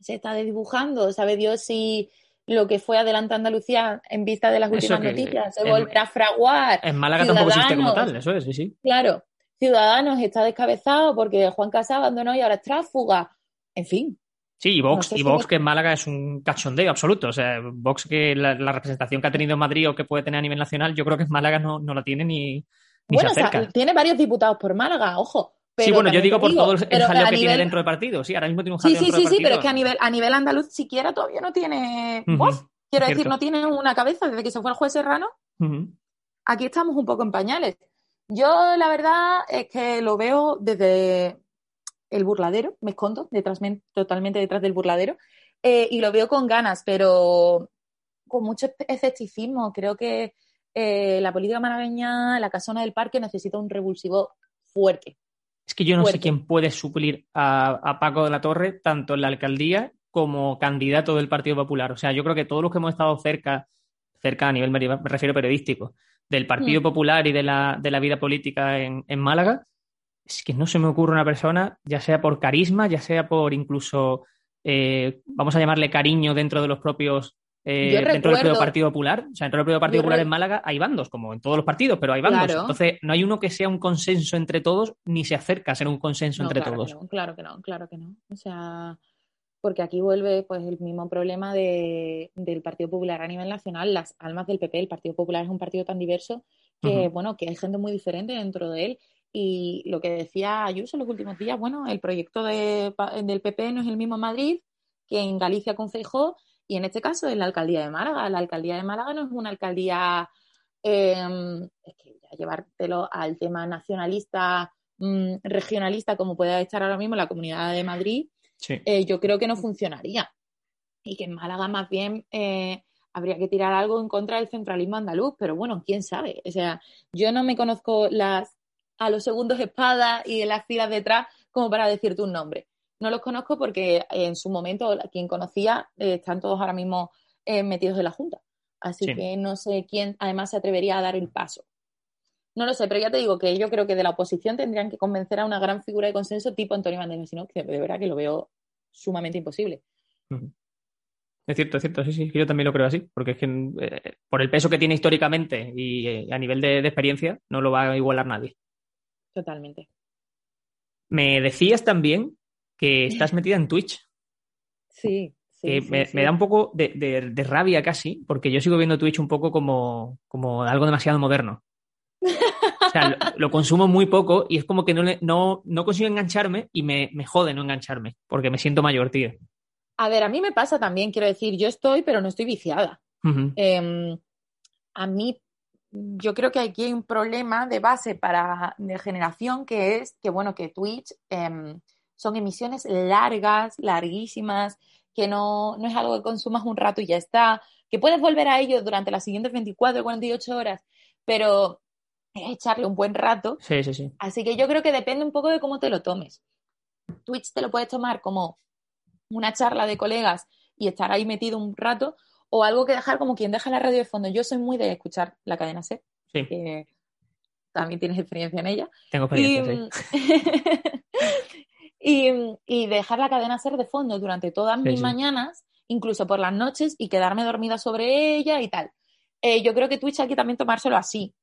se 0.00 0.14
está 0.14 0.32
dibujando, 0.32 1.12
sabe 1.12 1.36
Dios 1.36 1.60
si 1.60 2.10
lo 2.46 2.66
que 2.66 2.78
fue 2.78 2.96
Adelante 2.96 3.34
Andalucía 3.34 4.00
en 4.08 4.24
vista 4.24 4.50
de 4.50 4.58
las 4.58 4.72
últimas 4.72 5.02
noticias, 5.02 5.54
se 5.54 5.68
volverá 5.68 6.02
a 6.02 6.06
fraguar. 6.06 6.80
En 6.82 6.96
Málaga 6.96 7.26
tampoco 7.26 7.50
existe 7.50 7.76
como 7.76 7.92
tal, 7.92 8.16
eso 8.16 8.32
es, 8.32 8.44
sí, 8.44 8.54
sí. 8.54 8.76
Claro, 8.82 9.22
Ciudadanos 9.58 10.18
está 10.18 10.42
descabezado 10.42 11.14
porque 11.14 11.50
Juan 11.50 11.68
Casado 11.68 12.04
abandonó 12.04 12.34
y 12.34 12.40
ahora 12.40 12.54
es 12.54 12.62
tráfuga. 12.62 13.36
En 13.74 13.84
fin. 13.84 14.18
Sí, 14.56 14.70
y 14.70 14.80
Vox, 14.80 15.12
y 15.12 15.22
Vox 15.22 15.46
que 15.46 15.56
en 15.56 15.62
Málaga 15.62 15.92
es 15.92 16.06
un 16.06 16.40
cachondeo 16.40 16.88
absoluto. 16.88 17.28
O 17.28 17.32
sea, 17.34 17.60
Vox 17.62 18.08
que 18.08 18.34
la, 18.34 18.54
representación 18.72 19.20
que 19.20 19.26
ha 19.26 19.30
tenido 19.30 19.52
en 19.52 19.58
Madrid 19.58 19.90
o 19.90 19.94
que 19.94 20.04
puede 20.04 20.22
tener 20.22 20.38
a 20.38 20.42
nivel 20.42 20.58
nacional, 20.58 20.94
yo 20.94 21.04
creo 21.04 21.18
que 21.18 21.24
en 21.24 21.28
Málaga 21.28 21.58
no, 21.58 21.78
no 21.78 21.92
la 21.92 22.02
tiene 22.02 22.24
ni 22.24 22.64
bueno. 23.08 23.30
O 23.30 23.34
sea, 23.34 23.50
tiene 23.72 23.92
varios 23.92 24.16
diputados 24.16 24.56
por 24.58 24.74
Málaga, 24.74 25.18
ojo 25.18 25.54
sí, 25.84 25.92
bueno, 25.92 26.12
yo 26.12 26.20
digo 26.20 26.40
por 26.40 26.52
todo 26.54 26.72
el 26.72 27.02
jaleo 27.02 27.26
que 27.30 27.36
tiene 27.36 27.56
dentro 27.56 27.78
del 27.78 27.84
partido. 27.84 28.24
Sí, 28.24 28.34
ahora 28.34 28.48
mismo 28.48 28.62
tiene 28.62 28.74
un 28.74 28.80
jaleo 28.80 28.98
Sí, 28.98 29.06
sí, 29.06 29.12
sí, 29.12 29.26
sí, 29.26 29.38
pero 29.42 29.56
es 29.56 29.60
que 29.60 29.68
a 29.68 29.72
nivel, 29.72 29.96
a 30.00 30.10
nivel 30.10 30.34
andaluz 30.34 30.68
siquiera 30.72 31.12
todavía 31.12 31.40
no 31.40 31.52
tiene 31.52 32.24
voz. 32.26 32.66
Quiero 32.90 33.06
decir, 33.06 33.26
no 33.26 33.38
tiene 33.38 33.66
una 33.66 33.94
cabeza 33.94 34.28
desde 34.28 34.42
que 34.42 34.50
se 34.50 34.60
fue 34.60 34.70
el 34.70 34.76
juez 34.76 34.92
Serrano. 34.92 35.28
Aquí 36.44 36.66
estamos 36.66 36.96
un 36.96 37.04
poco 37.04 37.22
en 37.22 37.30
pañales. 37.30 37.76
Yo, 38.28 38.76
la 38.76 38.88
verdad, 38.88 39.40
es 39.48 39.68
que 39.68 40.02
lo 40.02 40.16
veo 40.16 40.58
desde, 40.60 41.38
el 42.10 42.24
burladero, 42.24 42.76
me 42.80 42.90
escondo 42.90 43.28
detrás, 43.30 43.60
totalmente 43.92 44.38
detrás 44.38 44.62
del 44.62 44.72
burladero 44.72 45.16
eh, 45.62 45.88
y 45.90 46.00
lo 46.00 46.12
veo 46.12 46.28
con 46.28 46.46
ganas, 46.46 46.82
pero 46.84 47.70
con 48.26 48.44
mucho 48.44 48.68
escepticismo. 48.86 49.72
Creo 49.72 49.96
que 49.96 50.34
eh, 50.74 51.20
la 51.20 51.32
política 51.32 51.60
malagueña, 51.60 52.38
la 52.40 52.50
casona 52.50 52.82
del 52.82 52.92
parque, 52.92 53.20
necesita 53.20 53.58
un 53.58 53.70
revulsivo 53.70 54.34
fuerte. 54.66 55.16
Es 55.66 55.74
que 55.74 55.84
yo 55.84 55.96
no 55.96 56.06
sé 56.06 56.18
quién 56.18 56.46
puede 56.46 56.70
suplir 56.70 57.26
a, 57.34 57.98
Paco 58.00 58.24
de 58.24 58.30
la 58.30 58.40
Torre, 58.40 58.72
tanto 58.72 59.14
en 59.14 59.20
la 59.20 59.28
alcaldía 59.28 59.92
como 60.10 60.58
candidato 60.58 61.14
del 61.16 61.28
Partido 61.28 61.56
Popular. 61.56 61.92
O 61.92 61.96
sea, 61.96 62.12
yo 62.12 62.24
creo 62.24 62.34
que 62.34 62.46
todos 62.46 62.62
los 62.62 62.72
que 62.72 62.78
hemos 62.78 62.92
estado 62.92 63.16
cerca, 63.18 63.68
cerca 64.20 64.48
a 64.48 64.52
nivel, 64.52 64.70
me 64.70 64.98
refiero 65.04 65.34
periodístico, 65.34 65.94
del 66.28 66.46
Partido 66.46 66.80
mm. 66.80 66.82
Popular 66.82 67.26
y 67.26 67.32
de 67.32 67.42
la, 67.42 67.78
de 67.80 67.90
la 67.90 68.00
vida 68.00 68.18
política 68.18 68.78
en, 68.78 69.04
en, 69.08 69.20
Málaga, 69.20 69.66
es 70.24 70.42
que 70.42 70.54
no 70.54 70.66
se 70.66 70.78
me 70.78 70.86
ocurre 70.86 71.12
una 71.12 71.24
persona, 71.24 71.78
ya 71.84 72.00
sea 72.00 72.20
por 72.20 72.40
carisma, 72.40 72.86
ya 72.86 73.00
sea 73.00 73.28
por 73.28 73.52
incluso, 73.52 74.24
eh, 74.64 75.20
vamos 75.26 75.54
a 75.54 75.60
llamarle 75.60 75.90
cariño 75.90 76.34
dentro 76.34 76.62
de 76.62 76.68
los 76.68 76.78
propios 76.78 77.36
eh, 77.70 78.02
dentro 78.02 78.30
del 78.30 78.40
propio 78.40 78.58
Partido 78.58 78.88
Popular. 78.88 79.26
O 79.30 79.36
sea, 79.36 79.44
dentro 79.44 79.58
del 79.58 79.64
propio 79.66 79.80
Partido 79.80 80.02
Popular 80.02 80.20
en 80.20 80.28
Málaga 80.28 80.62
hay 80.64 80.78
bandos, 80.78 81.10
como 81.10 81.34
en 81.34 81.40
todos 81.40 81.58
los 81.58 81.66
partidos, 81.66 81.98
pero 81.98 82.14
hay 82.14 82.22
bandos. 82.22 82.50
Entonces, 82.50 82.94
no 83.02 83.12
hay 83.12 83.22
uno 83.22 83.38
que 83.38 83.50
sea 83.50 83.68
un 83.68 83.78
consenso 83.78 84.38
entre 84.38 84.62
todos, 84.62 84.94
ni 85.04 85.24
se 85.24 85.34
acerca 85.34 85.72
a 85.72 85.74
ser 85.74 85.86
un 85.86 85.98
consenso 85.98 86.42
entre 86.42 86.62
todos. 86.62 86.96
claro 87.10 87.36
que 87.36 87.42
no, 87.42 87.60
claro 87.60 87.86
que 87.86 87.98
no. 87.98 88.16
O 88.30 88.36
sea, 88.36 88.98
porque 89.60 89.82
aquí 89.82 90.00
vuelve 90.00 90.44
pues 90.44 90.64
el 90.64 90.78
mismo 90.78 91.10
problema 91.10 91.52
de, 91.52 92.30
del 92.36 92.62
Partido 92.62 92.88
Popular 92.88 93.20
a 93.20 93.28
nivel 93.28 93.50
nacional, 93.50 93.92
las 93.92 94.14
almas 94.18 94.46
del 94.46 94.58
PP. 94.58 94.78
El 94.78 94.88
Partido 94.88 95.14
Popular 95.14 95.44
es 95.44 95.50
un 95.50 95.58
partido 95.58 95.84
tan 95.84 95.98
diverso 95.98 96.44
que, 96.80 97.08
bueno, 97.08 97.36
que 97.36 97.50
hay 97.50 97.56
gente 97.56 97.76
muy 97.76 97.92
diferente 97.92 98.32
dentro 98.32 98.70
de 98.70 98.84
él. 98.86 98.98
Y 99.30 99.82
lo 99.84 100.00
que 100.00 100.08
decía 100.08 100.64
Ayuso 100.64 100.96
en 100.96 101.00
los 101.00 101.08
últimos 101.10 101.36
días, 101.36 101.58
bueno, 101.58 101.86
el 101.86 102.00
proyecto 102.00 102.42
de, 102.44 102.94
del 103.24 103.42
PP 103.42 103.72
no 103.72 103.82
es 103.82 103.86
el 103.88 103.98
mismo 103.98 104.14
en 104.14 104.22
Madrid 104.22 104.60
que 105.06 105.20
en 105.20 105.38
Galicia 105.38 105.74
con 105.74 105.90
Feijó 105.90 106.36
y 106.68 106.76
en 106.76 106.84
este 106.84 107.00
caso 107.00 107.28
en 107.28 107.38
la 107.38 107.46
alcaldía 107.46 107.80
de 107.80 107.90
Málaga. 107.90 108.28
La 108.28 108.38
alcaldía 108.38 108.76
de 108.76 108.82
Málaga 108.82 109.14
no 109.14 109.24
es 109.24 109.32
una 109.32 109.48
alcaldía, 109.48 110.28
em, 110.82 111.64
es 111.82 111.94
que 111.96 112.18
ya 112.22 112.36
llevártelo 112.38 113.08
al 113.10 113.38
tema 113.38 113.66
nacionalista, 113.66 114.72
mm, 114.98 115.36
regionalista, 115.42 116.16
como 116.16 116.36
puede 116.36 116.60
estar 116.60 116.82
ahora 116.82 116.98
mismo 116.98 117.16
la 117.16 117.26
Comunidad 117.26 117.72
de 117.72 117.84
Madrid, 117.84 118.28
eh, 118.68 119.04
yo 119.04 119.18
creo 119.18 119.38
que 119.38 119.46
no 119.46 119.56
funcionaría. 119.56 120.30
Y 121.02 121.16
que 121.16 121.24
en 121.24 121.34
Málaga 121.34 121.68
más 121.68 121.88
bien 121.88 122.26
eh, 122.30 122.82
habría 123.12 123.38
que 123.38 123.48
tirar 123.48 123.72
algo 123.72 124.00
en 124.00 124.08
contra 124.08 124.36
del 124.36 124.48
centralismo 124.48 124.96
andaluz, 124.96 125.34
pero 125.38 125.56
bueno, 125.56 125.82
quién 125.86 126.02
sabe. 126.02 126.42
O 126.44 126.50
sea, 126.50 126.82
yo 127.12 127.32
no 127.32 127.44
me 127.44 127.56
conozco 127.56 128.08
las 128.10 128.54
a 128.98 129.10
los 129.10 129.24
segundos 129.24 129.60
espadas 129.60 130.26
y 130.26 130.44
las 130.44 130.66
filas 130.66 130.90
detrás 130.90 131.28
como 131.50 131.70
para 131.70 131.88
decirte 131.88 132.22
un 132.22 132.32
nombre. 132.32 132.68
No 133.00 133.10
los 133.10 133.20
conozco 133.20 133.58
porque 133.58 134.04
en 134.10 134.34
su 134.34 134.50
momento 134.50 134.96
quien 135.12 135.28
conocía 135.28 135.88
eh, 135.96 136.14
están 136.14 136.40
todos 136.40 136.60
ahora 136.60 136.72
mismo 136.72 137.10
eh, 137.44 137.62
metidos 137.62 137.98
en 137.98 138.04
la 138.04 138.10
Junta. 138.10 138.40
Así 138.80 139.06
que 139.06 139.36
no 139.36 139.56
sé 139.56 139.86
quién 139.88 140.16
además 140.20 140.50
se 140.50 140.56
atrevería 140.56 140.98
a 140.98 141.02
dar 141.02 141.16
el 141.16 141.28
paso. 141.28 141.64
No 142.54 142.66
lo 142.66 142.74
sé, 142.74 142.88
pero 142.88 143.00
ya 143.00 143.10
te 143.10 143.18
digo 143.18 143.38
que 143.38 143.56
yo 143.56 143.70
creo 143.70 143.86
que 143.86 143.94
de 143.94 144.02
la 144.02 144.10
oposición 144.10 144.56
tendrían 144.56 144.90
que 144.90 144.98
convencer 144.98 145.40
a 145.40 145.46
una 145.46 145.58
gran 145.58 145.82
figura 145.82 146.06
de 146.08 146.12
consenso 146.12 146.54
tipo 146.54 146.74
Antonio 146.74 146.98
Banderas, 146.98 147.30
sino 147.30 147.46
que 147.46 147.62
de 147.62 147.80
verdad 147.80 147.98
que 147.98 148.06
lo 148.06 148.16
veo 148.16 148.50
sumamente 148.90 149.38
imposible. 149.38 149.82
Es 151.48 151.56
cierto, 151.56 151.78
es 151.78 151.82
cierto, 151.82 152.04
sí, 152.04 152.12
sí, 152.12 152.30
yo 152.34 152.46
también 152.46 152.66
lo 152.66 152.72
creo 152.72 152.86
así, 152.86 153.08
porque 153.14 153.30
es 153.30 153.38
que 153.38 153.46
eh, 153.80 154.12
por 154.28 154.42
el 154.42 154.50
peso 154.50 154.68
que 154.68 154.78
tiene 154.78 154.94
históricamente 154.94 155.72
y 155.74 156.30
a 156.30 156.38
nivel 156.38 156.60
de, 156.60 156.80
experiencia 156.80 157.40
no 157.48 157.60
lo 157.60 157.70
va 157.70 157.90
a 157.90 157.96
igualar 157.96 158.26
nadie. 158.26 158.56
Totalmente. 159.32 159.88
Me 161.08 161.40
decías 161.40 161.84
también 161.84 162.36
que 162.78 163.06
estás 163.06 163.34
metida 163.34 163.56
en 163.56 163.68
Twitch. 163.68 164.00
Sí. 164.88 165.34
Sí, 165.60 165.80
me, 165.90 166.22
da 166.22 166.30
un 166.30 166.38
poco 166.38 166.70
de, 166.72 167.44
rabia 167.44 167.82
casi, 167.82 168.24
porque 168.28 168.52
yo 168.52 168.60
sigo 168.60 168.76
viendo 168.76 168.96
Twitch 168.96 169.18
un 169.18 169.26
poco 169.26 169.50
como, 169.50 170.20
como 170.28 170.62
algo 170.62 170.86
demasiado 170.86 171.18
moderno. 171.18 171.64
O 172.22 172.90
sea, 172.92 173.18
lo, 173.36 173.50
consumo 173.50 173.88
muy 173.88 174.06
poco 174.06 174.46
y 174.48 174.58
es 174.58 174.64
como 174.64 174.84
que 174.84 174.94
no, 174.94 175.02
no, 175.20 175.62
no 175.64 175.84
consigo 175.84 176.08
engancharme 176.08 176.68
y 176.72 176.84
me, 176.84 177.10
me, 177.12 177.26
jode 177.26 177.54
no 177.54 177.62
engancharme, 177.62 178.16
porque 178.28 178.50
me 178.50 178.58
siento 178.58 178.84
mayor, 178.84 179.10
tío. 179.10 179.32
A 179.96 180.08
ver, 180.08 180.22
a 180.22 180.28
mí 180.28 180.40
me 180.40 180.52
pasa 180.52 180.78
también, 180.78 181.10
quiero 181.10 181.26
decir, 181.26 181.58
yo 181.58 181.66
estoy, 181.66 182.02
pero 182.02 182.20
no 182.20 182.28
estoy 182.28 182.44
viciada. 182.44 183.00
Em, 183.56 184.16
a 184.94 185.06
mí, 185.08 185.42
yo 185.90 186.34
creo 186.34 186.52
que 186.52 186.60
aquí 186.60 186.84
hay 186.84 186.92
un 186.92 187.02
problema 187.02 187.66
de 187.66 187.80
base 187.80 188.14
para 188.14 188.76
de 188.78 188.96
generación 189.00 189.66
que 189.66 189.96
es 189.96 190.16
que, 190.22 190.30
bueno, 190.30 190.54
que 190.54 190.68
Twitch... 190.68 191.14
Em, 191.28 191.80
son 192.18 192.36
emisiones 192.36 192.84
largas, 192.84 193.76
larguísimas, 193.78 194.76
que 195.14 195.28
no, 195.28 195.76
no 195.78 195.88
es 195.88 195.96
algo 195.96 196.16
que 196.16 196.22
consumas 196.22 196.64
un 196.64 196.76
rato 196.76 197.00
y 197.00 197.06
ya 197.06 197.16
está, 197.16 197.62
que 197.90 197.98
puedes 197.98 198.20
volver 198.20 198.48
a 198.48 198.60
ello 198.60 198.82
durante 198.82 199.10
las 199.10 199.24
siguientes 199.24 199.52
24 199.52 200.00
o 200.00 200.04
48 200.04 200.56
horas, 200.56 200.84
pero 201.24 201.80
es 202.34 202.50
echarle 202.50 202.86
un 202.86 202.96
buen 202.96 203.14
rato. 203.14 203.56
Sí, 203.60 203.82
sí, 203.84 203.94
sí. 203.94 204.12
Así 204.18 204.44
que 204.44 204.56
yo 204.56 204.66
creo 204.66 204.82
que 204.82 204.92
depende 204.92 205.24
un 205.24 205.32
poco 205.32 205.48
de 205.48 205.60
cómo 205.60 205.78
te 205.78 205.90
lo 205.90 206.02
tomes. 206.02 206.42
Twitch 207.24 207.52
te 207.52 207.62
lo 207.62 207.70
puedes 207.70 207.88
tomar 207.88 208.20
como 208.20 208.58
una 209.30 209.52
charla 209.52 209.86
de 209.86 209.96
colegas 209.96 210.46
y 210.76 210.88
estar 210.88 211.12
ahí 211.12 211.24
metido 211.24 211.56
un 211.58 211.76
rato, 211.76 212.16
o 212.50 212.64
algo 212.64 212.84
que 212.84 212.92
dejar 212.92 213.18
como 213.18 213.34
quien 213.36 213.52
deja 213.52 213.70
la 213.70 213.78
radio 213.78 213.98
de 213.98 214.04
fondo. 214.04 214.28
Yo 214.28 214.42
soy 214.42 214.58
muy 214.58 214.76
de 214.76 214.90
escuchar 214.92 215.36
la 215.44 215.56
cadena 215.56 215.82
C. 215.82 216.02
Sí. 216.32 216.46
también 217.72 218.00
tienes 218.00 218.18
experiencia 218.18 218.60
en 218.60 218.66
ella. 218.66 218.90
Tengo 219.10 219.26
experiencia, 219.26 219.88
sí. 220.10 220.42
y, 222.00 222.86
dejar 222.86 223.18
la 223.18 223.28
cadena 223.28 223.58
ser 223.58 223.76
de 223.76 223.86
fondo 223.86 224.18
durante 224.18 224.52
todas 224.52 224.78
mis 224.78 225.00
mañanas, 225.00 225.64
incluso 225.88 226.26
por 226.26 226.38
las 226.38 226.52
noches, 226.52 226.94
y 226.98 227.08
quedarme 227.08 227.44
dormida 227.44 227.78
sobre 227.78 228.36
ella 228.36 228.60
y 228.60 228.68
tal. 228.68 228.90
Eh, 229.42 229.62
yo 229.62 229.74
creo 229.74 229.88
que 229.88 229.98
Twitch 229.98 230.20
hay 230.20 230.28
que 230.28 230.36
también 230.36 230.56
tomárselo 230.56 230.96
así, 230.96 231.34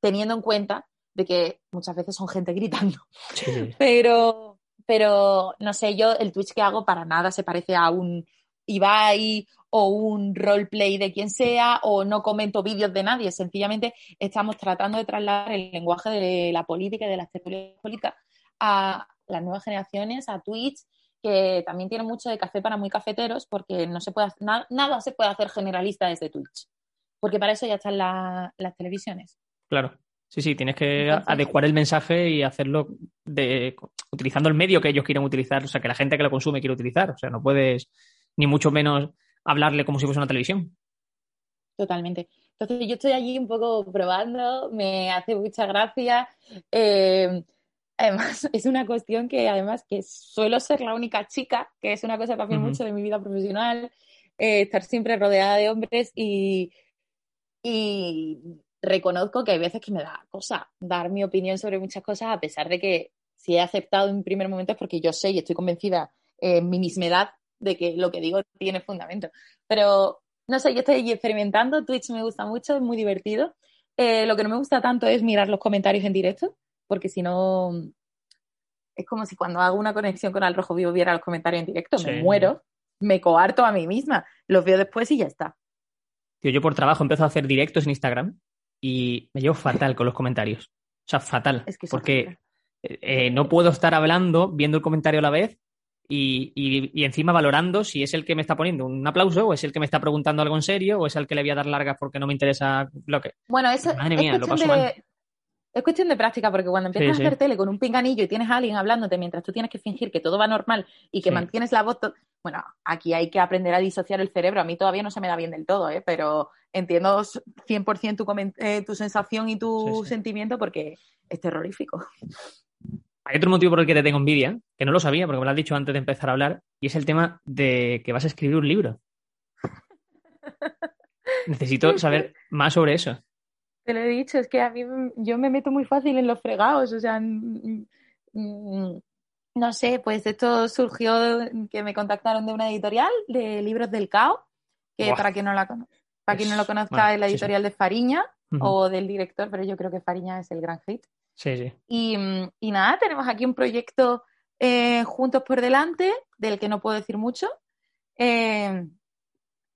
teniendo 0.00 0.34
en 0.34 0.42
cuenta 0.42 0.86
de 1.14 1.24
que 1.24 1.60
muchas 1.72 1.96
veces 1.96 2.14
son 2.14 2.28
gente 2.28 2.52
gritando. 2.52 2.98
Pero, 3.78 4.58
pero, 4.86 5.54
no 5.60 5.72
sé, 5.72 5.94
yo 5.96 6.14
el 6.14 6.32
Twitch 6.32 6.52
que 6.52 6.62
hago 6.62 6.84
para 6.84 7.04
nada 7.04 7.30
se 7.30 7.44
parece 7.44 7.76
a 7.76 7.90
un 7.90 8.26
Ibai 8.66 9.46
o 9.70 9.88
un 9.88 10.34
roleplay 10.34 10.98
de 10.98 11.12
quien 11.12 11.30
sea, 11.30 11.78
o 11.84 12.04
no 12.04 12.22
comento 12.22 12.62
vídeos 12.62 12.92
de 12.92 13.04
nadie. 13.04 13.30
Sencillamente 13.30 13.94
estamos 14.18 14.56
tratando 14.56 14.98
de 14.98 15.04
trasladar 15.04 15.52
el 15.52 15.70
lenguaje 15.70 16.10
de 16.10 16.52
la 16.52 16.64
política 16.64 17.06
y 17.06 17.08
de 17.08 17.16
las 17.16 17.30
teorías 17.30 17.78
políticas 17.80 18.14
a, 18.60 19.08
las 19.26 19.42
nuevas 19.42 19.64
generaciones, 19.64 20.28
a 20.28 20.40
Twitch, 20.40 20.80
que 21.22 21.62
también 21.66 21.88
tiene 21.88 22.04
mucho 22.04 22.30
de 22.30 22.38
café 22.38 22.60
para 22.62 22.76
muy 22.76 22.90
cafeteros, 22.90 23.46
porque 23.46 23.86
no 23.86 24.00
se 24.00 24.12
puede 24.12 24.28
nada, 24.38 25.00
se 25.00 25.12
puede 25.12 25.30
hacer 25.30 25.48
generalista 25.50 26.08
desde 26.08 26.30
Twitch, 26.30 26.68
porque 27.18 27.38
para 27.38 27.52
eso 27.52 27.66
ya 27.66 27.74
están 27.74 27.98
las 27.98 28.76
televisiones. 28.76 29.38
Claro. 29.68 29.92
Sí, 30.28 30.42
sí, 30.42 30.54
tienes 30.54 30.76
que 30.76 31.10
adecuar 31.10 31.64
el 31.64 31.72
mensaje 31.72 32.30
y 32.30 32.44
hacerlo 32.44 32.86
de, 33.24 33.74
utilizando 34.12 34.48
el 34.48 34.54
medio 34.54 34.80
que 34.80 34.90
ellos 34.90 35.04
quieren 35.04 35.24
utilizar, 35.24 35.64
o 35.64 35.66
sea, 35.66 35.80
que 35.80 35.88
la 35.88 35.94
gente 35.96 36.16
que 36.16 36.22
lo 36.22 36.30
consume 36.30 36.60
quiere 36.60 36.74
utilizar. 36.74 37.10
O 37.10 37.18
sea, 37.18 37.30
no 37.30 37.42
puedes 37.42 37.90
ni 38.36 38.46
mucho 38.46 38.70
menos 38.70 39.10
hablarle 39.44 39.84
como 39.84 39.98
si 39.98 40.06
fuese 40.06 40.20
una 40.20 40.28
televisión. 40.28 40.76
Totalmente. 41.76 42.28
Entonces 42.58 42.86
yo 42.86 42.94
estoy 42.94 43.10
allí 43.10 43.38
un 43.38 43.48
poco 43.48 43.90
probando, 43.90 44.70
me 44.70 45.10
hace 45.10 45.34
mucha 45.34 45.66
gracia. 45.66 46.28
Eh, 46.70 47.42
Además, 48.00 48.48
es 48.54 48.64
una 48.64 48.86
cuestión 48.86 49.28
que 49.28 49.48
además 49.48 49.84
que 49.86 50.02
suelo 50.02 50.58
ser 50.58 50.80
la 50.80 50.94
única 50.94 51.26
chica, 51.26 51.70
que 51.80 51.92
es 51.92 52.02
una 52.02 52.16
cosa 52.16 52.36
también 52.36 52.62
mucho 52.62 52.82
de 52.82 52.92
mi 52.92 53.02
vida 53.02 53.20
profesional, 53.20 53.92
eh, 54.38 54.62
estar 54.62 54.82
siempre 54.82 55.16
rodeada 55.16 55.56
de 55.56 55.68
hombres 55.68 56.10
y, 56.14 56.72
y 57.62 58.38
reconozco 58.80 59.44
que 59.44 59.52
hay 59.52 59.58
veces 59.58 59.82
que 59.82 59.92
me 59.92 60.02
da 60.02 60.26
cosa 60.30 60.70
dar 60.80 61.10
mi 61.10 61.22
opinión 61.22 61.58
sobre 61.58 61.78
muchas 61.78 62.02
cosas, 62.02 62.28
a 62.30 62.40
pesar 62.40 62.70
de 62.70 62.80
que 62.80 63.12
si 63.36 63.56
he 63.56 63.60
aceptado 63.60 64.08
en 64.08 64.22
primer 64.22 64.48
momento 64.48 64.72
es 64.72 64.78
porque 64.78 65.00
yo 65.02 65.12
sé 65.12 65.30
y 65.30 65.38
estoy 65.38 65.54
convencida 65.54 66.10
en 66.38 66.70
mi 66.70 66.78
mismedad 66.78 67.30
de 67.58 67.76
que 67.76 67.96
lo 67.96 68.10
que 68.10 68.20
digo 68.22 68.40
tiene 68.58 68.80
fundamento. 68.80 69.30
Pero 69.66 70.22
no 70.48 70.58
sé, 70.58 70.72
yo 70.72 70.80
estoy 70.80 71.10
experimentando, 71.10 71.84
Twitch 71.84 72.08
me 72.10 72.22
gusta 72.22 72.46
mucho, 72.46 72.76
es 72.76 72.82
muy 72.82 72.96
divertido. 72.96 73.54
Eh, 73.98 74.24
lo 74.24 74.36
que 74.36 74.42
no 74.44 74.48
me 74.48 74.56
gusta 74.56 74.80
tanto 74.80 75.06
es 75.06 75.22
mirar 75.22 75.48
los 75.48 75.60
comentarios 75.60 76.04
en 76.06 76.14
directo 76.14 76.56
porque 76.90 77.08
si 77.08 77.22
no, 77.22 77.70
es 78.96 79.06
como 79.06 79.24
si 79.24 79.36
cuando 79.36 79.60
hago 79.60 79.78
una 79.78 79.94
conexión 79.94 80.32
con 80.32 80.42
Al 80.42 80.56
Rojo 80.56 80.74
Vivo 80.74 80.90
viera 80.92 81.12
los 81.12 81.22
comentarios 81.22 81.60
en 81.60 81.66
directo, 81.66 81.98
me 82.04 82.20
muero, 82.20 82.64
me 82.98 83.20
coarto 83.20 83.64
a 83.64 83.70
mí 83.70 83.86
misma, 83.86 84.26
los 84.48 84.64
veo 84.64 84.76
después 84.76 85.08
y 85.12 85.18
ya 85.18 85.26
está. 85.26 85.56
yo 86.42 86.60
por 86.60 86.74
trabajo 86.74 87.04
empiezo 87.04 87.22
a 87.22 87.28
hacer 87.28 87.46
directos 87.46 87.84
en 87.84 87.90
Instagram 87.90 88.40
y 88.82 89.30
me 89.32 89.40
llevo 89.40 89.54
fatal 89.54 89.94
con 89.94 90.04
los 90.04 90.14
comentarios. 90.16 90.66
O 90.66 91.10
sea, 91.10 91.20
fatal. 91.20 91.64
porque 91.92 92.38
eh, 92.82 93.30
no 93.30 93.48
puedo 93.48 93.70
estar 93.70 93.94
hablando, 93.94 94.48
viendo 94.48 94.76
el 94.78 94.82
comentario 94.82 95.20
a 95.20 95.22
la 95.22 95.30
vez 95.30 95.60
y, 96.08 96.50
y, 96.56 97.04
encima 97.04 97.30
valorando 97.30 97.84
si 97.84 98.02
es 98.02 98.14
el 98.14 98.24
que 98.24 98.34
me 98.34 98.42
está 98.42 98.56
poniendo 98.56 98.84
un 98.84 99.06
aplauso 99.06 99.46
o 99.46 99.54
es 99.54 99.62
el 99.62 99.72
que 99.72 99.78
me 99.78 99.84
está 99.84 100.00
preguntando 100.00 100.42
algo 100.42 100.56
en 100.56 100.62
serio 100.62 100.98
o 100.98 101.06
es 101.06 101.14
el 101.14 101.28
que 101.28 101.36
le 101.36 101.42
voy 101.42 101.50
a 101.50 101.54
dar 101.54 101.66
largas 101.66 101.96
porque 102.00 102.18
no 102.18 102.26
me 102.26 102.32
interesa 102.32 102.90
lo 103.06 103.20
que... 103.20 103.34
Bueno, 103.46 103.70
eso 103.70 103.94
Madre 103.94 104.16
mía, 104.16 104.36
lo 104.36 104.48
paso 104.48 104.66
mal 104.66 104.92
es 105.72 105.82
cuestión 105.82 106.08
de 106.08 106.16
práctica, 106.16 106.50
porque 106.50 106.68
cuando 106.68 106.88
empiezas 106.88 107.18
a 107.18 107.22
hacer 107.22 107.36
tele 107.36 107.56
con 107.56 107.68
un 107.68 107.78
pinganillo 107.78 108.24
y 108.24 108.28
tienes 108.28 108.50
a 108.50 108.56
alguien 108.56 108.76
hablándote 108.76 109.18
mientras 109.18 109.44
tú 109.44 109.52
tienes 109.52 109.70
que 109.70 109.78
fingir 109.78 110.10
que 110.10 110.20
todo 110.20 110.36
va 110.36 110.48
normal 110.48 110.86
y 111.12 111.22
que 111.22 111.30
mantienes 111.30 111.70
la 111.70 111.82
voz. 111.82 111.98
Bueno, 112.42 112.64
aquí 112.84 113.14
hay 113.14 113.30
que 113.30 113.38
aprender 113.38 113.74
a 113.74 113.78
disociar 113.78 114.20
el 114.20 114.30
cerebro. 114.30 114.60
A 114.60 114.64
mí 114.64 114.76
todavía 114.76 115.02
no 115.02 115.10
se 115.10 115.20
me 115.20 115.28
da 115.28 115.36
bien 115.36 115.52
del 115.52 115.66
todo, 115.66 115.88
¿eh? 115.90 116.02
pero 116.04 116.50
entiendo 116.72 117.22
100% 117.22 118.16
tu, 118.16 118.54
eh, 118.58 118.84
tu 118.84 118.94
sensación 118.94 119.48
y 119.48 119.58
tu 119.58 120.04
sentimiento 120.04 120.58
porque 120.58 120.96
es 121.28 121.40
terrorífico. 121.40 122.04
Hay 123.24 123.36
otro 123.36 123.50
motivo 123.50 123.70
por 123.70 123.80
el 123.80 123.86
que 123.86 123.94
te 123.94 124.02
tengo 124.02 124.18
envidia, 124.18 124.58
que 124.76 124.84
no 124.84 124.92
lo 124.92 124.98
sabía 124.98 125.26
porque 125.26 125.38
me 125.38 125.44
lo 125.44 125.50
has 125.50 125.56
dicho 125.56 125.76
antes 125.76 125.92
de 125.92 125.98
empezar 125.98 126.30
a 126.30 126.32
hablar, 126.32 126.62
y 126.80 126.86
es 126.86 126.96
el 126.96 127.04
tema 127.04 127.40
de 127.44 128.02
que 128.04 128.12
vas 128.12 128.24
a 128.24 128.26
escribir 128.26 128.56
un 128.56 128.66
libro. 128.66 129.00
Necesito 131.46 131.96
saber 131.98 132.34
más 132.50 132.74
sobre 132.74 132.94
eso. 132.94 133.22
Te 133.84 133.94
lo 133.94 134.00
he 134.00 134.08
dicho, 134.08 134.38
es 134.38 134.48
que 134.48 134.60
a 134.60 134.70
mí 134.70 134.84
yo 135.16 135.38
me 135.38 135.50
meto 135.50 135.70
muy 135.70 135.84
fácil 135.84 136.18
en 136.18 136.26
los 136.26 136.40
fregados, 136.40 136.92
o 136.92 137.00
sea, 137.00 137.20
no 139.54 139.72
sé, 139.72 139.98
pues 139.98 140.26
esto 140.26 140.68
surgió 140.68 141.40
que 141.70 141.82
me 141.82 141.94
contactaron 141.94 142.46
de 142.46 142.52
una 142.52 142.70
editorial 142.70 143.10
de 143.28 143.62
libros 143.62 143.90
del 143.90 144.08
CAO, 144.08 144.46
que 144.96 145.12
para 145.16 145.32
quien 145.32 145.46
no 145.46 145.54
la 145.54 145.66
para 146.24 146.36
quien 146.36 146.50
no 146.50 146.56
lo 146.56 146.66
conozca 146.66 147.14
es 147.14 147.20
la 147.20 147.26
editorial 147.26 147.62
de 147.62 147.70
Fariña 147.70 148.24
o 148.60 148.88
del 148.88 149.06
director, 149.08 149.48
pero 149.50 149.64
yo 149.64 149.76
creo 149.76 149.90
que 149.90 150.00
Fariña 150.00 150.40
es 150.40 150.50
el 150.50 150.60
gran 150.60 150.80
hit. 150.86 151.04
Sí, 151.34 151.56
sí. 151.56 151.72
Y, 151.88 152.70
nada, 152.70 152.98
tenemos 152.98 153.26
aquí 153.26 153.44
un 153.44 153.54
proyecto 153.54 154.24
eh, 154.58 155.04
juntos 155.04 155.42
por 155.42 155.60
delante, 155.60 156.12
del 156.36 156.58
que 156.58 156.68
no 156.68 156.80
puedo 156.80 156.96
decir 156.96 157.16
mucho. 157.16 157.48
Eh, 158.16 158.86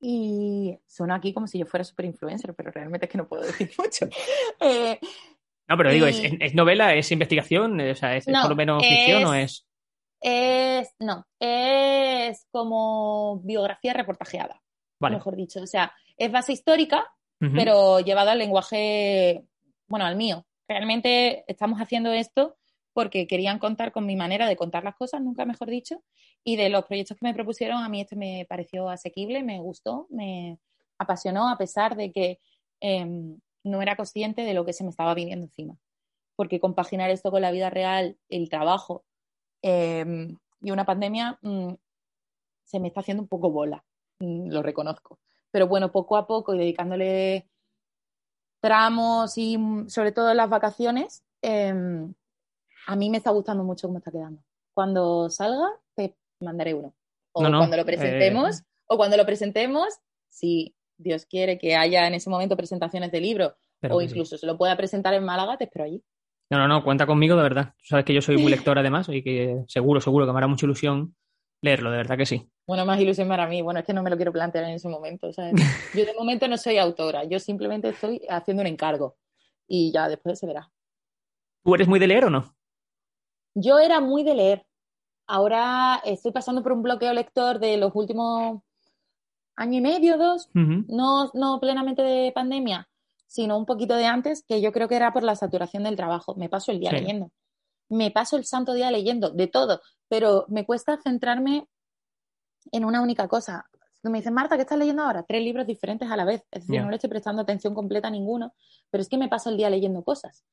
y 0.07 0.79
suena 0.87 1.15
aquí 1.15 1.33
como 1.33 1.47
si 1.47 1.59
yo 1.59 1.65
fuera 1.65 1.83
super 1.83 2.05
influencer, 2.05 2.55
pero 2.55 2.71
realmente 2.71 3.07
es 3.07 3.11
que 3.11 3.17
no 3.17 3.27
puedo 3.27 3.43
decir 3.43 3.71
mucho. 3.79 4.07
Eh, 4.61 4.99
no, 5.67 5.77
pero 5.79 5.91
digo, 5.91 6.05
¿es, 6.05 6.55
novela? 6.55 6.95
¿Es 6.95 7.11
investigación? 7.11 7.81
O 7.81 7.95
sea, 7.95 8.15
¿es 8.15 8.27
por 8.27 8.51
lo 8.51 8.55
menos 8.55 8.87
ficción 8.87 9.25
o 9.25 9.33
es...? 9.33 9.67
Es, 10.21 10.95
no, 10.99 11.27
es 11.41 12.47
como 12.51 13.41
biografía 13.45 13.95
reportajeada, 13.95 14.63
mejor 15.01 15.37
dicho. 15.37 15.63
O 15.63 15.67
sea, 15.67 15.95
es 16.19 16.31
base 16.31 16.53
histórica, 16.53 17.11
pero 17.39 18.01
llevada 18.01 18.33
al 18.33 18.39
lenguaje, 18.39 19.45
bueno, 19.87 20.05
al 20.05 20.17
mío. 20.17 20.47
Realmente 20.69 21.45
estamos 21.47 21.79
haciendo 21.79 22.13
esto 22.13 22.57
porque 22.95 23.27
querían 23.27 23.59
contar 23.59 23.93
con 23.93 24.07
mi 24.07 24.17
manera 24.17 24.49
de 24.49 24.57
contar 24.57 24.85
las 24.85 24.95
cosas, 24.95 25.21
nunca 25.21 25.45
mejor 25.45 25.69
dicho, 25.69 26.03
y 26.45 26.57
de 26.57 26.71
los 26.71 26.87
proyectos 26.87 27.19
que 27.19 27.27
me 27.27 27.35
propusieron, 27.35 27.83
a 27.83 27.89
mí 27.89 28.01
este 28.01 28.17
me 28.17 28.47
pareció 28.49 28.89
asequible, 28.89 29.43
me 29.43 29.59
gustó, 29.61 30.07
me 30.11 30.59
apasionó, 30.99 31.49
a 31.49 31.59
pesar 31.59 31.97
de 31.97 32.13
que 32.13 32.39
em, 32.81 33.41
no 33.65 33.83
era 33.83 33.97
consciente 33.97 34.43
de 34.43 34.55
lo 34.55 34.65
que 34.65 34.73
se 34.73 34.85
me 34.85 34.91
estaba 34.91 35.15
viniendo 35.15 35.47
encima. 35.47 35.77
Porque 36.37 36.61
compaginar 36.61 37.11
esto 37.11 37.31
con 37.31 37.43
la 37.43 37.51
vida 37.51 37.69
real, 37.69 38.17
el 38.29 38.49
trabajo 38.49 39.05
em, 39.63 40.37
y 40.61 40.71
una 40.71 40.87
pandemia, 40.87 41.39
mm, 41.43 41.75
se 42.65 42.81
me 42.81 42.89
está 42.89 43.01
haciendo 43.01 43.23
un 43.23 43.29
poco 43.29 43.51
bola, 43.51 43.85
mm, 44.21 44.51
lo 44.51 44.63
reconozco. 44.63 45.19
Pero 45.51 45.67
bueno, 45.69 45.93
poco 45.93 46.17
a 46.17 46.27
poco 46.27 46.55
y 46.55 46.59
dedicándole 46.59 47.49
tramos 48.61 49.37
y 49.37 49.59
mm, 49.59 49.89
sobre 49.89 50.13
todo 50.13 50.33
las 50.35 50.49
vacaciones, 50.49 51.25
em, 51.43 52.15
a 52.87 52.97
mí 52.97 53.11
me 53.11 53.19
está 53.19 53.31
gustando 53.31 53.65
mucho 53.65 53.89
cómo 53.89 53.99
está 53.99 54.11
quedando. 54.11 54.43
Cuando 54.73 55.31
salga, 55.31 55.69
te 55.95 56.17
mandaré 56.41 56.75
uno. 56.75 56.95
O 57.33 57.41
cuando 57.41 57.77
lo 57.77 57.85
presentemos, 57.85 58.61
eh, 58.61 58.65
o 58.87 58.97
cuando 58.97 59.17
lo 59.17 59.27
presentemos, 59.27 59.89
si 60.29 60.75
Dios 60.97 61.27
quiere 61.27 61.59
que 61.59 61.77
haya 61.77 62.07
en 62.07 62.15
ese 62.15 62.31
momento 62.31 62.57
presentaciones 62.57 63.11
de 63.11 63.21
libro, 63.21 63.57
o 63.91 64.01
incluso 64.01 64.39
se 64.39 64.47
lo 64.47 64.57
pueda 64.57 64.77
presentar 64.77 65.15
en 65.15 65.25
Málaga, 65.25 65.57
te 65.57 65.65
espero 65.65 65.85
allí. 65.85 66.03
No, 66.51 66.59
no, 66.59 66.69
no, 66.69 66.85
cuenta 66.85 67.07
conmigo 67.07 67.37
de 67.37 67.43
verdad. 67.43 67.75
sabes 67.83 68.05
que 68.05 68.15
yo 68.15 68.23
soy 68.23 68.37
muy 68.37 68.51
lector 68.67 68.79
además 68.79 69.09
y 69.09 69.23
que 69.23 69.65
seguro, 69.67 70.01
seguro 70.01 70.27
que 70.27 70.33
me 70.33 70.39
hará 70.39 70.47
mucha 70.47 70.67
ilusión 70.67 71.15
leerlo, 71.61 71.91
de 71.91 71.97
verdad 71.97 72.17
que 72.17 72.27
sí. 72.27 72.49
Bueno, 72.67 72.85
más 72.87 73.01
ilusión 73.01 73.29
para 73.29 73.47
mí. 73.47 73.63
Bueno, 73.63 73.81
es 73.81 73.87
que 73.87 73.93
no 73.93 74.03
me 74.03 74.11
lo 74.11 74.17
quiero 74.17 74.33
plantear 74.33 74.65
en 74.65 74.75
ese 74.75 74.89
momento. 74.89 75.31
Yo 75.95 76.05
de 76.05 76.15
momento 76.17 76.47
no 76.47 76.57
soy 76.59 76.79
autora, 76.79 77.25
yo 77.25 77.39
simplemente 77.39 77.89
estoy 77.89 78.21
haciendo 78.29 78.63
un 78.63 78.67
encargo 78.67 79.17
y 79.67 79.91
ya 79.93 80.09
después 80.09 80.39
se 80.39 80.47
verá. 80.47 80.71
¿Tú 81.65 81.75
eres 81.75 81.89
muy 81.89 81.99
de 81.99 82.07
leer 82.07 82.27
o 82.27 82.31
no? 82.31 82.55
Yo 83.55 83.79
era 83.79 84.01
muy 84.01 84.25
de 84.25 84.35
leer. 84.35 84.67
Ahora 85.27 86.03
estoy 86.05 86.33
pasando 86.33 86.63
por 86.63 86.73
un 86.73 86.83
bloqueo 86.83 87.13
lector 87.13 87.59
de 87.59 87.77
los 87.77 87.93
últimos 87.95 88.63
año 89.57 89.79
y 89.79 89.81
medio, 89.81 90.19
dos, 90.19 90.49
no, 90.53 91.31
no 91.33 91.61
plenamente 91.61 92.03
de 92.03 92.33
pandemia, 92.33 92.89
sino 93.27 93.57
un 93.57 93.67
poquito 93.67 93.95
de 93.95 94.07
antes, 94.07 94.45
que 94.47 94.61
yo 94.61 94.73
creo 94.73 94.89
que 94.89 94.97
era 94.97 95.13
por 95.13 95.23
la 95.23 95.37
saturación 95.37 95.85
del 95.85 95.97
trabajo. 95.97 96.35
Me 96.35 96.49
paso 96.49 96.73
el 96.73 96.81
día 96.81 96.91
leyendo. 96.91 97.31
Me 97.89 98.11
paso 98.11 98.37
el 98.37 98.45
santo 98.45 98.73
día 98.75 98.91
leyendo, 98.91 99.31
de 99.31 99.47
todo, 99.47 99.81
pero 100.09 100.45
me 100.49 100.67
cuesta 100.67 100.99
centrarme 101.03 101.69
en 102.73 102.85
una 102.85 103.01
única 103.01 103.29
cosa. 103.29 103.67
Me 104.03 104.19
dicen, 104.19 104.35
Marta, 104.35 104.57
¿qué 104.57 104.63
estás 104.63 104.79
leyendo 104.79 105.03
ahora? 105.03 105.23
Tres 105.23 105.43
libros 105.43 105.67
diferentes 105.67 106.11
a 106.11 106.17
la 106.17 106.25
vez. 106.25 106.43
Es 106.51 106.67
decir, 106.67 106.83
no 106.83 106.91
le 106.91 106.97
estoy 106.97 107.09
prestando 107.09 107.43
atención 107.43 107.75
completa 107.75 108.09
a 108.09 108.11
ninguno, 108.11 108.55
pero 108.91 109.01
es 109.01 109.09
que 109.09 109.17
me 109.17 109.29
paso 109.29 109.49
el 109.51 109.57
día 109.57 109.71
leyendo 109.71 110.03
cosas. 110.03 110.45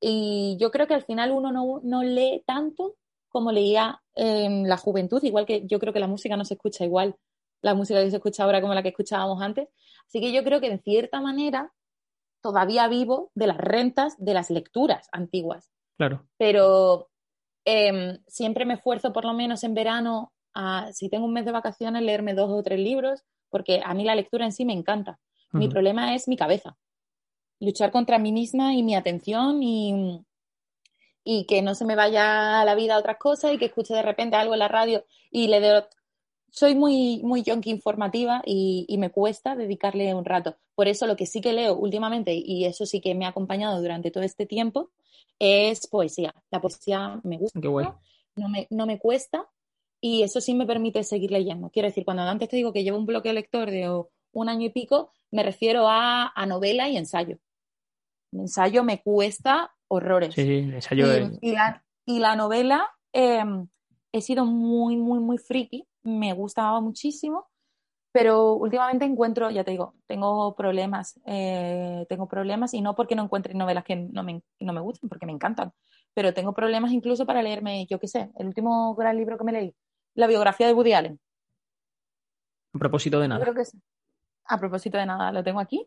Y 0.00 0.56
yo 0.60 0.70
creo 0.70 0.86
que 0.86 0.94
al 0.94 1.02
final 1.02 1.32
uno 1.32 1.80
no, 1.82 2.02
lee 2.02 2.42
tanto 2.46 2.96
como 3.28 3.52
leía 3.52 4.00
en 4.14 4.68
la 4.68 4.76
juventud, 4.76 5.22
igual 5.22 5.46
que 5.46 5.66
yo 5.66 5.78
creo 5.78 5.92
que 5.92 6.00
la 6.00 6.06
música 6.06 6.36
no 6.36 6.44
se 6.44 6.54
escucha 6.54 6.84
igual, 6.84 7.16
la 7.60 7.74
música 7.74 8.02
que 8.02 8.10
se 8.10 8.16
escucha 8.16 8.44
ahora 8.44 8.60
como 8.60 8.74
la 8.74 8.82
que 8.82 8.90
escuchábamos 8.90 9.42
antes. 9.42 9.68
Así 10.06 10.20
que 10.20 10.32
yo 10.32 10.44
creo 10.44 10.60
que 10.60 10.68
en 10.68 10.82
cierta 10.82 11.20
manera 11.20 11.72
todavía 12.40 12.88
vivo 12.88 13.30
de 13.34 13.48
las 13.48 13.58
rentas 13.58 14.14
de 14.18 14.34
las 14.34 14.50
lecturas 14.50 15.08
antiguas. 15.12 15.70
Claro. 15.96 16.26
Pero 16.38 17.10
em, 17.64 18.18
siempre 18.28 18.64
me 18.64 18.74
esfuerzo, 18.74 19.12
por 19.12 19.24
lo 19.24 19.34
menos 19.34 19.64
en 19.64 19.74
verano, 19.74 20.32
a, 20.54 20.92
si 20.92 21.08
tengo 21.08 21.26
un 21.26 21.32
mes 21.32 21.44
de 21.44 21.52
vacaciones, 21.52 22.02
leerme 22.02 22.34
dos 22.34 22.50
o 22.50 22.62
tres 22.62 22.78
libros, 22.78 23.24
porque 23.50 23.82
a 23.84 23.94
mí 23.94 24.04
la 24.04 24.14
lectura 24.14 24.44
en 24.44 24.52
sí 24.52 24.64
me 24.64 24.72
encanta. 24.72 25.18
Mi 25.50 25.68
problema 25.68 26.14
es 26.14 26.28
mi 26.28 26.36
cabeza 26.36 26.76
luchar 27.60 27.90
contra 27.90 28.18
mí 28.18 28.32
misma 28.32 28.74
y 28.74 28.82
mi 28.82 28.94
atención 28.94 29.62
y, 29.62 30.24
y 31.24 31.44
que 31.44 31.62
no 31.62 31.74
se 31.74 31.84
me 31.84 31.96
vaya 31.96 32.64
la 32.64 32.74
vida 32.74 32.94
a 32.94 32.98
otras 32.98 33.18
cosas 33.18 33.52
y 33.52 33.58
que 33.58 33.66
escuche 33.66 33.94
de 33.94 34.02
repente 34.02 34.36
algo 34.36 34.54
en 34.54 34.60
la 34.60 34.68
radio 34.68 35.04
y 35.30 35.48
le 35.48 35.60
doy... 35.60 35.82
Soy 36.50 36.74
muy, 36.74 37.20
muy 37.22 37.42
yonki 37.42 37.68
informativa 37.68 38.40
y, 38.42 38.86
y, 38.88 38.96
me 38.96 39.10
cuesta 39.10 39.54
dedicarle 39.54 40.14
un 40.14 40.24
rato. 40.24 40.56
Por 40.74 40.88
eso 40.88 41.06
lo 41.06 41.14
que 41.14 41.26
sí 41.26 41.42
que 41.42 41.52
leo 41.52 41.76
últimamente, 41.76 42.32
y 42.32 42.64
eso 42.64 42.86
sí 42.86 43.02
que 43.02 43.14
me 43.14 43.26
ha 43.26 43.28
acompañado 43.28 43.78
durante 43.82 44.10
todo 44.10 44.24
este 44.24 44.46
tiempo, 44.46 44.90
es 45.38 45.86
poesía. 45.86 46.34
La 46.50 46.62
poesía 46.62 47.20
me 47.22 47.36
gusta, 47.36 47.60
no, 48.34 48.48
me, 48.48 48.66
no 48.70 48.86
me 48.86 48.98
cuesta 48.98 49.46
y 50.00 50.22
eso 50.22 50.40
sí 50.40 50.54
me 50.54 50.64
permite 50.64 51.04
seguir 51.04 51.32
leyendo. 51.32 51.68
Quiero 51.68 51.88
decir, 51.88 52.06
cuando 52.06 52.22
antes 52.22 52.48
te 52.48 52.56
digo 52.56 52.72
que 52.72 52.82
llevo 52.82 52.96
un 52.96 53.04
bloque 53.04 53.30
lector 53.34 53.70
de 53.70 54.04
un 54.32 54.48
año 54.48 54.64
y 54.64 54.70
pico, 54.70 55.10
me 55.30 55.42
refiero 55.42 55.86
a, 55.86 56.32
a 56.34 56.46
novela 56.46 56.88
y 56.88 56.96
ensayo 56.96 57.38
ensayo 58.32 58.84
me 58.84 59.02
cuesta 59.02 59.72
horrores. 59.88 60.34
Sí, 60.34 60.70
ensayo 60.72 61.06
y, 61.40 61.56
y, 62.06 62.18
la, 62.18 62.36
novela 62.36 62.88
em, 63.12 63.66
he 64.12 64.20
sido 64.20 64.44
muy, 64.44 64.96
muy, 64.96 65.20
muy 65.20 65.38
friki, 65.38 65.86
me 66.02 66.32
gustaba 66.32 66.80
muchísimo, 66.80 67.46
pero 68.12 68.54
últimamente 68.54 69.04
encuentro, 69.04 69.50
ya 69.50 69.64
te 69.64 69.70
digo, 69.70 69.94
tengo 70.06 70.54
problemas, 70.56 71.20
eh, 71.26 72.06
tengo 72.08 72.28
problemas 72.28 72.74
y 72.74 72.80
no 72.80 72.94
porque 72.94 73.14
no 73.14 73.24
encuentre 73.24 73.54
novelas 73.54 73.84
que 73.84 73.96
no 73.96 74.22
me, 74.22 74.42
no 74.60 74.72
me 74.72 74.80
gusten, 74.80 75.08
porque 75.08 75.26
me 75.26 75.32
encantan, 75.32 75.72
pero 76.14 76.34
tengo 76.34 76.54
problemas 76.54 76.92
incluso 76.92 77.26
para 77.26 77.42
leerme, 77.42 77.86
yo 77.86 77.98
qué 77.98 78.08
sé, 78.08 78.30
el 78.36 78.46
último 78.46 78.94
gran 78.94 79.16
libro 79.16 79.38
que 79.38 79.44
me 79.44 79.52
leí, 79.52 79.74
la 80.14 80.26
biografía 80.26 80.66
de 80.66 80.72
Woody 80.72 80.92
Allen. 80.92 81.20
A 82.74 82.78
propósito 82.78 83.20
de 83.20 83.28
nada. 83.28 83.40
Creo 83.40 83.54
que 83.54 83.62
A 84.46 84.58
propósito 84.58 84.98
de 84.98 85.06
nada, 85.06 85.32
lo 85.32 85.42
tengo 85.42 85.60
aquí. 85.60 85.86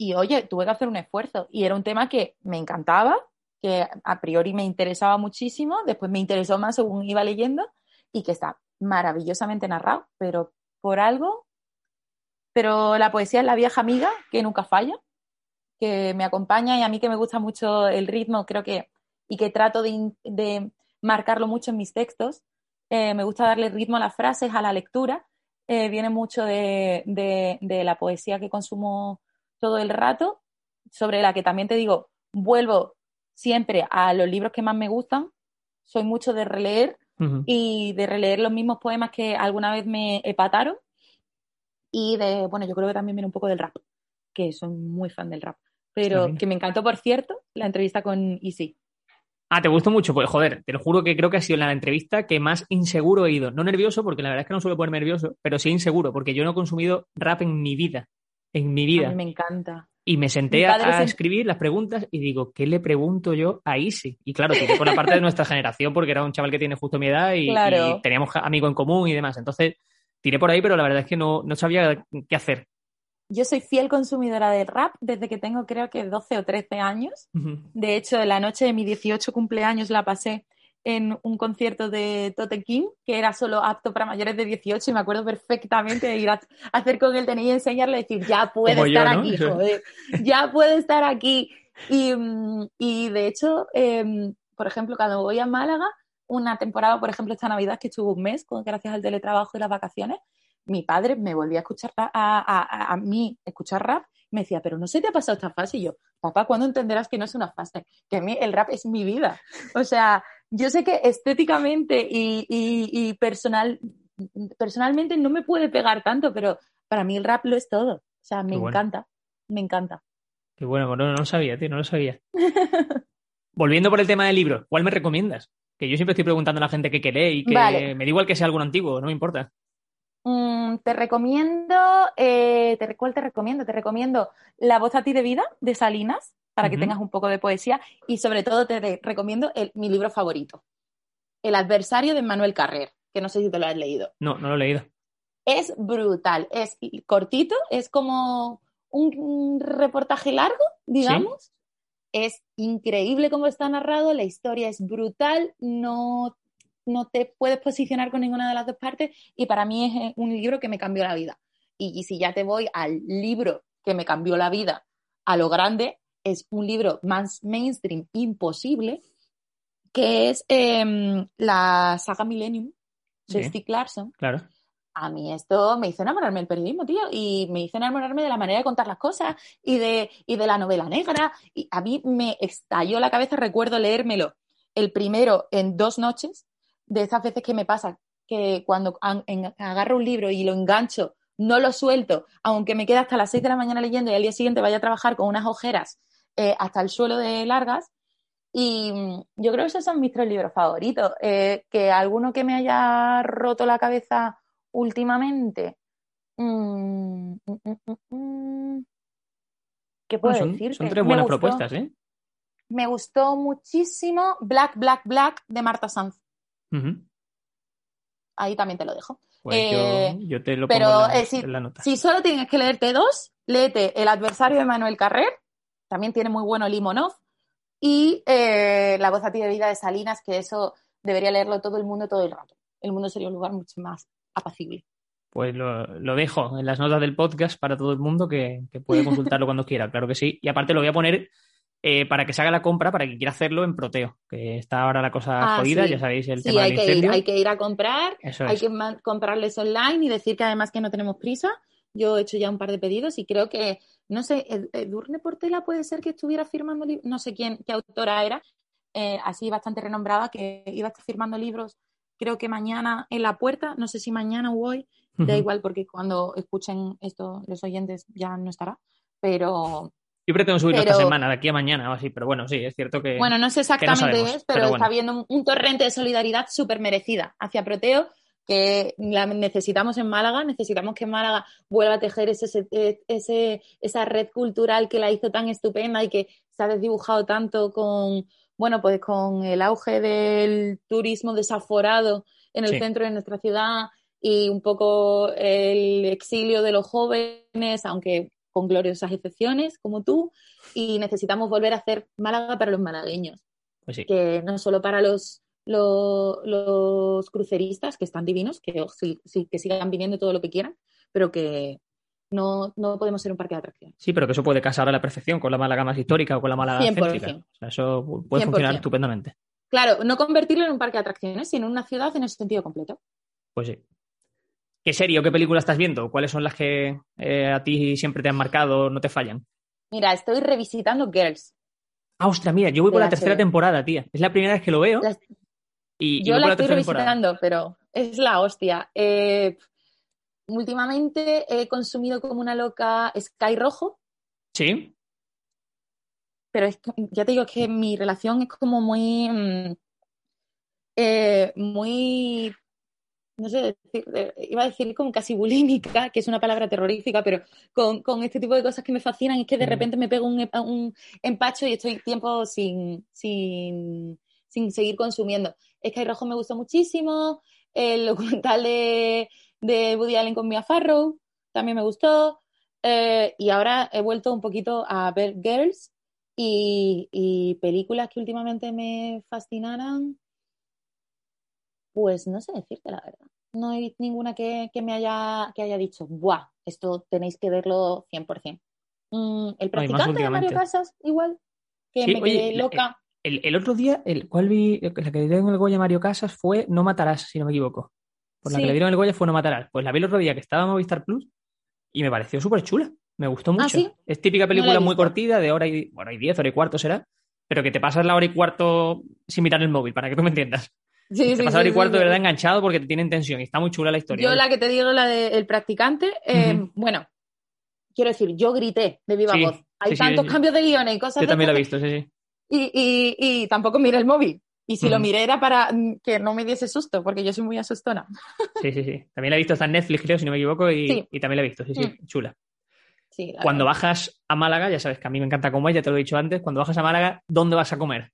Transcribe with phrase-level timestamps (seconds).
[0.00, 1.46] Y oye, tuve que hacer un esfuerzo.
[1.50, 3.18] Y era un tema que me encantaba,
[3.60, 7.68] que a priori me interesaba muchísimo, después me interesó más según iba leyendo
[8.10, 11.44] y que está maravillosamente narrado, pero por algo.
[12.54, 14.94] Pero la poesía es la vieja amiga que nunca falla,
[15.78, 18.88] que me acompaña y a mí que me gusta mucho el ritmo, creo que,
[19.28, 20.72] y que trato de,
[21.02, 22.42] marcarlo mucho en mis textos.
[22.88, 25.26] Eh, me gusta darle ritmo a las frases, a la lectura.
[25.68, 27.04] Eh, viene mucho de,
[27.60, 29.20] de la poesía que consumo
[29.60, 30.40] todo el rato,
[30.90, 32.94] sobre la que también te digo, vuelvo
[33.34, 35.30] siempre a los libros que más me gustan,
[35.84, 36.96] soy mucho de releer
[37.44, 40.76] y de releer los mismos poemas que alguna vez me epataron
[41.92, 43.76] y de, bueno, yo creo que también viene un poco del rap,
[44.32, 45.56] que soy muy fan del rap.
[45.92, 48.76] pero que me encantó, por cierto, la entrevista con Easy.
[49.50, 50.14] Ah, ¿te gustó mucho?
[50.14, 53.26] Pues joder, te lo juro que creo que ha sido la entrevista que más inseguro
[53.26, 53.50] he ido.
[53.50, 56.34] No nervioso, porque la verdad es que no suelo poner nervioso, pero sí inseguro, porque
[56.34, 58.08] yo no he consumido rap en mi vida.
[58.52, 59.08] En mi A vida.
[59.10, 59.88] mí me encanta.
[60.04, 63.78] Y me senté a, a escribir las preguntas y digo, ¿qué le pregunto yo a
[63.78, 64.18] Isi?
[64.24, 66.74] Y claro, tiré por la parte de nuestra generación porque era un chaval que tiene
[66.74, 67.98] justo mi edad y, Claro.
[67.98, 69.36] y teníamos amigo en común y demás.
[69.36, 69.74] Entonces,
[70.20, 72.66] tiré por ahí, pero la verdad es que no, no sabía qué hacer.
[73.28, 77.28] Yo soy fiel consumidora del rap desde que tengo creo que 12 o 13 años.
[77.32, 80.46] De hecho, la noche de mi 18 cumpleaños la pasé
[80.84, 84.94] en un concierto de Tote King, que era solo apto para mayores de 18, y
[84.94, 86.40] me acuerdo perfectamente de ir a
[86.72, 89.20] hacer con el DNI y enseñarle y decir, ya puede Como yo, estar ¿no?
[89.20, 89.82] aquí, joder,
[90.22, 91.50] ya puede estar aquí.
[91.88, 95.86] Y, mm, y de hecho, em, por ejemplo, cuando voy a Málaga,
[96.26, 99.60] una temporada, por ejemplo, esta Navidad, que estuvo un mes, con, gracias al teletrabajo y
[99.60, 100.18] las vacaciones,
[100.66, 104.60] mi padre me volvía a escuchar a, a, a- a mí escuchar rap, me decía,
[104.62, 105.78] pero no se te ha pasado esta fase.
[105.78, 107.84] Y yo, papá, ¿cuándo entenderás que no es una fase?
[108.08, 109.40] Que a mí el rap es mi vida.
[109.74, 113.80] O sea, yo sé que estéticamente y, y- y personal,
[114.58, 117.94] personalmente no me puede pegar tanto, pero para mí el rap lo es todo.
[117.96, 118.68] O sea, me Qué bueno.
[118.68, 119.06] encanta,
[119.48, 120.02] me encanta.
[120.56, 122.20] Qué bueno, no, no lo sabía, tío, no lo sabía.
[123.54, 125.50] Volviendo por el tema del libro, ¿cuál me recomiendas?
[125.78, 127.94] Que yo siempre estoy preguntando a la gente qué quiere y que Vale.
[127.94, 129.50] me da igual que sea alguno antiguo, no me importa.
[130.24, 131.74] Mm, te recomiendo,
[132.16, 133.64] eh, te, ¿cuál te recomiendo?
[133.64, 134.28] Te recomiendo
[134.58, 137.80] La voz a ti de vida de Salinas, para que tengas un poco de poesía,
[138.06, 140.62] y sobre todo te recomiendo el- mi libro favorito,
[141.42, 144.12] El adversario de Manuel Carrer, que no sé si te lo has leído.
[144.20, 144.82] No, no lo he leído.
[145.46, 151.50] Es brutal, es cortito, es como un, reportaje largo, digamos.
[152.12, 156.36] Es increíble cómo está narrado, la historia es brutal, no,
[156.84, 160.12] no te puedes posicionar con ninguna de las dos partes y para mí es eh,
[160.16, 161.40] un libro que me cambió la vida.
[161.78, 164.84] Y, y si ya te voy al libro que me cambió la vida
[165.24, 169.02] a lo grande, es un libro más mainstream imposible,
[169.92, 172.72] que es em, la saga Millennium
[173.28, 173.48] de Sí.
[173.48, 174.12] Stieg Larsson.
[174.12, 174.42] Claro.
[174.94, 178.36] A mí esto me hizo enamorarme del periodismo, tío, y me hizo enamorarme de la
[178.36, 181.32] manera de contar las cosas y de, y de la novela negra.
[181.54, 184.34] Y a mí me estalló la cabeza, recuerdo leérmelo
[184.74, 186.46] el primero en dos noches,
[186.86, 191.58] de esas veces que me pasa que cuando agarro un libro y lo engancho, no
[191.58, 194.32] lo suelto, aunque me quede hasta las 6 de la mañana leyendo y al día
[194.32, 195.98] siguiente vaya a trabajar con unas ojeras
[196.36, 197.90] eh, hasta el suelo de largas.
[198.52, 201.12] Y mm, yo creo que esos son mis tres libros favoritos.
[201.20, 204.38] Eh, que alguno que me haya roto la cabeza
[204.72, 205.76] últimamente.
[206.36, 207.34] mm,
[208.10, 208.78] mm.
[210.08, 210.76] ¿Qué puedo Bueno, son, decirte?
[210.76, 211.92] son tres Me buenas gustó- propuestas, ¿eh?
[212.70, 216.20] Me gustó muchísimo Black, Black, Black de Marta Sanz.
[218.36, 219.20] Ahí también te lo dejo.
[219.42, 221.82] Pues Eh, yo, yo te lo pero, pongo en la, eh, sí, en la nota.
[221.82, 225.28] Si solo tienes que leerte dos, léete El adversario de Manuel Carrer,
[225.90, 227.12] también tiene muy bueno Limonov,
[227.80, 231.76] y eh, La voz a ti de vida de Salinas, que eso debería leerlo todo
[231.78, 232.54] el mundo todo el rato.
[232.80, 234.84] El mundo sería un lugar mucho más apacible.
[235.30, 238.80] Pues lo, lo dejo en las notas del podcast para todo el mundo que, que
[238.80, 240.38] puede consultarlo cuando quiera, claro que sí.
[240.42, 241.28] Y aparte lo voy a poner
[241.82, 244.82] eh, para que se haga la compra, para quien quiera hacerlo en Proteo, que está
[244.82, 245.90] ahora la cosa Ah, jodida, sí.
[245.92, 248.44] ya sabéis el Sí, tema hay del que, ir, hay que ir a comprar, Eso
[248.44, 248.60] hay es.
[248.60, 248.68] que
[249.02, 251.48] comprarles online y decir que además que no tenemos prisa.
[251.94, 253.78] Yo he hecho ya un par de pedidos y creo que,
[254.10, 257.72] no sé, Ed- Edurne Portela puede ser que estuviera firmando, li- no sé quién, qué
[257.72, 258.42] autora era,
[258.94, 261.78] eh, así bastante renombrada, que iba a estar firmando libros,
[262.18, 264.86] creo que mañana en la puerta, no sé si mañana o hoy,
[265.16, 265.38] da Ujú.
[265.40, 268.78] igual porque cuando escuchen esto los oyentes ya no estará,
[269.20, 269.92] pero
[270.26, 272.64] Yo pretendo subirlo pero- esta semana, de aquí a mañana o así, pero bueno, sí,
[272.64, 273.16] es cierto que.
[273.18, 274.84] Bueno, no sé no exactamente sabemos, es, pero, pero está bueno.
[274.86, 278.08] habiendo un, un torrente de solidaridad súper merecida hacia Proteo,
[278.50, 282.66] que la necesitamos en Málaga, necesitamos que Málaga vuelva a tejer ese,
[283.06, 287.70] ese- esa red cultural que la hizo tan estupenda y que se ha desdibujado tanto
[287.70, 288.26] con,
[288.58, 292.78] bueno, pues con el auge del turismo desaforado en el Sí.
[292.80, 293.86] centro de nuestra ciudad
[294.20, 300.32] y un poco el exilio de los jóvenes, aunque con gloriosas excepciones, como tú,
[300.74, 303.38] y necesitamos volver a hacer Málaga para los malagueños,
[303.84, 304.04] Pues sí.
[304.04, 305.40] que no solo para los,
[305.70, 308.84] lo- los, cruceristas, que están divinos, que,
[309.24, 310.76] sí, que sigan viniendo todo lo que quieran,
[311.12, 311.80] pero que
[312.32, 313.96] no, no podemos ser un parque de atracciones.
[313.98, 316.40] Sí, pero que eso puede casar a la perfección con la Málaga más histórica o
[316.40, 316.94] con la Málaga 100%.
[316.94, 317.36] céntrica.
[317.36, 318.74] O sea, eso puede funcionar 100%.
[318.76, 319.36] estupendamente.
[319.68, 322.62] Claro, no convertirlo en un parque de atracciones, sino en una ciudad en el sentido
[322.64, 323.00] completo.
[323.54, 323.78] Pues sí.
[324.82, 326.10] ¿Qué serie o qué película estás viendo?
[326.10, 329.46] ¿Cuáles son las que eh, a ti siempre te han marcado, no te fallan?
[329.92, 331.54] Mira, estoy revisitando Girls.
[332.18, 334.06] Ah, ostras, mira, yo voy por la tercera temporada, tía.
[334.12, 335.00] Es la primera vez que lo veo
[336.00, 338.90] y, Yo la la estoy revisitando, pero es la hostia.
[338.94, 339.56] Eh,
[340.46, 344.00] últimamente he consumido como una loca Sky Rojo.
[344.54, 344.96] Sí,
[346.50, 346.80] pero es,
[347.10, 349.76] ya te digo que mi relación es como muy, mm,
[350.96, 352.52] eh, muy,
[353.36, 357.42] no sé, eh, iba a decir como casi bulímica, que es una palabra terrorífica, pero
[357.72, 360.26] con, con este tipo de cosas que me fascinan es que de repente me pego
[360.26, 365.54] un, un empacho y estoy tiempo sin, sin, sin seguir consumiendo.
[365.84, 367.42] Sky Rojo me gustó muchísimo,
[367.74, 369.28] el documental de,
[369.60, 371.18] de Woody Allen con Mia Farrow
[371.52, 372.40] también me gustó,
[372.82, 375.92] eh, y ahora he vuelto un poquito a ver Girls
[376.36, 380.18] y, y películas que últimamente me fascinaran,
[381.92, 383.26] pues no sé decirte la verdad.
[383.52, 386.50] No visto ninguna que, que, me haya, que haya dicho, ¡buah!
[386.64, 388.60] Esto tenéis que verlo 100%.
[389.10, 391.38] Mm, el practicante de Mario Casas, igual,
[391.92, 392.99] que me quedé loca.
[393.22, 396.00] El, el, otro día, el cual vi, la que le dieron el Goya a Mario
[396.00, 397.92] Casas fue No Matarás, si no me equivoco.
[398.40, 398.62] Por la sí.
[398.62, 399.68] que le dieron el Goya fue No Matarás.
[399.70, 401.28] Pues la vi el otro día que estaba en Movistar Plus
[401.92, 402.90] y me pareció súper chula.
[403.18, 403.64] Me gustó mucho.
[403.64, 403.90] ¿Ah, sí?
[404.06, 406.78] Es típica película no muy cortita, de hora y, hora y diez, hora y cuarto
[406.78, 407.06] será,
[407.46, 410.22] pero que te pasas la hora y cuarto sin mirar el móvil, para que tú
[410.22, 410.70] me entiendas.
[411.12, 413.42] Sí, te sí, pasas hora y cuarto de verdad enganchado porque te tienen tensión y
[413.42, 414.30] está muy chula la historia.
[414.30, 417.04] Yo la que te digo, la del practicante, eh, bueno,
[417.92, 419.60] quiero decir, yo grité de viva voz.
[419.80, 422.12] Hay tantos cambios de guiones y cosas Yo de también la he visto, sí, sí.
[422.50, 424.42] Y, y, y tampoco miré el móvil.
[424.66, 427.42] Y si lo miré era para mm, que no me diese susto, porque yo soy
[427.44, 428.06] muy asustona.
[428.60, 429.04] Sí, sí, sí.
[429.14, 431.08] También la he visto, está en Netflix, creo, si no me equivoco, y, Sí.
[431.10, 432.06] y también la he visto, sí, sí, Mm.
[432.06, 432.34] chula.
[433.08, 433.80] Sí, Cuando verdad.
[433.82, 436.00] bajas a Málaga, ya sabes que a mí me encanta comer, ya te lo he
[436.00, 438.12] dicho antes, cuando bajas a Málaga, ¿dónde vas a comer?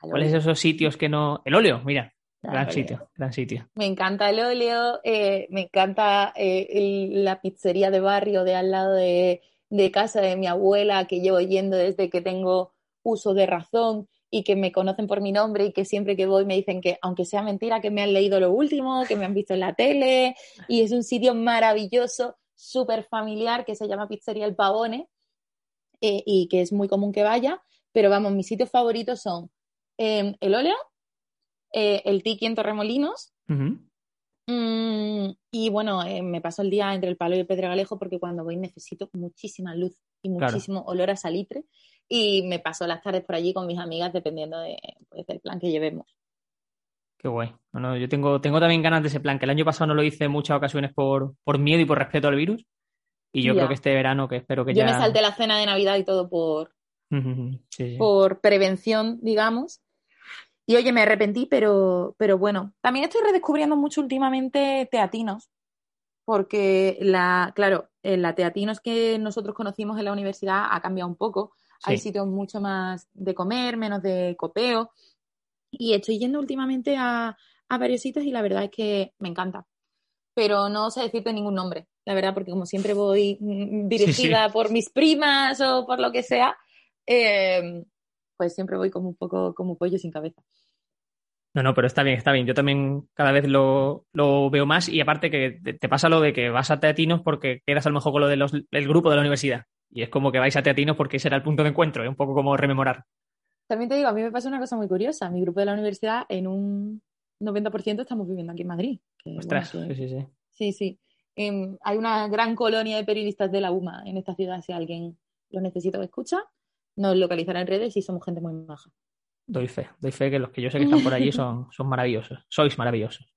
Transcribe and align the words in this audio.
¿Cuáles 0.00 0.30
son 0.30 0.40
esos 0.40 0.58
sitios 0.58 0.96
que 0.96 1.08
no...? 1.08 1.42
El 1.44 1.54
óleo, 1.54 1.80
mira, 1.84 2.12
gran 2.42 2.70
sitio, 2.70 3.10
gran 3.16 3.32
sitio. 3.32 3.68
Me 3.74 3.86
encanta 3.86 4.30
el 4.30 4.38
óleo, 4.40 5.00
eh, 5.02 5.46
me 5.50 5.62
encanta 5.62 6.32
eh, 6.36 6.66
el- 6.70 7.24
la 7.24 7.40
pizzería 7.40 7.90
de 7.90 8.00
barrio 8.00 8.44
de 8.44 8.54
al 8.54 8.70
lado 8.70 8.94
de, 8.94 9.42
de 9.70 9.90
casa 9.90 10.20
de 10.20 10.36
mi 10.36 10.46
abuela, 10.46 11.06
que 11.06 11.20
llevo 11.20 11.40
yendo 11.40 11.76
desde 11.76 12.10
que 12.10 12.20
tengo 12.20 12.74
uso 13.10 13.34
de 13.34 13.46
razón 13.46 14.08
y 14.30 14.44
que 14.44 14.56
me 14.56 14.72
conocen 14.72 15.06
por 15.06 15.20
mi 15.20 15.32
nombre 15.32 15.66
y 15.66 15.72
que 15.72 15.84
siempre 15.84 16.16
que 16.16 16.26
voy 16.26 16.44
me 16.44 16.54
dicen 16.54 16.80
que, 16.80 16.98
aunque 17.00 17.24
sea 17.24 17.42
mentira, 17.42 17.80
que 17.80 17.90
me 17.90 18.02
han 18.02 18.12
leído 18.12 18.40
lo 18.40 18.52
último, 18.52 19.04
que 19.06 19.16
me 19.16 19.24
han 19.24 19.34
visto 19.34 19.54
en 19.54 19.60
la 19.60 19.74
tele, 19.74 20.36
y 20.68 20.82
es 20.82 20.92
un 20.92 21.02
sitio 21.02 21.34
maravilloso, 21.34 22.36
súper 22.54 23.04
familiar, 23.04 23.64
que 23.64 23.74
se 23.74 23.88
llama 23.88 24.08
Pizzería 24.08 24.44
El 24.44 24.54
Pavone, 24.54 25.08
eh, 26.00 26.22
y 26.26 26.48
que 26.48 26.60
es 26.60 26.72
muy 26.72 26.88
común 26.88 27.12
que 27.12 27.22
vaya, 27.22 27.62
pero 27.92 28.10
vamos, 28.10 28.32
mis 28.32 28.46
sitios 28.46 28.70
favoritos 28.70 29.22
son 29.22 29.50
eh, 29.96 30.36
el 30.40 30.54
óleo, 30.54 30.76
eh, 31.72 32.02
el 32.04 32.22
Tiki 32.22 32.46
en 32.46 32.54
Torremolinos. 32.54 33.32
Mm, 34.50 35.30
y 35.52 35.68
bueno, 35.68 36.02
eh, 36.04 36.22
me 36.22 36.40
paso 36.40 36.62
el 36.62 36.70
día 36.70 36.94
entre 36.94 37.10
el 37.10 37.18
palo 37.18 37.36
y 37.36 37.40
el 37.40 37.46
pedregalejo 37.46 37.98
porque 37.98 38.18
cuando 38.18 38.44
voy 38.44 38.56
necesito 38.56 39.10
muchísima 39.12 39.74
luz 39.74 39.98
y 40.22 40.30
Claro. 40.34 40.52
muchísimo 40.54 40.80
olor 40.86 41.10
a 41.10 41.16
salitre 41.16 41.64
y 42.08 42.42
me 42.48 42.58
paso 42.58 42.86
las 42.86 43.02
tardes 43.02 43.24
por 43.24 43.34
allí 43.34 43.52
con 43.52 43.66
mis 43.66 43.78
amigas 43.78 44.10
dependiendo 44.12 44.58
de, 44.60 44.78
pues, 45.10 45.26
del 45.26 45.40
plan 45.40 45.60
que 45.60 45.70
llevemos. 45.70 46.06
Qué 47.18 47.28
guay. 47.28 47.52
No, 47.74 47.80
no, 47.80 47.96
yo 47.98 48.08
tengo, 48.08 48.40
tengo 48.40 48.58
también 48.58 48.80
ganas 48.80 49.02
de 49.02 49.08
ese 49.08 49.20
plan, 49.20 49.38
que 49.38 49.44
el 49.44 49.50
año 49.50 49.64
pasado 49.66 49.88
no 49.88 49.94
lo 49.94 50.02
hice 50.02 50.24
en 50.24 50.30
muchas 50.30 50.56
ocasiones 50.56 50.94
por, 50.94 51.34
por 51.44 51.58
miedo 51.58 51.82
y 51.82 51.84
por 51.84 51.98
respeto 51.98 52.28
al 52.28 52.36
virus. 52.36 52.64
Y 53.34 53.42
yo 53.42 53.52
Ya. 53.52 53.58
creo 53.60 53.68
que 53.68 53.74
este 53.74 53.92
verano, 53.92 54.28
que 54.28 54.36
espero 54.36 54.64
que 54.64 54.72
Yo 54.72 54.78
ya... 54.78 54.86
me 54.86 54.92
salté 54.92 55.20
la 55.20 55.34
cena 55.34 55.58
de 55.58 55.66
Navidad 55.66 55.96
y 55.96 56.04
todo 56.04 56.30
por, 56.30 56.72
sí. 57.70 57.96
por 57.98 58.40
prevención, 58.40 59.18
digamos. 59.20 59.82
Y 60.68 60.76
oye, 60.76 60.92
me 60.92 61.00
arrepentí, 61.00 61.46
pero, 61.46 62.14
pero 62.18 62.36
bueno, 62.36 62.74
también 62.82 63.06
estoy 63.06 63.22
redescubriendo 63.22 63.74
mucho 63.74 64.02
últimamente 64.02 64.86
teatinos, 64.90 65.48
porque 66.26 66.98
la, 67.00 67.52
claro, 67.56 67.88
eh, 68.02 68.18
la 68.18 68.34
teatinos 68.34 68.78
que 68.78 69.18
nosotros 69.18 69.54
conocimos 69.54 69.98
en 69.98 70.04
la 70.04 70.12
universidad 70.12 70.66
ha 70.70 70.78
cambiado 70.82 71.08
un 71.08 71.16
poco. 71.16 71.54
Hay 71.84 71.96
sitios 71.96 72.26
mucho 72.26 72.60
más 72.60 73.08
de 73.14 73.34
comer, 73.34 73.78
menos 73.78 74.02
de 74.02 74.36
copeo. 74.38 74.92
Y 75.70 75.94
estoy 75.94 76.18
yendo 76.18 76.38
últimamente 76.38 76.98
a, 76.98 77.34
a 77.70 77.78
varios 77.78 78.02
sitios 78.02 78.26
y 78.26 78.30
la 78.30 78.42
verdad 78.42 78.64
es 78.64 78.70
que 78.70 79.14
me 79.20 79.30
encanta. 79.30 79.66
Pero 80.34 80.68
no 80.68 80.90
sé 80.90 81.00
decirte 81.00 81.32
ningún 81.32 81.54
nombre, 81.54 81.88
la 82.04 82.12
verdad, 82.12 82.34
porque 82.34 82.50
como 82.50 82.66
siempre 82.66 82.92
voy 82.92 83.38
mm, 83.40 83.88
dirigida 83.88 84.50
por 84.52 84.70
mis 84.70 84.90
primas 84.90 85.62
o 85.62 85.86
por 85.86 85.98
lo 85.98 86.12
que 86.12 86.22
sea, 86.22 86.58
eh, 87.06 87.84
pues 88.38 88.54
siempre 88.54 88.78
voy 88.78 88.88
como 88.90 89.10
un 89.10 89.16
poco 89.16 89.54
como 89.54 89.76
pollo 89.76 89.98
sin 89.98 90.10
cabeza. 90.10 90.40
No, 91.54 91.62
no, 91.62 91.74
pero 91.74 91.86
está 91.86 92.02
bien, 92.02 92.16
está 92.16 92.30
bien. 92.32 92.46
Yo 92.46 92.54
también 92.54 93.08
cada 93.14 93.32
vez 93.32 93.46
lo, 93.48 94.06
lo 94.12 94.48
veo 94.48 94.64
más 94.64 94.88
y 94.88 95.00
aparte 95.00 95.30
que 95.30 95.60
te, 95.78 95.88
pasa 95.88 96.08
lo 96.08 96.20
de 96.20 96.32
que 96.32 96.50
vas 96.50 96.70
a 96.70 96.78
teatinos 96.78 97.22
porque 97.22 97.62
quedas 97.66 97.84
a 97.86 97.88
lo 97.88 97.94
mejor 97.94 98.12
con 98.12 98.20
lo 98.22 98.28
del 98.28 98.88
grupo 98.88 99.10
de 99.10 99.16
la 99.16 99.22
universidad. 99.22 99.64
Y 99.90 100.02
es 100.02 100.08
como 100.08 100.30
que 100.30 100.38
vais 100.38 100.56
a 100.56 100.62
teatinos 100.62 100.96
porque 100.96 101.16
ese 101.16 101.28
era 101.28 101.36
el 101.36 101.42
punto 101.42 101.62
de 101.62 101.70
encuentro, 101.70 102.02
es 102.02 102.08
un 102.08 102.14
poco 102.16 102.34
como 102.34 102.56
rememorar. 102.56 103.04
También 103.66 103.88
te 103.88 103.96
digo, 103.96 104.08
a 104.08 104.12
mí 104.12 104.22
me 104.22 104.30
pasa 104.30 104.48
una 104.48 104.60
cosa 104.60 104.76
muy 104.76 104.88
curiosa. 104.88 105.30
Mi 105.30 105.40
grupo 105.40 105.60
de 105.60 105.66
la 105.66 105.72
universidad, 105.72 106.24
en 106.28 106.46
un 106.46 107.02
90% 107.40 108.02
estamos 108.02 108.28
viviendo 108.28 108.52
aquí 108.52 108.62
en 108.62 108.68
Madrid. 108.68 109.00
que, 109.22 109.30
bueno, 109.30 109.40
Ostras, 109.40 109.70
que- 109.70 109.94
sí, 109.94 109.94
sí, 109.94 110.08
sí. 110.08 110.26
Sí, 110.50 110.72
sí. 110.72 110.98
Em, 111.36 111.76
hay 111.82 111.96
una 111.96 112.28
gran 112.28 112.54
colonia 112.54 112.96
de 112.96 113.04
periodistas 113.04 113.50
de 113.50 113.60
la 113.60 113.70
UMA 113.70 114.02
en 114.06 114.16
esta 114.16 114.34
ciudad. 114.34 114.60
Si 114.62 114.72
alguien 114.72 115.16
lo 115.50 115.60
necesita 115.60 115.98
o 115.98 116.02
escucha, 116.02 116.38
nos 116.98 117.16
localizará 117.16 117.60
en 117.60 117.66
redes 117.66 117.96
y 117.96 118.02
somos 118.02 118.24
gente 118.24 118.40
muy 118.40 118.52
maja. 118.52 118.90
Doy 119.46 119.66
fe, 119.68 119.88
doy 120.00 120.12
fe 120.12 120.30
que 120.30 120.38
los 120.38 120.50
que 120.50 120.60
yo 120.60 120.70
sé 120.70 120.78
que 120.78 120.84
están 120.84 121.02
por 121.02 121.14
allí 121.14 121.32
son, 121.32 121.68
son 121.72 121.88
maravillosos. 121.88 122.44
Sois 122.48 122.76
maravillosos. 122.78 123.32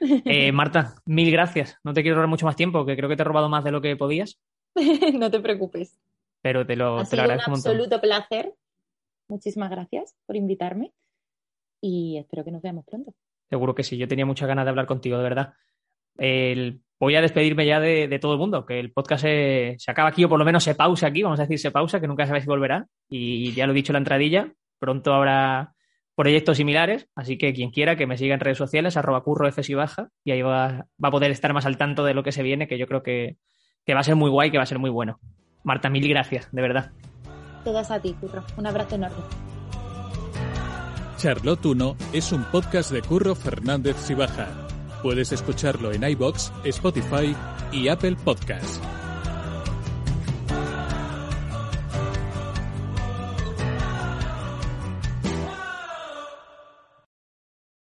Eh, 0.24 0.52
Marta, 0.52 0.94
mil 1.06 1.30
gracias. 1.32 1.76
No 1.82 1.92
te 1.92 2.02
quiero 2.02 2.14
robar 2.16 2.28
mucho 2.28 2.46
más 2.46 2.54
tiempo, 2.54 2.86
que 2.86 2.96
creo 2.96 3.08
que 3.08 3.16
te 3.16 3.22
he 3.22 3.24
robado 3.24 3.48
más 3.48 3.64
de 3.64 3.72
lo 3.72 3.80
que 3.80 3.96
podías, 3.96 4.38
no 5.14 5.28
te 5.30 5.40
preocupes. 5.40 5.98
pero 6.40 6.64
te 6.64 6.76
lo, 6.76 6.98
ha 6.98 7.04
te 7.04 7.10
sido 7.10 7.18
un 7.24 7.24
agradezco 7.24 7.50
un 7.50 7.54
montón. 7.56 7.72
absoluto 7.72 8.00
placer. 8.00 8.54
Muchísimas 9.28 9.70
gracias 9.70 10.14
por 10.26 10.36
invitarme 10.36 10.92
y 11.82 12.16
espero 12.18 12.44
que 12.44 12.50
nos 12.52 12.62
veamos 12.62 12.84
pronto. 12.84 13.12
Seguro 13.50 13.74
que 13.74 13.82
sí, 13.82 13.96
yo 13.98 14.06
tenía 14.06 14.24
muchas 14.26 14.46
ganas 14.48 14.64
de 14.64 14.70
hablar 14.70 14.86
contigo, 14.86 15.16
de 15.16 15.22
verdad. 15.24 15.54
El- 16.16 16.80
voy 17.00 17.14
a 17.14 17.20
despedirme 17.20 17.66
ya 17.66 17.80
de, 17.80 18.08
de 18.08 18.18
todo 18.18 18.32
el 18.32 18.38
mundo, 18.38 18.66
que 18.66 18.80
el 18.80 18.92
podcast 18.92 19.22
se, 19.22 19.76
se 19.78 19.90
acaba 19.90 20.08
aquí 20.08 20.24
o 20.24 20.28
por 20.28 20.38
lo 20.38 20.44
menos 20.44 20.64
se 20.64 20.74
pausa 20.74 21.06
aquí, 21.06 21.22
vamos 21.22 21.38
a 21.38 21.42
decir 21.42 21.58
se 21.58 21.70
pausa, 21.70 22.00
que 22.00 22.08
nunca 22.08 22.26
sabéis 22.26 22.44
si 22.44 22.48
volverá. 22.48 22.86
Y 23.08 23.52
ya 23.52 23.66
lo 23.66 23.72
he 23.72 23.76
dicho 23.76 23.92
en 23.92 23.94
la 23.94 23.98
entradilla, 23.98 24.52
pronto 24.78 25.14
habrá 25.14 25.74
proyectos 26.18 26.56
similares, 26.56 27.08
así 27.14 27.38
que 27.38 27.54
quien 27.54 27.70
quiera 27.70 27.94
que 27.94 28.08
me 28.08 28.18
siga 28.18 28.34
en 28.34 28.40
redes 28.40 28.58
sociales, 28.58 28.96
arroba 28.96 29.22
curro 29.22 29.48
baja, 29.76 30.08
y 30.24 30.32
ahí 30.32 30.42
va, 30.42 30.86
va 31.02 31.08
a 31.08 31.10
poder 31.12 31.30
estar 31.30 31.52
más 31.52 31.64
al 31.64 31.76
tanto 31.76 32.04
de 32.04 32.12
lo 32.12 32.24
que 32.24 32.32
se 32.32 32.42
viene, 32.42 32.66
que 32.66 32.76
yo 32.76 32.88
creo 32.88 33.04
que, 33.04 33.36
que 33.86 33.94
va 33.94 34.00
a 34.00 34.04
ser 34.04 34.16
muy 34.16 34.28
guay, 34.28 34.50
que 34.50 34.56
va 34.56 34.64
a 34.64 34.66
ser 34.66 34.80
muy 34.80 34.90
bueno. 34.90 35.20
Marta, 35.62 35.88
mil 35.90 36.08
gracias, 36.08 36.48
de 36.50 36.60
verdad. 36.60 36.90
Todas 37.62 37.90
a 37.92 38.00
ti, 38.00 38.14
Curro. 38.20 38.42
Un 38.56 38.66
abrazo 38.66 38.96
enorme. 38.96 39.22
Charlotte 41.18 41.66
1 41.66 41.96
es 42.12 42.32
un 42.32 42.44
podcast 42.44 42.90
de 42.90 43.02
Curro 43.02 43.34
Fernández 43.34 43.96
Sibaja. 43.96 44.67
Puedes 45.02 45.32
escucharlo 45.32 45.92
en 45.92 46.02
iBox, 46.02 46.52
Spotify 46.64 47.34
y 47.72 47.88
Apple 47.88 48.16
Podcasts. 48.24 48.80